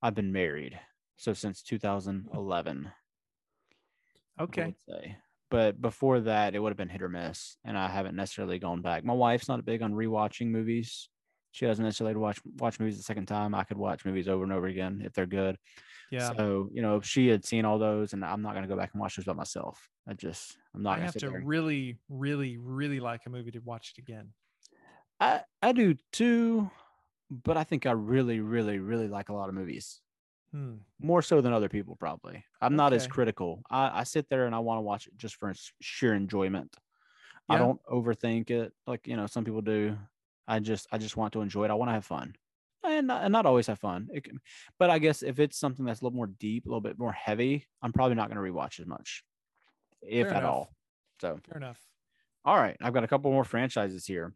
I've 0.01 0.15
been 0.15 0.31
married. 0.31 0.79
So 1.17 1.33
since 1.33 1.61
2011, 1.63 2.91
I 4.37 4.43
okay. 4.43 4.75
But 5.53 5.79
before 5.79 6.19
that, 6.21 6.55
it 6.55 6.59
would 6.59 6.71
have 6.71 6.77
been 6.77 6.89
hit 6.89 7.03
or 7.03 7.09
miss, 7.09 7.57
and 7.63 7.77
I 7.77 7.87
haven't 7.87 8.15
necessarily 8.15 8.57
gone 8.57 8.81
back. 8.81 9.05
My 9.05 9.13
wife's 9.13 9.47
not 9.47 9.63
big 9.63 9.83
on 9.83 9.93
rewatching 9.93 10.47
movies. 10.47 11.09
She 11.51 11.67
doesn't 11.67 11.85
necessarily 11.85 12.15
watch 12.15 12.39
watch 12.55 12.79
movies 12.79 12.97
the 12.97 13.03
second 13.03 13.27
time. 13.27 13.53
I 13.53 13.63
could 13.63 13.77
watch 13.77 14.03
movies 14.03 14.27
over 14.27 14.43
and 14.43 14.51
over 14.51 14.65
again 14.65 15.03
if 15.05 15.13
they're 15.13 15.27
good. 15.27 15.57
Yeah. 16.09 16.33
So 16.35 16.69
you 16.73 16.81
know, 16.81 16.95
if 16.95 17.05
she 17.05 17.27
had 17.27 17.45
seen 17.45 17.65
all 17.65 17.77
those, 17.77 18.13
and 18.13 18.25
I'm 18.25 18.41
not 18.41 18.53
going 18.53 18.63
to 18.63 18.67
go 18.67 18.75
back 18.75 18.89
and 18.93 18.99
watch 18.99 19.15
those 19.15 19.25
by 19.25 19.33
myself. 19.33 19.79
I 20.09 20.15
just, 20.15 20.57
I'm 20.73 20.81
not 20.81 20.93
I 20.93 21.01
going 21.01 21.11
to 21.11 21.25
have 21.27 21.33
to 21.33 21.45
really, 21.45 21.99
really, 22.09 22.57
really 22.57 22.99
like 22.99 23.21
a 23.27 23.29
movie 23.29 23.51
to 23.51 23.59
watch 23.59 23.93
it 23.95 24.01
again. 24.01 24.29
I 25.19 25.41
I 25.61 25.71
do 25.73 25.93
too, 26.11 26.71
but 27.29 27.57
I 27.57 27.63
think 27.63 27.85
I 27.85 27.91
really, 27.91 28.39
really, 28.39 28.79
really 28.79 29.07
like 29.07 29.29
a 29.29 29.33
lot 29.33 29.49
of 29.49 29.53
movies 29.53 30.01
Hmm. 30.53 30.75
more 31.01 31.23
so 31.23 31.41
than 31.41 31.51
other 31.51 31.67
people. 31.67 31.95
Probably, 31.95 32.45
I'm 32.61 32.75
not 32.75 32.93
as 32.93 33.07
critical. 33.07 33.63
I, 33.71 34.01
I 34.01 34.03
sit 34.03 34.29
there 34.29 34.45
and 34.45 34.53
I 34.53 34.59
want 34.59 34.77
to 34.77 34.81
watch 34.83 35.07
it 35.07 35.17
just 35.17 35.35
for 35.35 35.51
sheer 35.81 36.13
enjoyment. 36.13 36.75
I 37.49 37.57
don't 37.57 37.81
overthink 37.85 38.51
it 38.51 38.71
like 38.87 39.07
you 39.07 39.17
know 39.17 39.25
some 39.27 39.43
people 39.45 39.61
do. 39.61 39.97
I 40.47 40.59
just 40.59 40.87
I 40.91 40.97
just 40.99 41.17
want 41.17 41.33
to 41.33 41.41
enjoy 41.41 41.65
it. 41.65 41.71
I 41.71 41.73
want 41.73 41.89
to 41.89 41.93
have 41.93 42.05
fun, 42.05 42.35
and 42.83 43.07
not, 43.07 43.23
and 43.23 43.31
not 43.31 43.45
always 43.47 43.65
have 43.67 43.79
fun. 43.79 44.09
It 44.13 44.23
can, 44.25 44.39
but 44.77 44.89
I 44.91 44.99
guess 44.99 45.23
if 45.23 45.39
it's 45.39 45.57
something 45.57 45.85
that's 45.85 46.01
a 46.01 46.03
little 46.05 46.15
more 46.15 46.27
deep, 46.27 46.65
a 46.65 46.69
little 46.69 46.81
bit 46.81 46.99
more 46.99 47.11
heavy, 47.11 47.65
I'm 47.81 47.91
probably 47.91 48.15
not 48.15 48.31
going 48.31 48.43
to 48.43 48.51
rewatch 48.51 48.79
as 48.79 48.85
much, 48.85 49.23
if 50.03 50.27
Fair 50.27 50.37
at 50.37 50.43
enough. 50.43 50.51
all. 50.51 50.69
So 51.19 51.39
Fair 51.49 51.57
enough. 51.57 51.79
all 52.45 52.57
right, 52.57 52.77
I've 52.79 52.93
got 52.93 53.03
a 53.03 53.07
couple 53.07 53.31
more 53.31 53.43
franchises 53.43 54.05
here. 54.05 54.33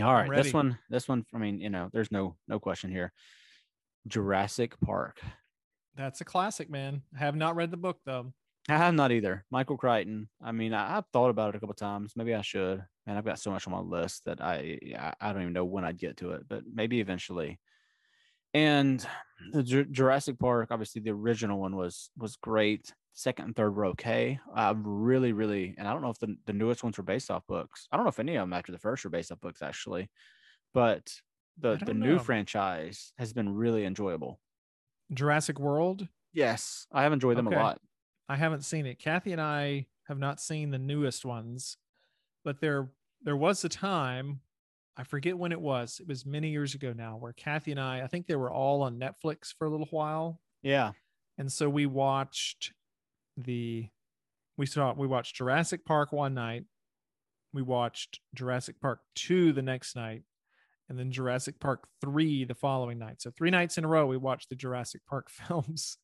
All 0.00 0.12
right, 0.12 0.30
this 0.30 0.52
one, 0.52 0.78
this 0.88 1.08
one. 1.08 1.24
I 1.34 1.38
mean, 1.38 1.60
you 1.60 1.70
know, 1.70 1.88
there's 1.92 2.10
no 2.10 2.36
no 2.48 2.58
question 2.58 2.90
here. 2.90 3.12
Jurassic 4.06 4.78
Park. 4.80 5.20
That's 5.96 6.20
a 6.20 6.24
classic, 6.24 6.70
man. 6.70 7.02
I 7.14 7.18
have 7.18 7.36
not 7.36 7.56
read 7.56 7.70
the 7.70 7.76
book 7.76 7.98
though. 8.04 8.32
I 8.68 8.76
have 8.76 8.94
not 8.94 9.12
either. 9.12 9.44
Michael 9.50 9.76
Crichton. 9.76 10.28
I 10.42 10.52
mean, 10.52 10.72
I, 10.72 10.98
I've 10.98 11.06
thought 11.12 11.30
about 11.30 11.50
it 11.50 11.56
a 11.56 11.60
couple 11.60 11.74
times. 11.74 12.12
Maybe 12.14 12.34
I 12.34 12.42
should. 12.42 12.84
And 13.06 13.18
I've 13.18 13.24
got 13.24 13.38
so 13.38 13.50
much 13.50 13.66
on 13.66 13.72
my 13.72 13.80
list 13.80 14.24
that 14.26 14.40
I 14.40 14.78
I, 14.98 15.14
I 15.20 15.32
don't 15.32 15.42
even 15.42 15.52
know 15.52 15.64
when 15.64 15.84
I'd 15.84 15.98
get 15.98 16.18
to 16.18 16.32
it, 16.32 16.42
but 16.48 16.62
maybe 16.72 17.00
eventually. 17.00 17.58
And 18.52 19.04
the 19.52 19.62
Ju- 19.62 19.84
Jurassic 19.84 20.38
Park, 20.38 20.68
obviously 20.70 21.02
the 21.02 21.10
original 21.10 21.60
one 21.60 21.76
was 21.76 22.10
was 22.16 22.36
great. 22.36 22.92
Second 23.12 23.46
and 23.46 23.56
third 23.56 23.74
were 23.74 23.86
okay. 23.86 24.38
I 24.54 24.72
really, 24.76 25.32
really, 25.32 25.74
and 25.76 25.86
I 25.86 25.92
don't 25.92 26.02
know 26.02 26.10
if 26.10 26.18
the, 26.20 26.36
the 26.46 26.52
newest 26.52 26.84
ones 26.84 26.96
were 26.96 27.04
based 27.04 27.30
off 27.30 27.46
books. 27.46 27.88
I 27.90 27.96
don't 27.96 28.04
know 28.04 28.10
if 28.10 28.20
any 28.20 28.36
of 28.36 28.42
them 28.42 28.52
after 28.52 28.72
the 28.72 28.78
first 28.78 29.04
were 29.04 29.10
based 29.10 29.32
off 29.32 29.40
books 29.40 29.62
actually, 29.62 30.08
but 30.72 31.12
the 31.60 31.76
the 31.76 31.84
don't 31.86 32.00
new 32.00 32.18
franchise 32.18 33.12
has 33.18 33.32
been 33.32 33.54
really 33.54 33.84
enjoyable. 33.84 34.40
Jurassic 35.12 35.58
World. 35.58 36.08
Yes, 36.32 36.86
I 36.92 37.02
have 37.02 37.12
enjoyed 37.12 37.36
them 37.36 37.48
Okay. 37.48 37.56
a 37.56 37.60
lot. 37.62 37.80
I 38.28 38.36
haven't 38.36 38.64
seen 38.64 38.86
it. 38.86 38.98
Kathy 39.00 39.32
and 39.32 39.40
I 39.40 39.86
have 40.06 40.18
not 40.18 40.40
seen 40.40 40.70
the 40.70 40.78
newest 40.78 41.24
ones, 41.24 41.76
but 42.44 42.60
there 42.60 42.90
there 43.22 43.36
was 43.36 43.64
a 43.64 43.68
time, 43.68 44.40
I 44.96 45.02
forget 45.04 45.36
when 45.36 45.52
it 45.52 45.60
was. 45.60 45.98
It 46.00 46.06
was 46.08 46.24
many 46.24 46.50
years 46.50 46.74
ago 46.74 46.92
now, 46.92 47.16
where 47.16 47.32
Kathy 47.32 47.70
and 47.72 47.80
I, 47.80 48.02
I 48.02 48.06
think 48.06 48.26
they 48.26 48.36
were 48.36 48.52
all 48.52 48.82
on 48.82 48.98
Netflix 48.98 49.52
for 49.56 49.66
a 49.66 49.70
little 49.70 49.88
while, 49.90 50.40
Yeah, 50.62 50.92
and 51.38 51.50
so 51.52 51.68
we 51.68 51.86
watched 51.86 52.72
the 53.36 53.88
we 54.56 54.66
saw 54.66 54.92
we 54.94 55.06
watched 55.08 55.36
Jurassic 55.36 55.84
Park 55.84 56.12
one 56.12 56.34
night, 56.34 56.64
we 57.52 57.62
watched 57.62 58.20
Jurassic 58.34 58.80
Park 58.80 59.00
two 59.16 59.52
the 59.52 59.62
next 59.62 59.96
night, 59.96 60.22
and 60.90 60.98
then 60.98 61.10
Jurassic 61.10 61.58
Park 61.60 61.86
three 62.02 62.44
the 62.44 62.54
following 62.54 62.98
night. 62.98 63.22
So 63.22 63.30
three 63.30 63.50
nights 63.50 63.78
in 63.78 63.84
a 63.84 63.88
row, 63.88 64.06
we 64.06 64.16
watched 64.18 64.50
the 64.50 64.56
Jurassic 64.56 65.00
Park 65.08 65.30
films 65.48 65.96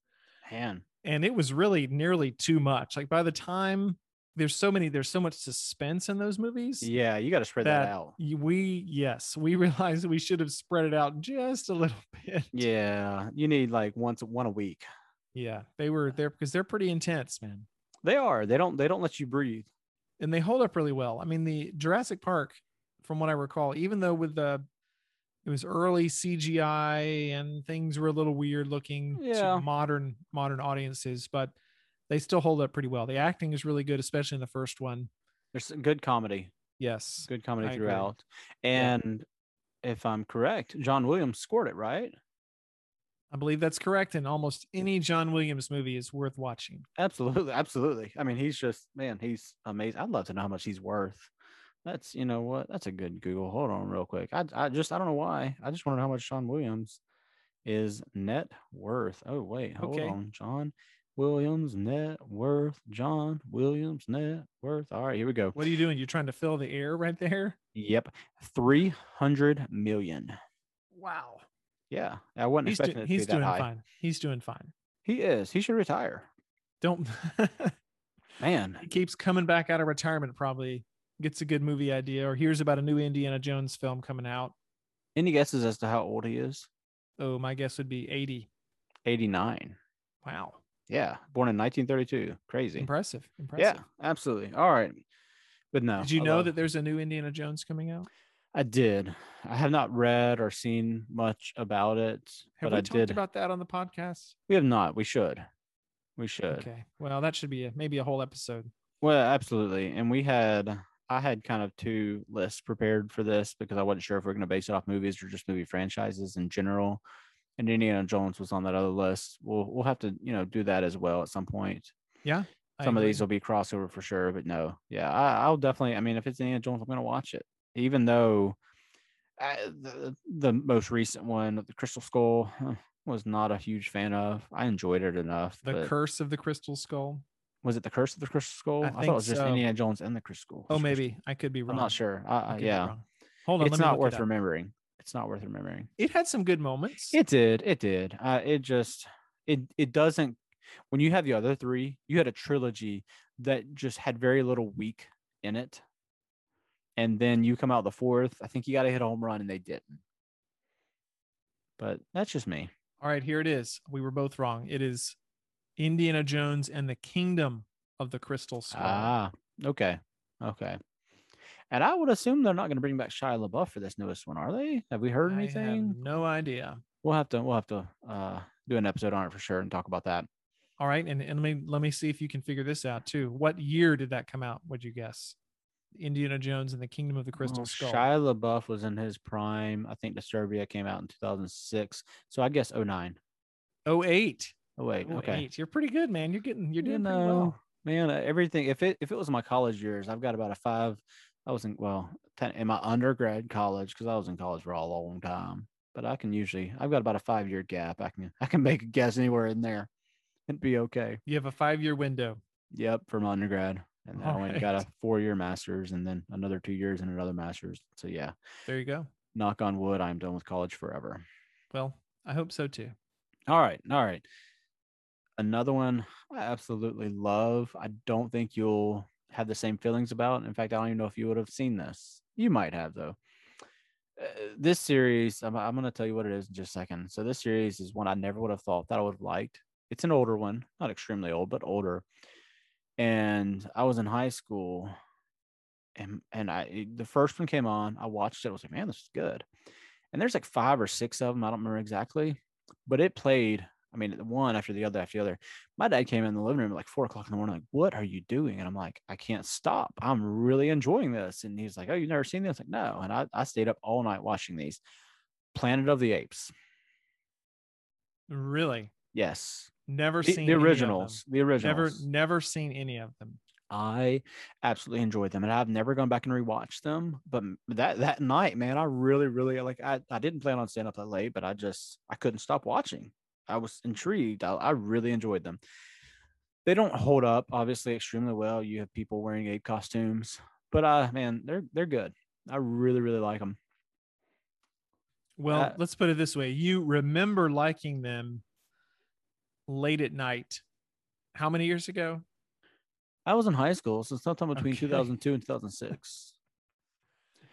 man. 0.51 0.81
and 1.05 1.25
it 1.25 1.35
was 1.35 1.53
really 1.53 1.87
nearly 1.88 2.31
too 2.31 2.59
much. 2.61 2.96
Like 2.96 3.09
by 3.11 3.22
the 3.22 3.33
time 3.33 3.99
there's 4.37 4.55
so 4.55 4.70
many, 4.70 4.88
there's 4.90 5.09
so 5.09 5.18
much 5.20 5.33
suspense 5.35 6.09
in 6.09 6.18
those 6.18 6.38
movies. 6.38 6.83
Yeah, 6.83 7.16
you 7.16 7.31
got 7.31 7.38
to 7.40 7.44
spread 7.46 7.66
that, 7.66 7.87
that 7.87 7.92
out. 7.92 8.14
we 8.18 8.85
yes, 8.87 9.37
we 9.37 9.57
realized 9.66 10.05
we 10.07 10.18
should 10.18 10.40
have 10.40 10.53
spread 10.53 10.85
it 10.85 10.94
out 10.94 11.20
just 11.20 11.68
a 11.70 11.75
little 11.75 11.96
bit. 12.27 12.44
Yeah, 12.53 13.31
you 13.35 13.49
need 13.49 13.70
like 13.70 13.96
once 13.96 14.22
one 14.22 14.46
a 14.46 14.51
week. 14.51 14.85
yeah, 15.35 15.62
they 15.79 15.90
were 15.90 16.12
there 16.12 16.31
because 16.31 16.53
they're 16.53 16.64
pretty 16.64 16.90
intense, 16.90 17.40
man, 17.42 17.66
They 18.05 18.16
are. 18.16 18.46
They 18.46 18.57
don't. 18.59 18.77
They 18.77 18.88
don't 18.88 19.01
let 19.03 19.18
you 19.18 19.27
breathe. 19.27 19.64
and 20.20 20.33
they 20.33 20.40
hold 20.40 20.62
up 20.62 20.77
really 20.77 20.92
well. 20.92 21.18
I 21.20 21.25
mean, 21.25 21.44
the 21.44 21.72
Jurassic 21.77 22.20
Park, 22.22 22.53
from 23.05 23.18
what 23.18 23.31
I 23.31 23.33
recall, 23.33 23.75
even 23.75 24.01
though 24.01 24.14
with 24.14 24.35
the 24.35 24.62
it 25.46 25.50
was 25.50 25.64
early 25.64 26.09
CGI 26.09 27.30
and 27.30 27.64
things 27.66 27.98
were 27.98 28.09
a 28.09 28.12
little 28.12 28.35
weird 28.35 28.66
looking 28.66 29.18
Yeah. 29.22 29.54
to 29.54 29.61
modern 29.61 30.16
modern 30.32 30.61
audiences, 30.61 31.28
but 31.28 31.50
they 32.11 32.18
still 32.18 32.40
hold 32.40 32.61
up 32.61 32.72
pretty 32.72 32.88
well. 32.88 33.06
The 33.06 33.16
acting 33.16 33.52
is 33.52 33.64
really 33.64 33.85
good, 33.85 34.00
especially 34.00 34.37
in 34.37 34.40
the 34.40 34.46
first 34.46 34.80
one. 34.80 35.09
There's 35.52 35.66
some 35.66 35.82
good 35.82 36.02
comedy, 36.02 36.50
Yes. 36.78 37.26
good 37.28 37.44
comedy 37.44 37.68
I 37.68 37.72
agree. 37.72 37.87
throughout. 37.87 38.24
Yeah. 38.62 38.94
And 38.96 39.24
if 39.82 40.04
I'm 40.04 40.24
correct, 40.24 40.76
John 40.80 41.06
Williams 41.06 41.38
scored 41.38 41.68
it, 41.68 41.74
right? 41.76 42.12
I 43.32 43.37
believe 43.37 43.59
that's 43.61 43.78
correct. 43.78 44.14
And 44.14 44.26
almost 44.26 44.66
any 44.72 44.98
John 45.00 45.32
Williams 45.32 45.70
movie 45.70 45.96
is 45.96 46.12
worth 46.12 46.38
watching. 46.38 46.85
Absolutely, 46.98 47.52
absolutely. 47.52 48.12
I 48.16 48.22
mean, 48.22 48.37
he's 48.37 48.56
just 48.56 48.87
man, 48.94 49.18
he's 49.20 49.54
amazing. 49.64 50.00
I'd 50.00 50.11
love 50.11 50.26
to 50.26 50.32
know 50.32 50.42
how 50.42 50.48
much 50.48 50.64
he's 50.64 50.80
worth. 50.80 51.30
That's 51.87 52.14
you 52.14 52.25
know 52.27 52.42
what? 52.42 52.68
That's 52.68 52.87
a 52.88 52.92
good 52.92 53.20
Google. 53.22 53.49
Hold 53.51 53.70
on, 53.70 53.88
real 53.88 54.05
quick. 54.05 54.29
I 54.33 54.44
I 54.53 54.68
just 54.68 54.90
I 54.92 54.99
don't 54.99 55.07
know 55.07 55.12
why. 55.14 55.57
I 55.62 55.70
just 55.70 55.87
know 55.87 55.96
how 55.96 56.09
much 56.09 56.20
Sean 56.22 56.49
Williams 56.49 57.01
is 57.64 58.03
net 58.14 58.51
worth. 58.72 59.22
Oh 59.25 59.40
wait, 59.42 59.77
hold 59.77 59.94
Okay. 59.99 60.09
on, 60.09 60.29
John 60.33 60.72
Williams 61.16 61.77
net 61.77 62.18
worth. 62.29 62.79
John 62.90 63.40
Williams 63.51 64.05
net 64.09 64.42
worth. 64.62 64.87
All 64.92 65.07
right, 65.07 65.16
here 65.16 65.27
we 65.29 65.33
go. 65.33 65.51
What 65.51 65.64
are 65.66 65.70
you 65.70 65.77
doing? 65.77 65.96
You're 65.96 66.09
trying 66.09 66.27
to 66.27 66.33
fill 66.33 66.57
the 66.59 66.68
air 66.70 66.96
right 66.96 67.16
there? 67.18 67.57
Yep, 67.75 68.09
three 68.55 68.92
hundred 69.14 69.66
million. 69.70 70.33
Wow. 70.96 71.37
Yeah, 71.88 72.16
I 72.37 72.46
wasn't 72.49 72.70
He's, 72.70 72.81
expecting 72.81 72.96
do- 72.96 73.03
it 73.03 73.07
to 73.07 73.12
he's 73.12 73.22
be 73.22 73.27
that 73.27 73.33
doing 73.35 73.44
high. 73.44 73.59
fine. 73.59 73.83
He's 74.01 74.18
doing 74.18 74.40
fine. 74.40 74.72
He 75.05 75.20
is. 75.22 75.53
He 75.53 75.61
should 75.61 75.77
retire. 75.77 76.25
Don't 76.83 77.07
Man, 78.40 78.77
he 78.81 78.88
keeps 78.88 79.14
coming 79.14 79.46
back 79.46 79.70
out 79.70 79.81
of 79.81 79.87
retirement, 79.87 80.35
probably 80.35 80.85
gets 81.22 81.40
a 81.40 81.44
good 81.44 81.62
movie 81.62 81.92
idea 81.92 82.29
or 82.29 82.35
hears 82.35 82.61
about 82.61 82.79
a 82.79 82.83
new 82.83 82.98
Indiana 82.98 83.38
Jones 83.38 83.74
film 83.76 84.00
coming 84.02 84.26
out. 84.26 84.52
any 85.16 85.33
guesses 85.33 85.64
as 85.64 85.79
to 85.79 85.87
how 85.87 86.02
old 86.02 86.24
he 86.24 86.37
is? 86.37 86.66
Oh, 87.18 87.38
my 87.38 87.55
guess 87.55 87.79
would 87.79 87.88
be 87.88 88.09
80. 88.11 88.50
89. 89.07 89.76
Wow. 90.26 90.55
Yeah, 90.88 91.16
born 91.33 91.48
in 91.48 91.57
1932. 91.57 92.37
Crazy. 92.48 92.81
Impressive. 92.81 93.29
Impressive. 93.38 93.76
Yeah, 93.76 93.83
absolutely. 94.02 94.55
All 94.55 94.70
right. 94.72 94.92
But 95.72 95.83
no. 95.83 96.02
Did 96.02 96.11
you 96.11 96.20
I 96.20 96.24
know 96.24 96.42
that 96.42 96.55
there's 96.55 96.76
a 96.76 96.83
new 96.83 96.98
Indiana 96.98 97.31
Jones 97.31 97.64
coming 97.64 97.90
out? 97.90 98.07
I 98.55 98.62
did. 98.62 99.14
I 99.48 99.57
have 99.57 99.70
not 99.70 99.94
read 99.94 100.40
or 100.40 100.50
seen 100.50 101.05
much 101.12 101.52
about 101.57 101.98
it, 101.98 102.31
Have 102.57 102.70
but 102.70 102.72
we 102.72 102.79
I 102.79 102.81
talked 102.81 102.92
did. 102.92 103.11
about 103.11 103.33
that 103.35 103.50
on 103.50 103.59
the 103.59 103.66
podcast? 103.66 104.35
we 104.48 104.55
have 104.55 104.64
not. 104.64 104.96
We 104.96 105.05
should. 105.05 105.42
We 106.16 106.26
should. 106.26 106.59
Okay. 106.61 106.85
Well, 106.98 107.20
that 107.20 107.35
should 107.37 107.50
be 107.50 107.66
a, 107.66 107.72
maybe 107.74 107.98
a 107.98 108.05
whole 108.05 108.22
episode. 108.22 108.70
Well, 109.02 109.22
absolutely. 109.26 109.92
And 109.92 110.11
we 110.11 110.22
had 110.22 110.79
I 111.09 111.21
had 111.21 111.45
kind 111.45 111.62
of 111.62 111.75
two 111.77 112.25
lists 112.29 112.61
prepared 112.61 113.12
for 113.12 113.23
this 113.23 113.55
because 113.59 113.79
I 113.79 113.83
wasn't 113.83 114.03
sure 114.03 114.19
if 114.19 114.25
we 114.25 114.31
are 114.31 114.35
going 114.35 114.40
to 114.40 114.47
base 114.47 114.69
it 114.69 114.73
off 114.73 114.88
movies 114.88 115.23
or 115.23 115.29
just 115.29 115.49
movie 115.49 115.64
franchises 115.64 116.37
in 116.37 116.49
general. 116.49 117.01
And 117.59 117.69
Indiana 117.69 118.05
Jones 118.05 118.38
was 118.38 118.53
on 118.53 118.64
that 118.64 118.75
other 118.75 118.88
list. 118.88 119.38
We'll 119.42 119.64
we'll 119.71 119.85
have 119.85 119.99
to 120.01 120.14
you 120.23 120.33
know 120.33 120.45
do 120.45 120.62
that 120.64 120.85
as 120.85 120.97
well 120.97 121.23
at 121.23 121.29
some 121.29 121.47
point. 121.47 121.90
Yeah. 122.25 122.45
I 122.79 122.85
Some 122.85 122.97
of 122.97 123.03
agree. 123.03 123.09
these 123.09 123.21
will 123.21 123.27
be 123.29 123.40
crossover 123.40 123.90
for 123.90 124.03
sure, 124.03 124.33
but 124.33 124.45
no, 124.45 124.77
yeah, 124.90 125.11
I, 125.11 125.45
I'll 125.45 125.57
definitely. 125.57 125.97
I 125.97 126.01
mean, 126.01 126.19
if 126.19 126.27
it's 126.27 126.40
Indiana 126.40 126.61
Jones, 126.61 126.83
I'm 126.83 126.87
going 126.87 126.99
to 126.99 127.03
watch 127.03 127.33
it, 127.33 127.42
even 127.75 128.05
though 128.05 128.55
I, 129.40 129.57
the 129.81 130.14
the 130.31 130.53
most 130.53 130.90
recent 130.90 131.25
one, 131.25 131.55
the 131.55 131.73
Crystal 131.75 132.03
Skull, 132.03 132.53
was 133.07 133.25
not 133.25 133.51
a 133.51 133.57
huge 133.57 133.88
fan 133.88 134.12
of. 134.12 134.47
I 134.53 134.66
enjoyed 134.66 135.03
it 135.03 135.16
enough. 135.16 135.59
The 135.64 135.87
Curse 135.87 136.21
of 136.21 136.29
the 136.29 136.37
Crystal 136.37 136.77
Skull. 136.77 137.21
Was 137.66 137.76
it 137.76 137.83
the 137.83 137.90
Curse 137.90 138.14
of 138.14 138.20
the 138.20 138.29
Crystal 138.29 138.57
Skull? 138.57 138.85
I 138.85 138.90
thought 138.90 139.09
it 139.09 139.12
was 139.12 139.26
just 139.26 139.40
so. 139.40 139.46
Indiana 139.48 139.74
Jones 139.74 140.00
and 140.00 140.14
the 140.14 140.20
Crystal 140.20 140.64
Skull. 140.64 140.76
Oh, 140.76 140.79
maybe 140.79 141.16
I 141.26 141.35
could 141.35 141.52
be 141.52 141.62
wrong. 141.62 141.72
I'm 141.72 141.83
not 141.83 141.92
sure. 141.92 142.24
I, 142.26 142.35
I 142.35 142.38
I, 142.38 142.52
could 142.52 142.61
be 142.61 142.66
yeah. 142.66 142.94
Hold 143.46 143.61
on. 143.61 143.66
it's 143.66 143.79
not 143.79 143.98
worth 143.98 144.14
it 144.14 144.20
remembering. 144.20 144.72
It's 145.00 145.12
not 145.12 145.29
worth 145.29 145.42
remembering. 145.42 145.88
It 145.98 146.11
had 146.11 146.29
some 146.29 146.44
good 146.44 146.61
moments. 146.61 147.11
It 147.12 147.26
did. 147.26 147.62
It 147.64 147.81
did. 147.81 148.16
Uh, 148.22 148.40
it 148.44 148.62
just 148.62 149.07
it 149.46 149.61
it 149.76 149.92
doesn't. 149.92 150.37
When 150.90 151.00
you 151.00 151.11
have 151.11 151.24
the 151.24 151.33
other 151.33 151.57
three, 151.57 151.98
you 152.07 152.18
had 152.18 152.29
a 152.29 152.33
trilogy 152.33 153.05
that 153.40 153.74
just 153.74 153.98
had 153.98 154.18
very 154.18 154.42
little 154.44 154.72
weak 154.76 155.09
in 155.42 155.57
it, 155.57 155.83
and 156.96 157.18
then 157.18 157.42
you 157.42 157.57
come 157.57 157.72
out 157.72 157.85
the 157.85 157.90
fourth. 157.90 158.35
I 158.40 158.46
think 158.46 158.66
you 158.66 158.74
got 158.74 158.85
to 158.85 158.90
hit 158.90 159.02
a 159.02 159.07
home 159.07 159.22
run, 159.22 159.40
and 159.40 159.50
they 159.50 159.59
didn't. 159.59 159.83
But 161.79 162.00
that's 162.14 162.31
just 162.31 162.46
me. 162.46 162.70
All 163.02 163.11
right, 163.11 163.22
here 163.22 163.40
it 163.40 163.46
is. 163.46 163.81
We 163.90 164.00
were 164.00 164.12
both 164.12 164.38
wrong. 164.38 164.66
It 164.68 164.83
is 164.83 165.16
Indiana 165.79 166.23
Jones 166.23 166.69
and 166.69 166.89
the 166.89 166.95
Kingdom 166.97 167.65
of 168.01 168.11
the 168.11 168.19
Crystal 168.19 168.61
Skull. 168.61 168.83
Ah, 168.85 169.31
okay, 169.65 169.99
okay. 170.43 170.77
And 171.71 171.83
I 171.83 171.95
would 171.95 172.09
assume 172.09 172.43
they're 172.43 172.55
not 172.55 172.69
going 172.69 172.77
to 172.77 172.81
bring 172.81 172.97
back 172.97 173.11
Shia 173.11 173.45
LaBeouf 173.45 173.71
for 173.71 173.81
this 173.81 173.99
newest 173.99 174.27
one, 174.27 174.37
are 174.37 174.53
they? 174.53 174.85
Have 174.91 175.01
we 175.01 175.11
heard 175.11 175.33
I 175.33 175.37
anything? 175.37 175.89
have 175.89 175.97
no 175.97 176.25
idea. 176.25 176.79
We'll 177.03 177.15
have 177.15 177.29
to 177.31 177.43
we'll 177.43 177.57
have 177.57 177.67
to 177.69 177.89
uh, 178.09 178.41
do 178.69 178.77
an 178.77 178.87
episode 178.87 179.12
on 179.12 179.27
it 179.27 179.33
for 179.33 179.39
sure 179.39 179.61
and 179.61 179.71
talk 179.71 179.87
about 179.89 180.05
that. 180.05 180.27
All 180.79 180.87
right, 180.87 181.07
and, 181.07 181.23
and 181.23 181.43
let 181.43 181.55
me 181.55 181.62
let 181.67 181.81
me 181.83 181.91
see 181.91 182.09
if 182.11 182.21
you 182.21 182.29
can 182.29 182.43
figure 182.43 182.65
this 182.65 182.85
out 182.85 183.07
too. 183.07 183.31
What 183.31 183.59
year 183.59 183.97
did 183.97 184.11
that 184.11 184.31
come 184.31 184.43
out? 184.43 184.61
Would 184.69 184.85
you 184.85 184.93
guess? 184.93 185.35
Indiana 185.99 186.39
Jones 186.39 186.75
and 186.75 186.83
the 186.83 186.89
Kingdom 186.89 187.17
of 187.17 187.25
the 187.25 187.33
Crystal 187.33 187.61
Well, 187.61 187.67
Skull. 187.67 187.93
Shia 187.93 188.35
LaBeouf 188.35 188.69
was 188.69 188.85
in 188.85 188.97
his 188.99 189.17
prime. 189.17 189.87
I 189.89 189.95
think 189.95 190.15
Disturbia 190.17 190.69
came 190.69 190.87
out 190.87 191.01
in 191.01 191.09
2006. 191.09 192.03
So 192.29 192.43
I 192.43 192.51
guess 192.51 192.73
09. 192.75 193.17
Oh 193.87 194.05
eight. 194.05 194.53
Oh 194.79 194.85
wait, 194.85 195.07
Oh, 195.11 195.19
okay. 195.19 195.45
eight. 195.45 195.59
You're 195.59 195.67
pretty 195.67 195.89
good, 195.89 196.11
man. 196.11 196.33
You're 196.33 196.43
getting 196.43 196.73
you're 196.75 196.83
doing 196.83 197.03
pretty 197.03 197.19
know, 197.19 197.27
well. 197.27 197.61
man, 197.85 198.11
uh, 198.11 198.21
everything. 198.25 198.67
If 198.67 198.83
it 198.83 198.99
if 199.01 199.11
it 199.12 199.17
was 199.17 199.31
my 199.31 199.43
college 199.43 199.83
years, 199.83 200.09
I've 200.09 200.21
got 200.21 200.35
about 200.35 200.51
a 200.51 200.57
five. 200.57 200.99
I 201.47 201.53
was 201.53 201.65
in 201.65 201.77
well 201.79 202.11
ten, 202.37 202.51
in 202.53 202.67
my 202.67 202.79
undergrad 202.83 203.49
college 203.49 203.91
because 203.95 204.07
I 204.07 204.17
was 204.17 204.29
in 204.29 204.37
college 204.37 204.62
for 204.65 204.73
a 204.73 204.85
long 204.85 205.21
time. 205.21 205.67
But 205.95 206.05
I 206.05 206.17
can 206.17 206.33
usually 206.33 206.73
I've 206.79 206.91
got 206.91 207.01
about 207.01 207.17
a 207.17 207.21
five 207.21 207.49
year 207.49 207.62
gap. 207.62 208.01
I 208.03 208.11
can 208.11 208.33
I 208.41 208.47
can 208.47 208.62
make 208.62 208.83
a 208.83 208.87
guess 208.87 209.17
anywhere 209.17 209.47
in 209.47 209.62
there. 209.62 209.89
It'd 210.49 210.61
be 210.61 210.79
okay. 210.79 211.19
You 211.25 211.35
have 211.37 211.47
a 211.47 211.51
five 211.53 211.83
year 211.83 211.95
window. 211.95 212.37
Yep, 212.75 213.03
from 213.09 213.25
undergrad, 213.25 213.81
and 214.07 214.23
I 214.23 214.31
All 214.33 214.37
only 214.43 214.59
got 214.61 214.75
a 214.75 214.87
four 215.01 215.21
year 215.21 215.35
master's, 215.35 215.93
and 215.93 216.07
then 216.07 216.25
another 216.31 216.61
two 216.61 216.73
years 216.73 217.01
and 217.01 217.11
another 217.11 217.33
master's. 217.33 217.81
So 217.95 218.09
yeah, 218.09 218.33
There 218.67 218.79
you 218.79 218.85
go. 218.85 219.07
knock 219.35 219.62
on 219.62 219.79
wood, 219.79 220.01
I'm 220.03 220.19
done 220.19 220.35
with 220.35 220.45
college 220.45 220.75
forever. 220.75 221.25
Well, 221.73 221.95
I 222.27 222.35
hope 222.35 222.53
so 222.53 222.67
too. 222.67 222.91
All 223.49 223.61
right, 223.61 223.81
all 223.91 224.05
right. 224.05 224.25
Another 225.38 225.72
one 225.72 226.07
I 226.33 226.38
absolutely 226.38 227.09
love. 227.11 227.75
I 227.79 227.88
don't 228.07 228.33
think 228.33 228.57
you'll 228.57 229.09
have 229.31 229.49
the 229.49 229.55
same 229.55 229.77
feelings 229.79 230.12
about. 230.12 230.44
In 230.44 230.55
fact, 230.55 230.72
I 230.72 230.77
don't 230.77 230.87
even 230.87 230.99
know 230.99 231.07
if 231.07 231.18
you 231.18 231.29
would 231.29 231.37
have 231.37 231.51
seen 231.51 231.77
this. 231.77 232.22
You 232.37 232.51
might 232.51 232.75
have 232.75 232.94
though. 232.94 233.16
Uh, 234.20 234.27
this 234.59 234.81
series, 234.81 235.42
I'm, 235.42 235.57
I'm 235.57 235.75
going 235.75 235.85
to 235.85 235.90
tell 235.90 236.07
you 236.07 236.14
what 236.14 236.25
it 236.25 236.33
is 236.33 236.49
in 236.49 236.55
just 236.55 236.70
a 236.70 236.79
second. 236.79 237.11
So 237.11 237.22
this 237.22 237.42
series 237.42 237.81
is 237.81 237.92
one 237.92 238.09
I 238.09 238.14
never 238.14 238.40
would 238.40 238.51
have 238.51 238.62
thought 238.62 238.88
that 238.88 238.99
I 238.99 239.03
would 239.03 239.14
have 239.14 239.20
liked. 239.20 239.61
It's 239.90 240.05
an 240.05 240.12
older 240.12 240.37
one, 240.37 240.64
not 240.81 240.90
extremely 240.90 241.31
old, 241.31 241.51
but 241.51 241.62
older. 241.62 242.03
And 242.99 243.68
I 243.77 243.85
was 243.85 243.99
in 243.99 244.07
high 244.07 244.31
school, 244.31 244.88
and 245.94 246.22
and 246.33 246.51
I 246.51 246.87
the 246.94 247.05
first 247.05 247.38
one 247.38 247.46
came 247.46 247.66
on. 247.66 247.99
I 248.01 248.07
watched 248.07 248.44
it. 248.44 248.49
I 248.49 248.53
was 248.53 248.64
like, 248.64 248.72
man, 248.72 248.87
this 248.87 248.96
is 248.96 249.11
good. 249.14 249.44
And 250.12 250.20
there's 250.20 250.35
like 250.35 250.46
five 250.46 250.81
or 250.81 250.87
six 250.87 251.20
of 251.20 251.35
them. 251.35 251.44
I 251.44 251.51
don't 251.51 251.61
remember 251.61 251.79
exactly, 251.79 252.40
but 252.88 253.01
it 253.01 253.14
played. 253.14 253.66
I 253.96 253.98
mean, 253.98 254.12
one 254.28 254.56
after 254.56 254.72
the 254.72 254.85
other 254.85 255.00
after 255.00 255.18
the 255.18 255.22
other. 255.22 255.38
My 255.78 255.88
dad 255.88 256.06
came 256.06 256.24
in 256.24 256.35
the 256.35 256.40
living 256.42 256.61
room 256.61 256.72
at 256.72 256.76
like 256.76 256.88
four 256.88 257.06
o'clock 257.06 257.26
in 257.26 257.30
the 257.32 257.37
morning, 257.37 257.56
like, 257.56 257.64
"What 257.70 257.94
are 257.94 258.04
you 258.04 258.20
doing?" 258.22 258.59
And 258.59 258.68
I'm 258.68 258.74
like, 258.74 259.00
"I 259.09 259.16
can't 259.16 259.46
stop. 259.46 259.94
I'm 260.00 260.22
really 260.22 260.68
enjoying 260.68 261.12
this." 261.12 261.44
And 261.44 261.59
he's 261.59 261.76
like, 261.76 261.88
"Oh, 261.88 261.94
you've 261.94 262.09
never 262.11 262.24
seen 262.24 262.42
this?" 262.42 262.61
Like, 262.61 262.68
no. 262.68 263.00
And 263.02 263.12
I, 263.12 263.26
I 263.32 263.44
stayed 263.44 263.68
up 263.68 263.78
all 263.82 264.02
night 264.02 264.22
watching 264.22 264.56
these. 264.56 264.80
Planet 265.54 265.88
of 265.88 265.98
the 266.00 266.12
Apes. 266.12 266.52
Really, 268.28 268.90
Yes, 269.14 269.70
never 269.88 270.22
the, 270.22 270.32
seen 270.32 270.46
the 270.46 270.52
originals. 270.52 271.24
The 271.26 271.40
originals. 271.40 272.02
never 272.02 272.11
never 272.11 272.40
seen 272.42 272.72
any 272.72 272.98
of 272.98 273.16
them. 273.18 273.38
I 273.70 274.22
absolutely 274.62 275.02
enjoyed 275.02 275.32
them, 275.32 275.42
and 275.42 275.52
I've 275.52 275.70
never 275.70 275.94
gone 275.94 276.11
back 276.11 276.26
and 276.26 276.35
rewatched 276.35 276.82
them. 276.82 277.20
But 277.28 277.42
that 277.68 277.98
that 277.98 278.20
night, 278.20 278.59
man, 278.59 278.76
I 278.76 278.85
really, 278.85 279.26
really 279.26 279.59
like. 279.62 279.80
I 279.82 280.00
I 280.11 280.18
didn't 280.18 280.40
plan 280.40 280.59
on 280.59 280.68
staying 280.68 280.87
up 280.87 280.96
that 280.96 281.09
late, 281.09 281.32
but 281.32 281.44
I 281.44 281.54
just 281.54 281.98
I 282.11 282.14
couldn't 282.14 282.40
stop 282.40 282.66
watching. 282.66 283.11
I 283.48 283.59
was 283.59 283.80
intrigued. 283.85 284.44
I, 284.44 284.54
I 284.54 284.70
really 284.70 285.12
enjoyed 285.12 285.44
them. 285.44 285.61
They 286.64 286.74
don't 286.74 286.94
hold 286.94 287.24
up, 287.24 287.46
obviously, 287.52 287.94
extremely 287.94 288.32
well. 288.32 288.62
You 288.62 288.80
have 288.80 288.92
people 288.92 289.22
wearing 289.22 289.46
ape 289.46 289.62
costumes, 289.64 290.40
but 290.72 290.85
uh, 290.85 291.11
man, 291.12 291.42
they're 291.44 291.62
they're 291.72 291.86
good. 291.86 292.12
I 292.51 292.57
really, 292.57 293.01
really 293.01 293.20
like 293.20 293.38
them. 293.38 293.57
Well, 295.38 295.62
Uh, 295.62 295.74
let's 295.76 295.94
put 295.94 296.09
it 296.09 296.16
this 296.16 296.34
way: 296.34 296.51
you 296.51 296.82
remember 296.82 297.51
liking 297.51 298.03
them 298.03 298.42
late 299.68 300.01
at 300.01 300.12
night. 300.12 300.62
How 301.34 301.51
many 301.51 301.66
years 301.66 301.88
ago? 301.88 302.22
I 303.26 303.34
was 303.34 303.47
in 303.47 303.55
high 303.55 303.72
school, 303.72 304.03
so 304.05 304.16
sometime 304.16 304.49
between 304.49 304.72
Okay. 304.74 304.80
2002 304.80 305.34
and 305.34 305.42
2006. 305.42 306.32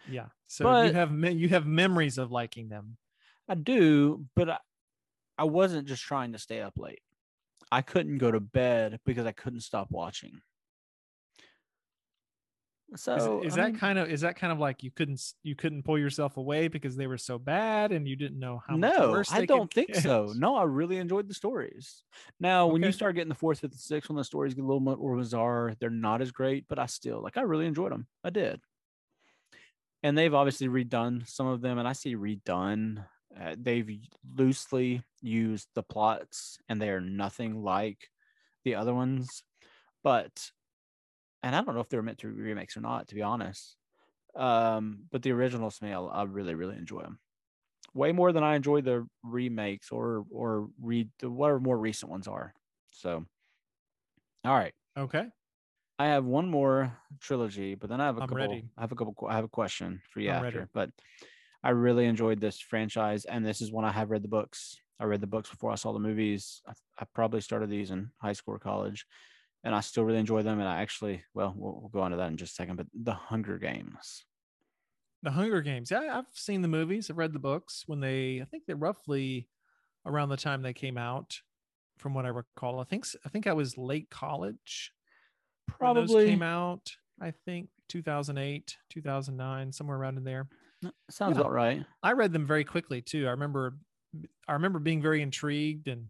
Yeah. 0.08 0.28
So 0.46 0.64
you 0.84 0.92
have 0.92 1.12
me- 1.12 1.32
you 1.32 1.48
have 1.50 1.66
memories 1.66 2.18
of 2.18 2.30
liking 2.30 2.68
them. 2.68 2.96
I 3.48 3.54
do, 3.54 4.26
but 4.34 4.48
I, 4.50 4.58
I 5.38 5.44
wasn't 5.44 5.88
just 5.88 6.02
trying 6.02 6.32
to 6.32 6.38
stay 6.38 6.60
up 6.60 6.78
late. 6.78 7.00
I 7.70 7.82
couldn't 7.82 8.18
go 8.18 8.30
to 8.30 8.40
bed 8.40 9.00
because 9.04 9.26
I 9.26 9.32
couldn't 9.32 9.60
stop 9.60 9.90
watching. 9.90 10.40
So 12.96 13.40
is, 13.40 13.48
is 13.48 13.54
that 13.56 13.72
mean, 13.72 13.78
kind 13.78 13.98
of 13.98 14.08
is 14.08 14.20
that 14.20 14.36
kind 14.36 14.52
of 14.52 14.60
like 14.60 14.82
you 14.84 14.90
couldn't 14.90 15.20
you 15.42 15.56
couldn't 15.56 15.82
pull 15.82 15.98
yourself 15.98 16.36
away 16.36 16.68
because 16.68 16.96
they 16.96 17.06
were 17.06 17.18
so 17.18 17.38
bad 17.38 17.90
and 17.90 18.06
you 18.06 18.14
didn't 18.14 18.38
know 18.38 18.62
how 18.64 18.76
much 18.76 18.96
no? 18.96 19.10
worse 19.10 19.32
I 19.32 19.46
don't 19.46 19.72
could 19.72 19.86
think 19.86 19.94
so. 19.96 20.32
No, 20.36 20.54
I 20.54 20.62
really 20.64 20.98
enjoyed 20.98 21.28
the 21.28 21.34
stories. 21.34 22.04
Now, 22.38 22.66
when 22.66 22.82
you 22.82 22.92
start 22.92 23.16
getting 23.16 23.30
the 23.30 23.34
fourth, 23.34 23.60
fifth, 23.60 23.72
and 23.72 23.80
sixth, 23.80 24.08
when 24.08 24.16
the 24.16 24.24
stories 24.24 24.54
get 24.54 24.62
a 24.62 24.66
little 24.66 24.80
bit 24.80 24.98
more 24.98 25.16
bizarre, 25.16 25.74
they're 25.80 25.90
not 25.90 26.20
as 26.20 26.30
great. 26.30 26.66
But 26.68 26.78
I 26.78 26.86
still 26.86 27.20
like. 27.20 27.36
I 27.36 27.42
really 27.42 27.66
enjoyed 27.66 27.90
them. 27.90 28.06
I 28.22 28.30
did. 28.30 28.60
And 30.02 30.16
they've 30.16 30.34
obviously 30.34 30.68
redone 30.68 31.26
some 31.28 31.46
of 31.46 31.62
them, 31.62 31.78
and 31.78 31.88
I 31.88 31.94
see 31.94 32.14
redone. 32.14 33.04
Uh, 33.38 33.56
they've 33.58 34.00
loosely 34.36 35.02
used 35.20 35.68
the 35.74 35.82
plots, 35.82 36.58
and 36.68 36.80
they 36.80 36.90
are 36.90 37.00
nothing 37.00 37.62
like 37.62 38.10
the 38.64 38.74
other 38.76 38.94
ones. 38.94 39.42
But, 40.02 40.52
and 41.42 41.54
I 41.56 41.62
don't 41.62 41.74
know 41.74 41.80
if 41.80 41.88
they 41.88 41.96
were 41.96 42.02
meant 42.02 42.18
to 42.20 42.32
be 42.34 42.40
remakes 42.42 42.76
or 42.76 42.80
not, 42.80 43.08
to 43.08 43.14
be 43.14 43.22
honest. 43.22 43.76
Um, 44.36 45.06
but 45.10 45.22
the 45.22 45.32
original 45.32 45.70
Smell, 45.70 46.10
I 46.10 46.24
really, 46.24 46.54
really 46.54 46.76
enjoy 46.76 47.02
them 47.02 47.20
way 47.94 48.12
more 48.12 48.32
than 48.32 48.44
I 48.44 48.56
enjoy 48.56 48.82
the 48.82 49.08
remakes 49.22 49.90
or 49.92 50.26
or 50.30 50.68
read 50.80 51.10
the 51.20 51.30
whatever 51.30 51.60
more 51.60 51.78
recent 51.78 52.10
ones 52.10 52.28
are. 52.28 52.54
So, 52.90 53.26
all 54.44 54.54
right, 54.54 54.74
Okay. 54.96 55.30
I 55.98 56.06
have 56.06 56.24
one 56.24 56.48
more 56.48 56.98
trilogy, 57.20 57.74
but 57.74 57.88
then 57.88 58.00
I 58.00 58.06
have 58.06 58.16
a 58.18 58.22
I'm 58.22 58.34
couple. 58.34 58.34
ready. 58.34 58.68
I 58.76 58.80
have 58.80 58.92
a 58.92 58.96
couple. 58.96 59.14
I 59.28 59.34
have 59.34 59.44
a 59.44 59.48
question 59.48 60.02
for 60.08 60.20
you 60.20 60.28
I'm 60.28 60.38
after. 60.38 60.68
ready. 60.68 60.68
But 60.72 60.90
I 61.64 61.70
really 61.70 62.04
enjoyed 62.04 62.40
this 62.40 62.60
franchise, 62.60 63.24
and 63.24 63.44
this 63.44 63.62
is 63.62 63.72
one 63.72 63.86
I 63.86 63.90
have 63.90 64.10
read 64.10 64.22
the 64.22 64.28
books. 64.28 64.76
I 65.00 65.04
read 65.04 65.22
the 65.22 65.26
books 65.26 65.48
before 65.48 65.72
I 65.72 65.76
saw 65.76 65.94
the 65.94 65.98
movies. 65.98 66.60
I, 66.68 66.72
I 66.98 67.06
probably 67.14 67.40
started 67.40 67.70
these 67.70 67.90
in 67.90 68.10
high 68.18 68.34
school 68.34 68.54
or 68.54 68.58
college, 68.58 69.06
and 69.64 69.74
I 69.74 69.80
still 69.80 70.04
really 70.04 70.18
enjoy 70.18 70.42
them. 70.42 70.60
And 70.60 70.68
I 70.68 70.82
actually, 70.82 71.24
well, 71.32 71.54
we'll, 71.56 71.80
we'll 71.80 71.88
go 71.88 72.02
on 72.02 72.10
to 72.10 72.18
that 72.18 72.28
in 72.28 72.36
just 72.36 72.52
a 72.52 72.56
second. 72.56 72.76
But 72.76 72.88
the 72.92 73.14
Hunger 73.14 73.56
Games. 73.56 74.26
The 75.22 75.30
Hunger 75.30 75.62
Games. 75.62 75.90
Yeah, 75.90 76.18
I've 76.18 76.26
seen 76.34 76.60
the 76.60 76.68
movies. 76.68 77.08
I've 77.08 77.16
read 77.16 77.32
the 77.32 77.38
books 77.38 77.84
when 77.86 78.00
they. 78.00 78.40
I 78.42 78.44
think 78.44 78.64
they're 78.66 78.76
roughly 78.76 79.48
around 80.04 80.28
the 80.28 80.36
time 80.36 80.60
they 80.60 80.74
came 80.74 80.98
out, 80.98 81.40
from 81.96 82.12
what 82.12 82.26
I 82.26 82.28
recall. 82.28 82.78
I 82.78 82.84
think 82.84 83.06
I 83.24 83.30
think 83.30 83.46
I 83.46 83.54
was 83.54 83.78
late 83.78 84.10
college. 84.10 84.92
Probably 85.66 86.26
came 86.26 86.42
out. 86.42 86.92
I 87.22 87.32
think 87.46 87.70
2008, 87.88 88.76
2009, 88.90 89.72
somewhere 89.72 89.96
around 89.96 90.18
in 90.18 90.24
there. 90.24 90.46
Sounds 91.10 91.36
yeah. 91.36 91.40
about 91.40 91.52
right. 91.52 91.84
I 92.02 92.12
read 92.12 92.32
them 92.32 92.46
very 92.46 92.64
quickly 92.64 93.02
too. 93.02 93.26
I 93.26 93.30
remember, 93.30 93.76
I 94.48 94.52
remember 94.54 94.78
being 94.78 95.02
very 95.02 95.22
intrigued, 95.22 95.88
and 95.88 96.06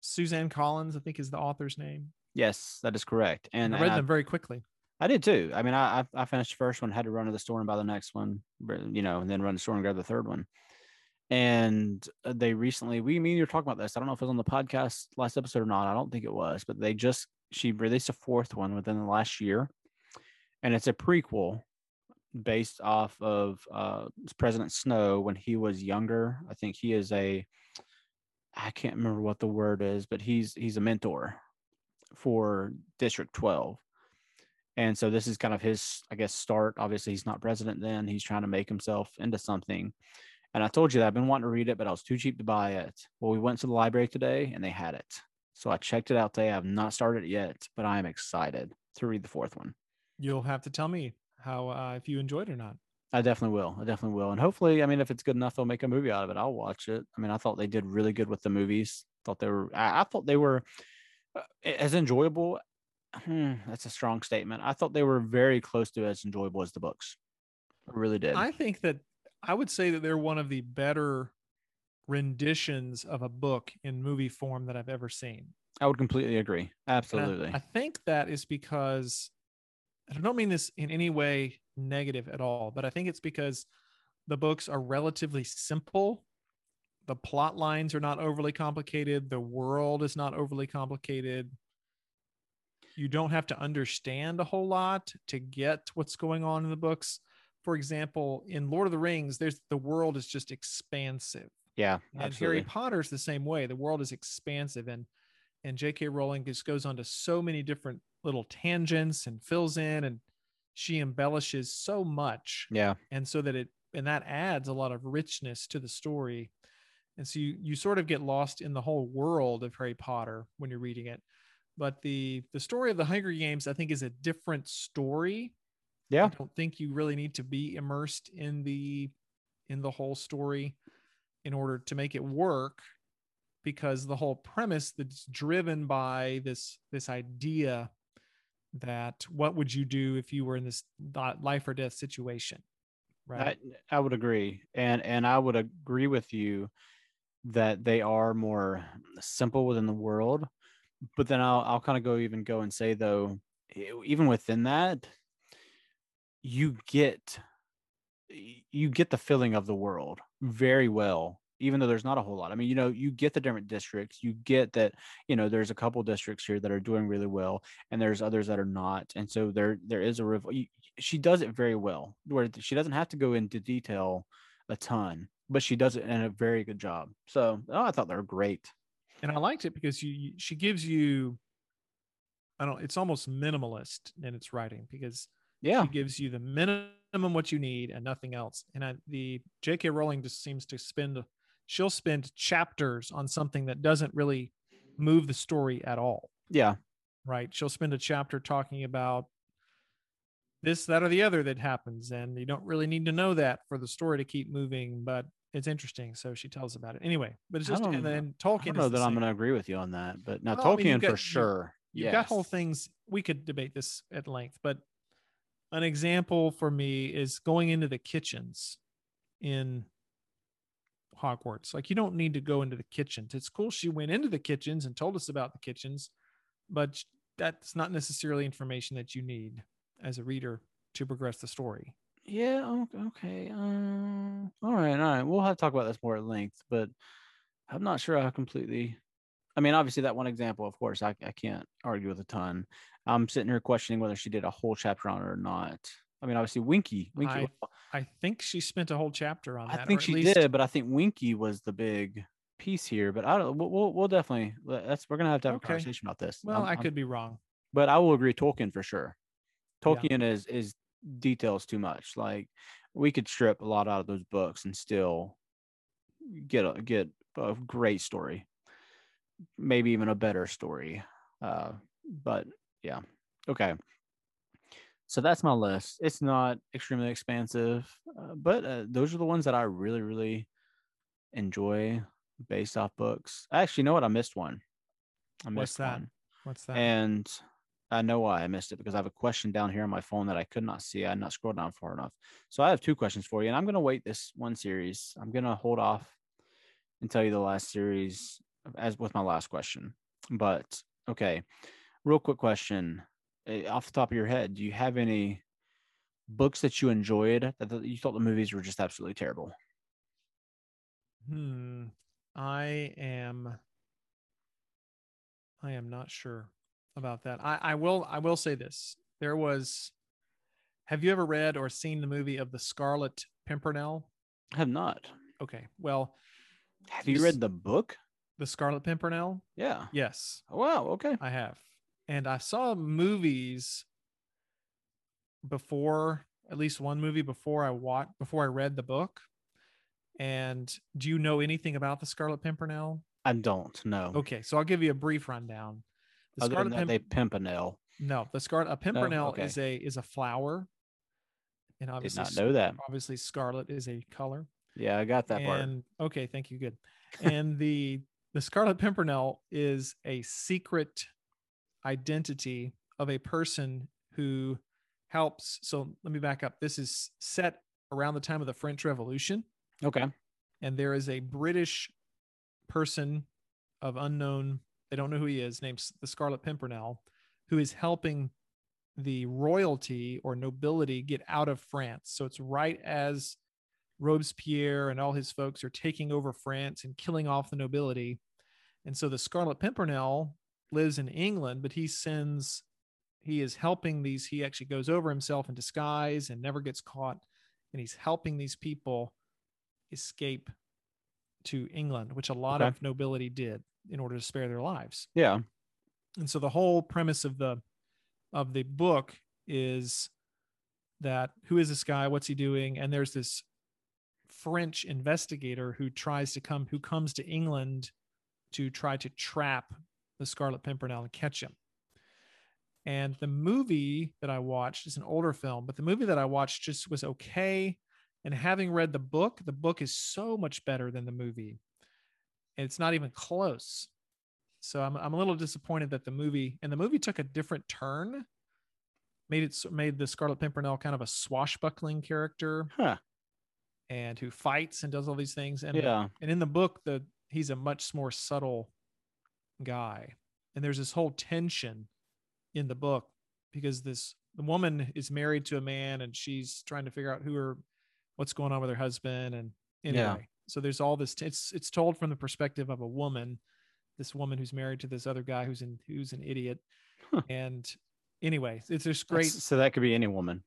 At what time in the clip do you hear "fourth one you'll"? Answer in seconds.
49.28-50.42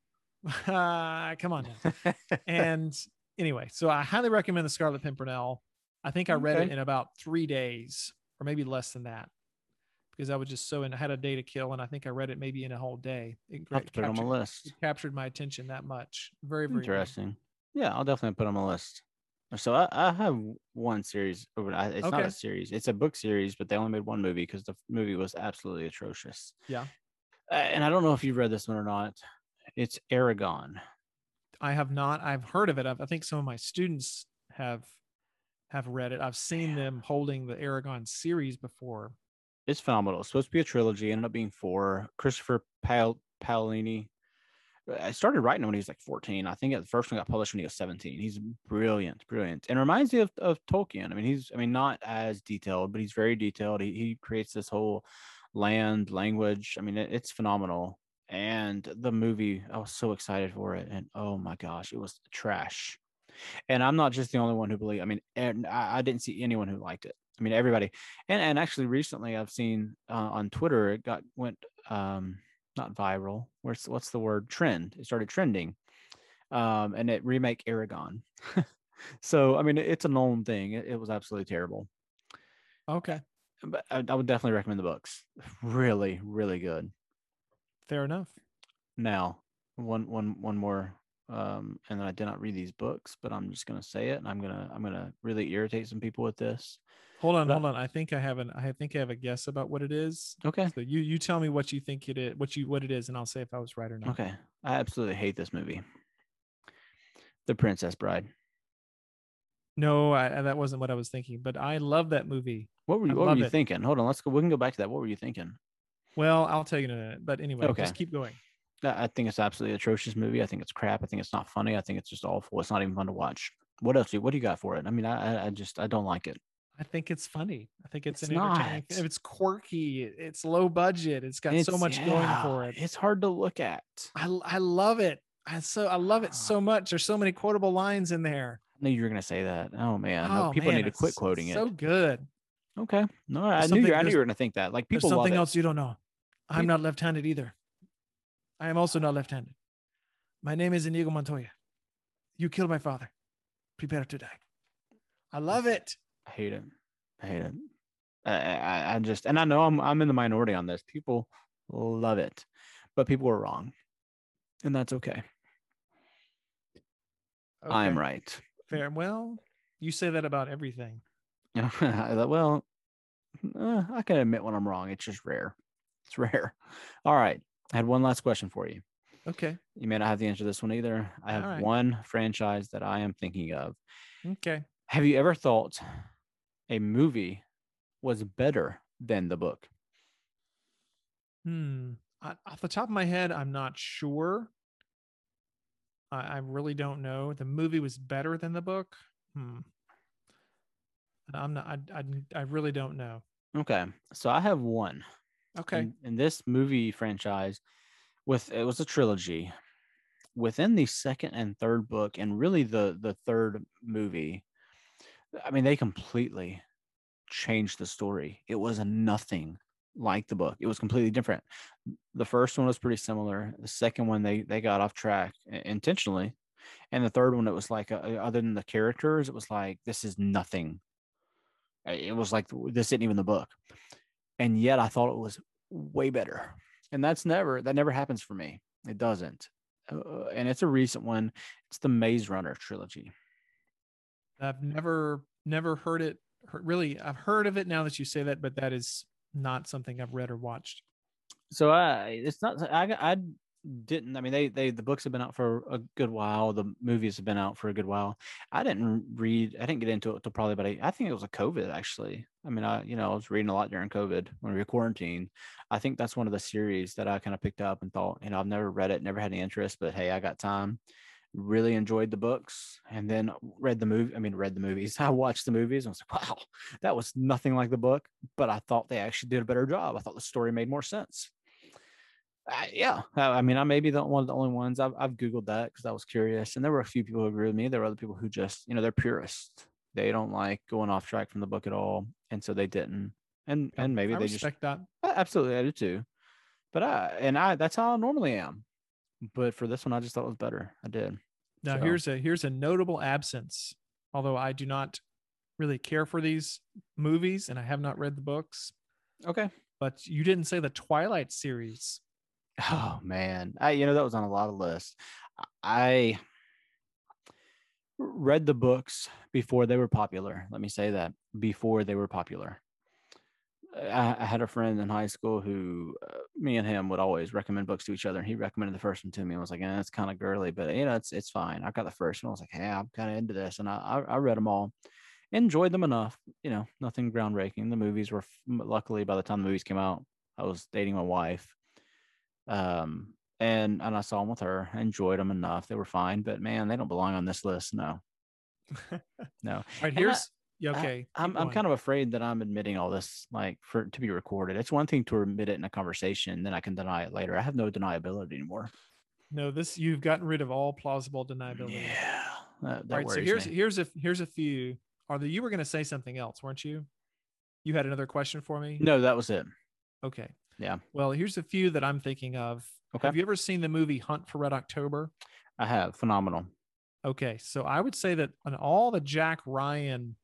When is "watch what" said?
123.12-123.98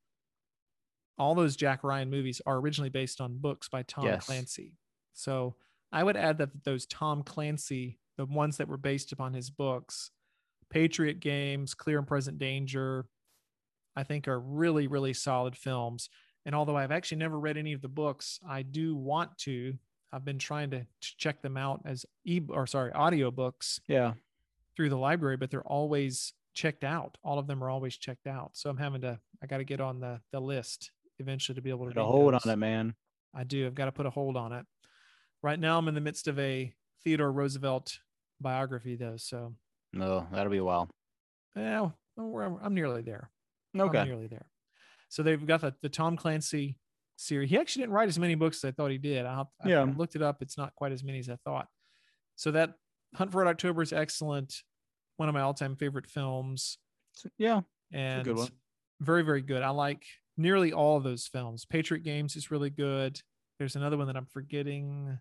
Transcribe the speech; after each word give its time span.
all 1.17 1.35
those 1.35 1.55
Jack 1.55 1.83
Ryan 1.83 2.09
movies 2.09 2.41
are 2.45 2.57
originally 2.57 2.89
based 2.89 3.21
on 3.21 3.37
books 3.37 3.69
by 3.69 3.83
Tom 3.83 4.05
Yes. 4.05 4.25
Clancy. 4.25 4.77
So 5.13 5.55
I 5.91 6.03
would 6.03 6.17
add 6.17 6.37
that 6.39 6.63
those 6.63 6.85
Tom 6.85 7.23
Clancy, 7.23 7.99
the 8.17 8.25
ones 8.25 8.57
that 8.57 8.67
were 8.67 8.77
based 8.77 9.11
upon 9.11 9.33
his 9.33 9.49
books, 9.49 10.11
Patriot 10.69 11.19
Games, 11.19 11.73
Clear 11.73 11.99
and 11.99 12.07
Present 12.07 12.39
Danger, 12.39 13.05
I 13.95 14.03
think 14.03 14.27
are 14.27 14.39
really, 14.39 14.87
really 14.87 15.13
solid 15.13 15.55
films. 15.57 16.09
And 16.45 16.55
although 16.55 16.77
I've 16.77 16.91
actually 16.91 17.17
never 17.17 17.39
read 17.39 17.57
any 17.57 17.73
of 17.73 17.81
the 17.81 17.89
books, 17.89 18.39
I 18.47 18.63
do 18.63 18.95
want 18.95 19.37
to. 19.39 19.77
I've 20.13 20.25
been 20.25 20.39
trying 20.39 20.71
to, 20.71 20.79
to 20.81 21.17
check 21.17 21.41
them 21.41 21.57
out 21.57 21.81
as 21.85 22.05
e 22.25 22.41
or 22.49 22.67
sorry, 22.67 22.91
audiobooks 22.91 23.79
Yeah, 23.87 24.13
through 24.75 24.89
the 24.89 24.97
library, 24.97 25.37
but 25.37 25.49
they're 25.51 25.61
always 25.67 26.33
checked 26.53 26.83
out. 26.83 27.17
All 27.23 27.39
of 27.39 27.47
them 27.47 27.63
are 27.63 27.69
always 27.69 27.95
checked 27.97 28.27
out. 28.27 28.51
So 28.53 28.69
I'm 28.69 28.77
having 28.77 29.01
to, 29.01 29.19
I 29.41 29.47
got 29.47 29.57
to 29.57 29.63
get 29.63 29.79
on 29.81 29.99
the 29.99 30.19
the 30.31 30.39
list 30.41 30.91
eventually 31.19 31.55
to 31.55 31.61
be 31.61 31.69
able 31.69 31.85
to 31.85 31.93
put 31.93 32.01
a 32.01 32.03
hold 32.05 32.33
those. 32.33 32.45
on 32.45 32.51
it, 32.51 32.57
man. 32.57 32.95
I 33.33 33.43
do. 33.45 33.65
I've 33.65 33.75
got 33.75 33.85
to 33.85 33.91
put 33.91 34.05
a 34.05 34.09
hold 34.09 34.35
on 34.35 34.51
it. 34.51 34.65
Right 35.41 35.59
now, 35.59 35.77
I'm 35.77 35.87
in 35.87 35.95
the 35.95 36.01
midst 36.01 36.27
of 36.27 36.37
a 36.39 36.73
Theodore 37.03 37.31
Roosevelt 37.31 37.99
biography, 38.41 38.95
though. 38.95 39.17
So, 39.17 39.55
No, 39.93 40.27
that'll 40.31 40.51
be 40.51 40.57
a 40.57 40.63
while. 40.63 40.89
yeah, 41.55 41.89
well, 42.17 42.59
I'm 42.61 42.73
nearly 42.73 43.01
there. 43.01 43.29
I'm 43.73 43.81
Okay. 43.81 44.03
nearly 44.03 44.27
there. 44.27 44.45
So 45.09 45.23
they've 45.23 45.45
got 45.45 45.61
the, 45.61 45.73
the 45.81 45.89
Tom 45.89 46.17
Clancy 46.17 46.77
series. 47.21 47.49
He 47.49 47.57
actually 47.57 47.83
didn't 47.83 47.93
write 47.93 48.09
as 48.09 48.19
many 48.19 48.35
books 48.35 48.57
as 48.63 48.69
I 48.69 48.71
thought 48.71 48.91
he 48.91 48.97
did. 48.97 49.25
I, 49.25 49.43
I 49.63 49.67
Yeah. 49.69 49.83
looked 49.95 50.15
it 50.15 50.21
up. 50.21 50.41
It's 50.41 50.57
not 50.57 50.75
quite 50.75 50.91
as 50.91 51.03
many 51.03 51.19
as 51.19 51.29
I 51.29 51.37
thought. 51.45 51.67
So 52.35 52.51
that 52.51 52.73
Hunt 53.15 53.31
for 53.31 53.39
Red 53.39 53.49
October 53.49 53.81
is 53.81 53.93
excellent. 53.93 54.63
One 55.17 55.29
of 55.29 55.33
my 55.33 55.41
all-time 55.41 55.75
favorite 55.75 56.07
films, 56.07 56.77
Yeah, 57.37 57.61
and 57.91 58.23
good 58.25 58.37
one. 58.37 58.49
very 58.99 59.21
very 59.23 59.41
good. 59.41 59.61
I 59.61 59.69
like 59.69 60.03
nearly 60.37 60.73
all 60.73 60.97
of 60.97 61.03
those 61.03 61.27
films. 61.27 61.65
Patriot 61.65 62.03
Games 62.03 62.35
is 62.35 62.49
really 62.49 62.69
good. 62.71 63.21
There's 63.59 63.75
another 63.75 63.97
one 63.97 64.07
that 64.07 64.15
I'm 64.17 64.25
forgetting. 64.25 65.19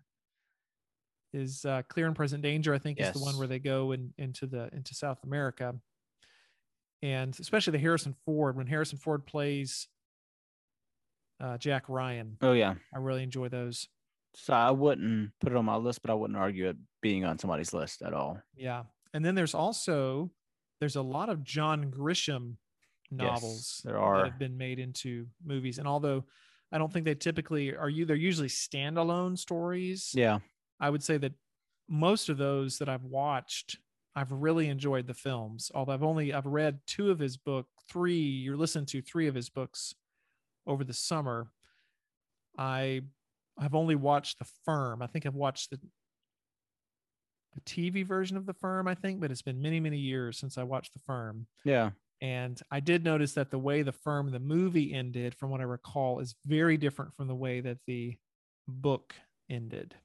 Is 1.33 1.63
uh, 1.63 1.83
Clear 1.87 2.07
and 2.07 2.15
Present 2.15 2.41
Danger? 2.41 2.73
I 2.73 2.79
think 2.79 2.99
is 2.99 3.11
the 3.13 3.19
one 3.19 3.37
where 3.37 3.47
they 3.47 3.59
go 3.59 3.91
in, 3.93 4.13
into 4.17 4.47
the 4.47 4.69
into 4.73 4.93
South 4.95 5.23
America, 5.23 5.75
and 7.01 7.37
especially 7.39 7.71
the 7.71 7.79
Harrison 7.79 8.15
Ford 8.25 8.57
when 8.57 8.67
Harrison 8.67 8.97
Ford 8.97 9.25
plays 9.25 9.87
uh, 11.41 11.57
Jack 11.57 11.89
Ryan. 11.89 12.37
Oh 12.41 12.53
yeah. 12.53 12.75
I 12.93 12.99
really 12.99 13.23
enjoy 13.23 13.49
those. 13.49 13.87
So 14.35 14.53
I 14.53 14.71
wouldn't 14.71 15.31
put 15.41 15.51
it 15.51 15.57
on 15.57 15.65
my 15.65 15.75
list, 15.75 16.01
but 16.01 16.11
I 16.11 16.13
wouldn't 16.13 16.39
argue 16.39 16.69
it 16.69 16.77
being 17.01 17.25
on 17.25 17.37
somebody's 17.37 17.73
list 17.73 18.01
at 18.01 18.13
all. 18.13 18.39
Yeah, 18.55 18.83
and 19.13 19.25
then 19.25 19.35
there's 19.35 19.53
also 19.53 20.31
there's 20.79 20.95
a 20.95 21.01
lot 21.01 21.29
of 21.29 21.43
John 21.43 21.91
Grisham 21.91 22.55
novels 23.09 23.81
there 23.83 23.95
that 23.95 24.25
have 24.25 24.39
been 24.39 24.57
made 24.57 24.79
into 24.79 25.27
movies, 25.43 25.79
and 25.79 25.87
although 25.87 26.23
I 26.71 26.77
don't 26.77 26.91
think 26.93 27.05
they 27.05 27.15
typically 27.15 27.75
are 27.75 27.89
you 27.89 28.05
they're 28.05 28.15
usually 28.15 28.47
standalone 28.47 29.37
stories. 29.37 30.11
Yeah. 30.13 30.39
I 30.79 30.89
would 30.89 31.03
say 31.03 31.17
that 31.17 31.33
most 31.89 32.29
of 32.29 32.37
those 32.37 32.77
that 32.77 32.89
I've 32.89 33.03
watched, 33.03 33.77
I've 34.15 34.31
really 34.31 34.67
enjoyed 34.69 35.07
the 35.07 35.13
films. 35.13 35.71
Although 35.75 35.91
I've 35.91 36.03
only 36.03 36.33
I've 36.33 36.45
read 36.45 36.79
two 36.87 37.11
of 37.11 37.19
his 37.19 37.35
book, 37.35 37.67
three 37.89 38.15
you're 38.15 38.57
listening 38.57 38.85
to 38.87 39.01
three 39.01 39.27
of 39.27 39.35
his 39.35 39.49
books 39.49 39.93
over 40.71 40.83
the 40.83 40.93
summer. 40.93 41.47
I 42.57 43.01
have 43.59 43.75
only 43.75 43.95
watched 43.95 44.39
The 44.39 44.47
Firm. 44.65 45.01
I 45.01 45.07
think 45.07 45.25
I've 45.25 45.35
watched 45.35 45.69
the 45.71 45.79
the 47.53 47.61
TV 47.61 48.05
version 48.05 48.37
of 48.37 48.45
The 48.45 48.53
Firm, 48.53 48.87
I 48.87 48.95
think, 48.95 49.19
but 49.19 49.29
it's 49.29 49.41
been 49.41 49.61
many, 49.61 49.81
many 49.81 49.97
years 49.97 50.37
since 50.39 50.57
I 50.57 50.63
watched 50.63 50.93
The 50.93 50.99
Firm. 50.99 51.47
Yeah. 51.65 51.89
And 52.21 52.57
I 52.71 52.79
did 52.79 53.03
notice 53.03 53.33
that 53.33 53.51
the 53.51 53.59
way 53.59 53.81
The 53.81 53.91
Firm, 53.91 54.31
the 54.31 54.39
movie 54.39 54.93
ended, 54.93 55.35
from 55.35 55.49
what 55.49 55.59
I 55.59 55.65
recall, 55.65 56.19
is 56.19 56.33
very 56.45 56.77
different 56.77 57.13
from 57.13 57.27
the 57.27 57.35
way 57.35 57.59
that 57.59 57.79
the 57.87 58.15
book 58.69 59.13
ended. 59.49 59.95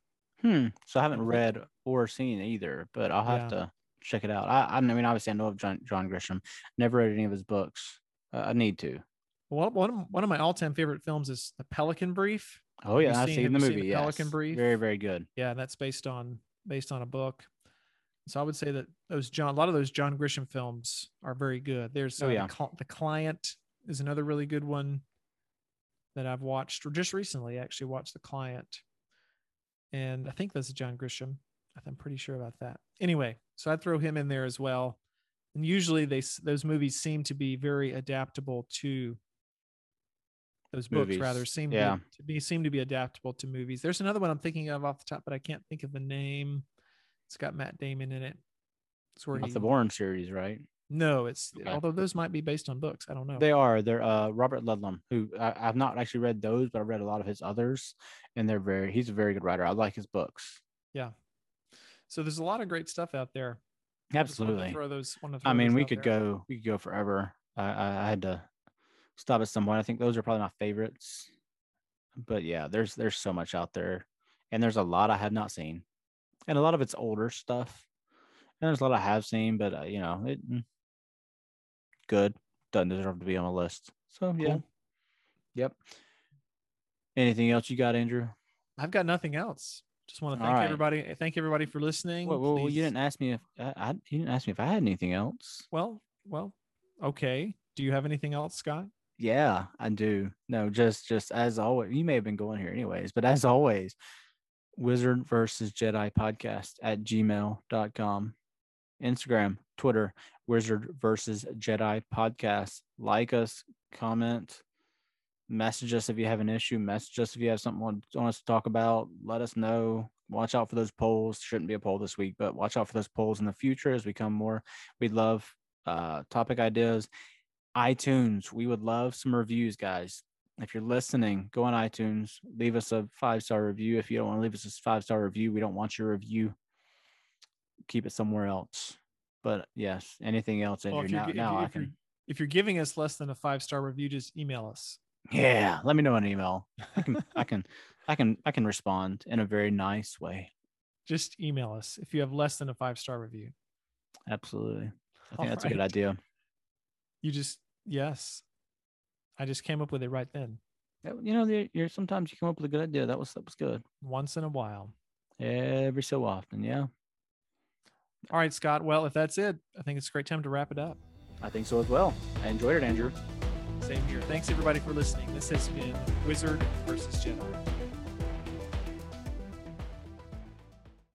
Hmm. 0.42 0.68
So 0.86 0.98
I 0.98 1.04
haven't 1.04 1.22
read 1.22 1.62
or 1.84 2.08
seen 2.08 2.40
either, 2.40 2.88
but 2.92 3.12
I'll 3.12 3.24
have 3.24 3.52
Yeah. 3.52 3.58
to 3.58 3.72
check 4.02 4.24
it 4.24 4.30
out. 4.30 4.48
I, 4.48 4.78
I 4.78 4.80
mean, 4.80 5.04
obviously, 5.04 5.30
I 5.30 5.34
know 5.34 5.46
of 5.46 5.56
John, 5.56 5.78
John 5.84 6.10
Grisham. 6.10 6.40
Never 6.78 6.98
read 6.98 7.12
any 7.12 7.24
of 7.24 7.30
his 7.30 7.44
books. 7.44 8.00
Uh, 8.32 8.38
I 8.46 8.52
need 8.54 8.78
to. 8.80 8.98
Well, 9.50 9.70
one 9.70 9.90
of, 9.90 9.96
one 10.10 10.24
of 10.24 10.28
my 10.30 10.38
all-time 10.38 10.74
favorite 10.74 11.02
films 11.02 11.30
is 11.30 11.52
The 11.58 11.64
Pelican 11.64 12.12
Brief. 12.12 12.60
Oh 12.84 12.98
yeah, 12.98 13.20
I've 13.20 13.28
seen- 13.28 13.36
seen, 13.36 13.52
the 13.52 13.58
you 13.58 13.64
seen 13.64 13.74
movie. 13.76 13.88
The 13.90 13.94
Pelican. 13.96 14.28
Brief? 14.30 14.56
Very, 14.56 14.74
very 14.76 14.98
good. 14.98 15.26
Yeah, 15.36 15.50
and 15.50 15.58
that's 15.58 15.76
based 15.76 16.06
on 16.06 16.38
based 16.66 16.90
on 16.92 17.00
a 17.02 17.06
book. 17.06 17.44
So 18.28 18.40
I 18.40 18.42
would 18.42 18.56
say 18.56 18.72
that 18.72 18.86
those 19.08 19.30
John, 19.30 19.50
a 19.50 19.52
lot 19.56 19.68
of 19.68 19.74
those 19.74 19.90
John 19.90 20.18
Grisham 20.18 20.48
films 20.50 21.10
are 21.22 21.34
very 21.34 21.60
good. 21.60 21.94
There's 21.94 22.20
Oh, 22.20 22.26
uh, 22.26 22.30
yeah. 22.30 22.46
the, 22.48 22.68
the 22.78 22.84
Client 22.84 23.54
is 23.86 24.00
another 24.00 24.24
really 24.24 24.46
good 24.46 24.64
one 24.64 25.02
that 26.16 26.26
I've 26.26 26.42
watched 26.42 26.84
or 26.84 26.90
just 26.90 27.12
recently. 27.12 27.56
Actually, 27.58 27.86
watched 27.86 28.14
The 28.14 28.18
Client, 28.18 28.80
and 29.92 30.26
I 30.28 30.32
think 30.32 30.52
that's 30.52 30.72
John 30.72 30.96
Grisham. 30.96 31.36
I'm 31.86 31.94
pretty 31.94 32.16
sure 32.16 32.34
about 32.34 32.54
that. 32.60 32.80
Anyway, 33.00 33.36
so 33.54 33.70
I'd 33.70 33.80
throw 33.82 33.98
him 33.98 34.16
in 34.16 34.28
there 34.28 34.44
as 34.46 34.58
well. 34.58 34.98
And 35.54 35.64
usually, 35.64 36.04
they 36.04 36.22
those 36.42 36.64
movies 36.64 37.00
seem 37.00 37.22
to 37.24 37.34
be 37.34 37.54
very 37.56 37.92
adaptable 37.92 38.66
to 38.80 39.16
those 40.72 40.88
books. 40.88 41.16
Rather 41.16 41.44
seem 41.44 41.72
yeah. 41.72 41.96
to, 42.16 42.22
be, 42.22 42.40
seem 42.40 42.64
to 42.64 42.70
be 42.70 42.80
adaptable 42.80 43.32
to 43.34 43.46
movies. 43.46 43.82
There's 43.82 44.00
another 44.00 44.20
one 44.20 44.30
I'm 44.30 44.38
thinking 44.38 44.68
of 44.68 44.84
off 44.84 44.98
the 44.98 45.04
top, 45.14 45.22
but 45.24 45.32
I 45.34 45.38
can't 45.38 45.62
think 45.68 45.82
of 45.82 45.92
the 45.92 46.00
name. 46.00 46.64
It's 47.28 47.36
got 47.36 47.54
Matt 47.54 47.78
Damon 47.78 48.12
in 48.12 48.22
it. 48.22 48.36
It's 49.16 49.26
where 49.26 49.38
Not 49.38 49.48
he, 49.48 49.52
the 49.54 49.60
Bourne 49.60 49.90
series, 49.90 50.30
right? 50.30 50.60
no, 50.88 51.26
it's 51.26 51.52
Okay. 51.58 51.68
although 51.70 51.90
those 51.90 52.14
might 52.14 52.30
be 52.30 52.40
based 52.40 52.68
on 52.68 52.78
books. 52.78 53.06
I 53.08 53.14
don't 53.14 53.26
know. 53.26 53.38
They 53.38 53.50
are. 53.50 53.82
They're 53.82 54.02
uh 54.02 54.28
Robert 54.28 54.62
Ludlum, 54.64 55.00
who 55.10 55.28
I, 55.40 55.54
I've 55.58 55.74
not 55.74 55.98
actually 55.98 56.20
read 56.20 56.40
those, 56.40 56.70
but 56.70 56.80
I've 56.80 56.88
read 56.88 57.00
a 57.00 57.04
lot 57.04 57.20
of 57.20 57.26
his 57.26 57.42
others, 57.42 57.94
and 58.36 58.48
they're 58.48 58.60
very. 58.60 58.92
He's 58.92 59.08
a 59.08 59.12
very 59.12 59.34
good 59.34 59.42
writer. 59.42 59.64
I 59.64 59.70
like 59.70 59.94
his 59.94 60.06
books. 60.06 60.60
yeah. 60.94 61.10
So 62.08 62.22
there's 62.22 62.38
a 62.38 62.44
lot 62.44 62.60
of 62.60 62.68
great 62.68 62.88
stuff 62.88 63.14
out 63.16 63.30
there. 63.34 63.58
I 64.14 64.22
just 64.22 64.38
wanted 64.38 64.52
to 64.52 64.62
Absolutely. 64.62 64.72
Throw 64.72 64.88
those. 64.88 65.16
I 65.44 65.52
mean, 65.54 65.74
we 65.74 65.84
could 65.84 66.04
there. 66.04 66.20
go. 66.20 66.44
We 66.48 66.56
could 66.56 66.66
go 66.66 66.78
forever. 66.78 67.32
I, 67.56 68.04
I 68.04 68.08
had 68.08 68.22
to 68.22 68.42
stop 69.16 69.40
at 69.40 69.48
some 69.48 69.64
point. 69.64 69.78
I 69.78 69.82
think 69.82 69.98
those 69.98 70.16
are 70.16 70.22
probably 70.22 70.42
my 70.42 70.50
favorites. 70.58 71.30
But 72.16 72.44
yeah, 72.44 72.68
there's 72.68 72.94
there's 72.94 73.16
so 73.16 73.32
much 73.32 73.54
out 73.54 73.72
there, 73.74 74.06
and 74.50 74.62
there's 74.62 74.76
a 74.76 74.82
lot 74.82 75.10
I 75.10 75.16
have 75.16 75.32
not 75.32 75.50
seen, 75.50 75.82
and 76.46 76.56
a 76.56 76.62
lot 76.62 76.74
of 76.74 76.80
it's 76.80 76.94
older 76.96 77.28
stuff. 77.30 77.86
And 78.60 78.68
there's 78.68 78.80
a 78.80 78.84
lot 78.84 78.92
I 78.92 79.00
have 79.00 79.26
seen, 79.26 79.58
but 79.58 79.74
uh, 79.74 79.82
you 79.82 80.00
know, 80.00 80.24
it 80.26 80.50
mm, 80.50 80.64
good 82.06 82.34
doesn't 82.72 82.88
deserve 82.88 83.18
to 83.20 83.26
be 83.26 83.36
on 83.36 83.44
a 83.44 83.52
list. 83.52 83.90
So 84.08 84.34
yeah, 84.38 84.58
yep. 85.54 85.74
Anything 87.16 87.50
else 87.50 87.68
you 87.68 87.76
got, 87.76 87.94
Andrew? 87.94 88.28
I've 88.78 88.90
got 88.90 89.06
nothing 89.06 89.36
else. 89.36 89.82
Just 90.06 90.22
want 90.22 90.38
to 90.38 90.44
thank 90.44 90.54
right. 90.54 90.64
everybody. 90.64 91.14
Thank 91.18 91.36
everybody 91.36 91.66
for 91.66 91.80
listening. 91.80 92.28
Well, 92.28 92.38
well, 92.38 92.54
well, 92.54 92.68
you 92.70 92.82
didn't 92.82 92.98
ask 92.98 93.20
me 93.20 93.32
if 93.32 93.40
I, 93.58 93.72
I 93.76 93.90
you 94.08 94.18
didn't 94.18 94.28
ask 94.28 94.46
me 94.46 94.52
if 94.52 94.60
I 94.60 94.66
had 94.66 94.76
anything 94.76 95.12
else. 95.12 95.66
Well, 95.70 96.00
well, 96.26 96.54
okay. 97.02 97.54
Do 97.74 97.82
you 97.82 97.92
have 97.92 98.06
anything 98.06 98.32
else, 98.32 98.54
Scott? 98.54 98.86
Yeah, 99.18 99.66
I 99.78 99.88
do. 99.88 100.30
No, 100.48 100.68
just 100.68 101.08
just 101.08 101.32
as 101.32 101.58
always. 101.58 101.92
You 101.92 102.04
may 102.04 102.14
have 102.14 102.24
been 102.24 102.36
going 102.36 102.60
here 102.60 102.70
anyways, 102.70 103.12
but 103.12 103.24
as 103.24 103.44
always, 103.44 103.96
Wizard 104.76 105.26
versus 105.26 105.72
Jedi 105.72 106.12
podcast 106.12 106.72
at 106.82 107.02
gmail.com. 107.02 108.34
Instagram, 109.02 109.58
Twitter, 109.76 110.12
Wizard 110.46 110.88
versus 111.00 111.46
Jedi 111.58 112.02
podcast. 112.14 112.80
Like 112.98 113.32
us, 113.32 113.64
comment, 113.92 114.60
message 115.48 115.94
us 115.94 116.08
if 116.08 116.18
you 116.18 116.26
have 116.26 116.40
an 116.40 116.48
issue, 116.48 116.78
message 116.78 117.18
us 117.18 117.34
if 117.34 117.40
you 117.40 117.50
have 117.50 117.60
something 117.60 117.80
want, 117.80 118.04
want 118.14 118.28
us 118.28 118.38
to 118.38 118.44
talk 118.44 118.66
about. 118.66 119.08
Let 119.24 119.40
us 119.40 119.56
know. 119.56 120.10
Watch 120.28 120.54
out 120.54 120.68
for 120.68 120.76
those 120.76 120.90
polls. 120.90 121.40
Shouldn't 121.40 121.68
be 121.68 121.74
a 121.74 121.78
poll 121.78 121.98
this 121.98 122.18
week, 122.18 122.34
but 122.38 122.54
watch 122.54 122.76
out 122.76 122.88
for 122.88 122.94
those 122.94 123.08
polls 123.08 123.40
in 123.40 123.46
the 123.46 123.52
future 123.52 123.92
as 123.92 124.04
we 124.04 124.12
come 124.12 124.32
more. 124.32 124.62
We'd 125.00 125.12
love 125.12 125.48
uh, 125.86 126.24
topic 126.30 126.58
ideas 126.58 127.08
iTunes. 127.76 128.52
We 128.52 128.66
would 128.66 128.82
love 128.82 129.14
some 129.14 129.34
reviews, 129.34 129.76
guys. 129.76 130.22
If 130.58 130.72
you're 130.72 130.82
listening, 130.82 131.50
go 131.52 131.64
on 131.64 131.74
iTunes, 131.74 132.38
leave 132.56 132.76
us 132.76 132.90
a 132.92 133.06
five 133.12 133.42
star 133.42 133.66
review. 133.66 133.98
If 133.98 134.10
you 134.10 134.18
don't 134.18 134.28
want 134.28 134.38
to 134.38 134.42
leave 134.42 134.54
us 134.54 134.64
a 134.64 134.70
five 134.82 135.04
star 135.04 135.22
review, 135.22 135.52
we 135.52 135.60
don't 135.60 135.74
want 135.74 135.98
your 135.98 136.10
review. 136.12 136.54
keep 137.88 138.06
it 138.06 138.12
somewhere 138.12 138.46
else. 138.46 138.96
But 139.42 139.66
yes, 139.76 140.16
anything 140.22 140.62
else, 140.62 140.84
Well, 140.84 141.00
Andrew? 141.00 141.04
if 141.20 141.26
you're, 141.26 141.34
now, 141.36 141.50
if, 141.50 141.52
now 141.52 141.58
I 141.58 141.64
if, 141.66 141.74
you're, 141.74 141.82
can. 141.84 141.96
if 142.26 142.40
you're 142.40 142.46
giving 142.48 142.78
us 142.78 142.96
less 142.96 143.16
than 143.16 143.30
a 143.30 143.34
five 143.34 143.62
star 143.62 143.82
review, 143.82 144.08
just 144.08 144.36
email 144.36 144.66
us. 144.66 144.98
Yeah, 145.30 145.80
let 145.84 145.94
me 145.94 146.02
know 146.02 146.14
an 146.16 146.24
email. 146.26 146.66
I 146.96 147.02
can, 147.02 147.24
I 147.36 147.44
can, 147.50 147.66
I 148.08 148.14
can, 148.16 148.38
I 148.46 148.50
can 148.52 148.66
respond 148.66 149.24
in 149.26 149.38
a 149.40 149.44
very 149.44 149.70
nice 149.70 150.18
way. 150.20 150.52
Just 151.06 151.38
email 151.38 151.72
us 151.72 151.98
if 152.00 152.14
you 152.14 152.20
have 152.22 152.32
less 152.32 152.56
than 152.56 152.68
a 152.70 152.74
five 152.74 152.98
star 152.98 153.20
review. 153.20 153.50
Absolutely. 154.28 154.90
I 155.32 155.36
think 155.36 155.40
All 155.40 155.46
that's 155.46 155.64
a 155.64 155.68
good 155.68 155.80
idea. 155.80 156.16
You 157.22 157.30
just 157.30 157.58
yes, 157.86 158.42
I 159.38 159.44
just 159.46 159.64
came 159.64 159.80
up 159.80 159.92
with 159.92 160.02
it 160.02 160.08
right 160.10 160.28
then. 160.32 160.58
You 161.22 161.32
know, 161.34 161.44
there- 161.46 161.68
you're 161.72 161.88
sometimes 161.88 162.32
you 162.32 162.38
come 162.38 162.48
up 162.48 162.56
with 162.56 162.64
a 162.64 162.68
good 162.68 162.80
idea. 162.82 163.06
That 163.06 163.18
was 163.18 163.32
that 163.34 163.44
was 163.44 163.54
good. 163.54 163.82
Once 164.02 164.36
in 164.36 164.44
a 164.44 164.48
while. 164.48 164.90
Every 165.38 166.02
so 166.02 166.24
often, 166.24 166.64
yeah. 166.64 166.86
All 168.30 168.38
right, 168.38 168.52
Scott. 168.52 168.82
Well, 168.82 169.04
if 169.06 169.12
that's 169.12 169.38
it, 169.38 169.56
I 169.78 169.82
think 169.82 169.98
it's 169.98 170.08
a 170.08 170.12
great 170.12 170.26
time 170.26 170.42
to 170.42 170.48
wrap 170.48 170.72
it 170.72 170.78
up. 170.78 170.98
I 171.42 171.50
think 171.50 171.66
so 171.66 171.78
as 171.78 171.88
well. 171.88 172.14
I 172.42 172.48
enjoyed 172.48 172.76
it, 172.76 172.82
Andrew. 172.82 173.12
Same 173.82 174.02
here. 174.08 174.20
Thanks 174.22 174.50
everybody 174.50 174.80
for 174.80 174.92
listening. 174.92 175.32
This 175.34 175.50
has 175.50 175.68
been 175.68 175.94
Wizard 176.26 176.60
versus 176.86 177.22
Jedi. 177.24 177.68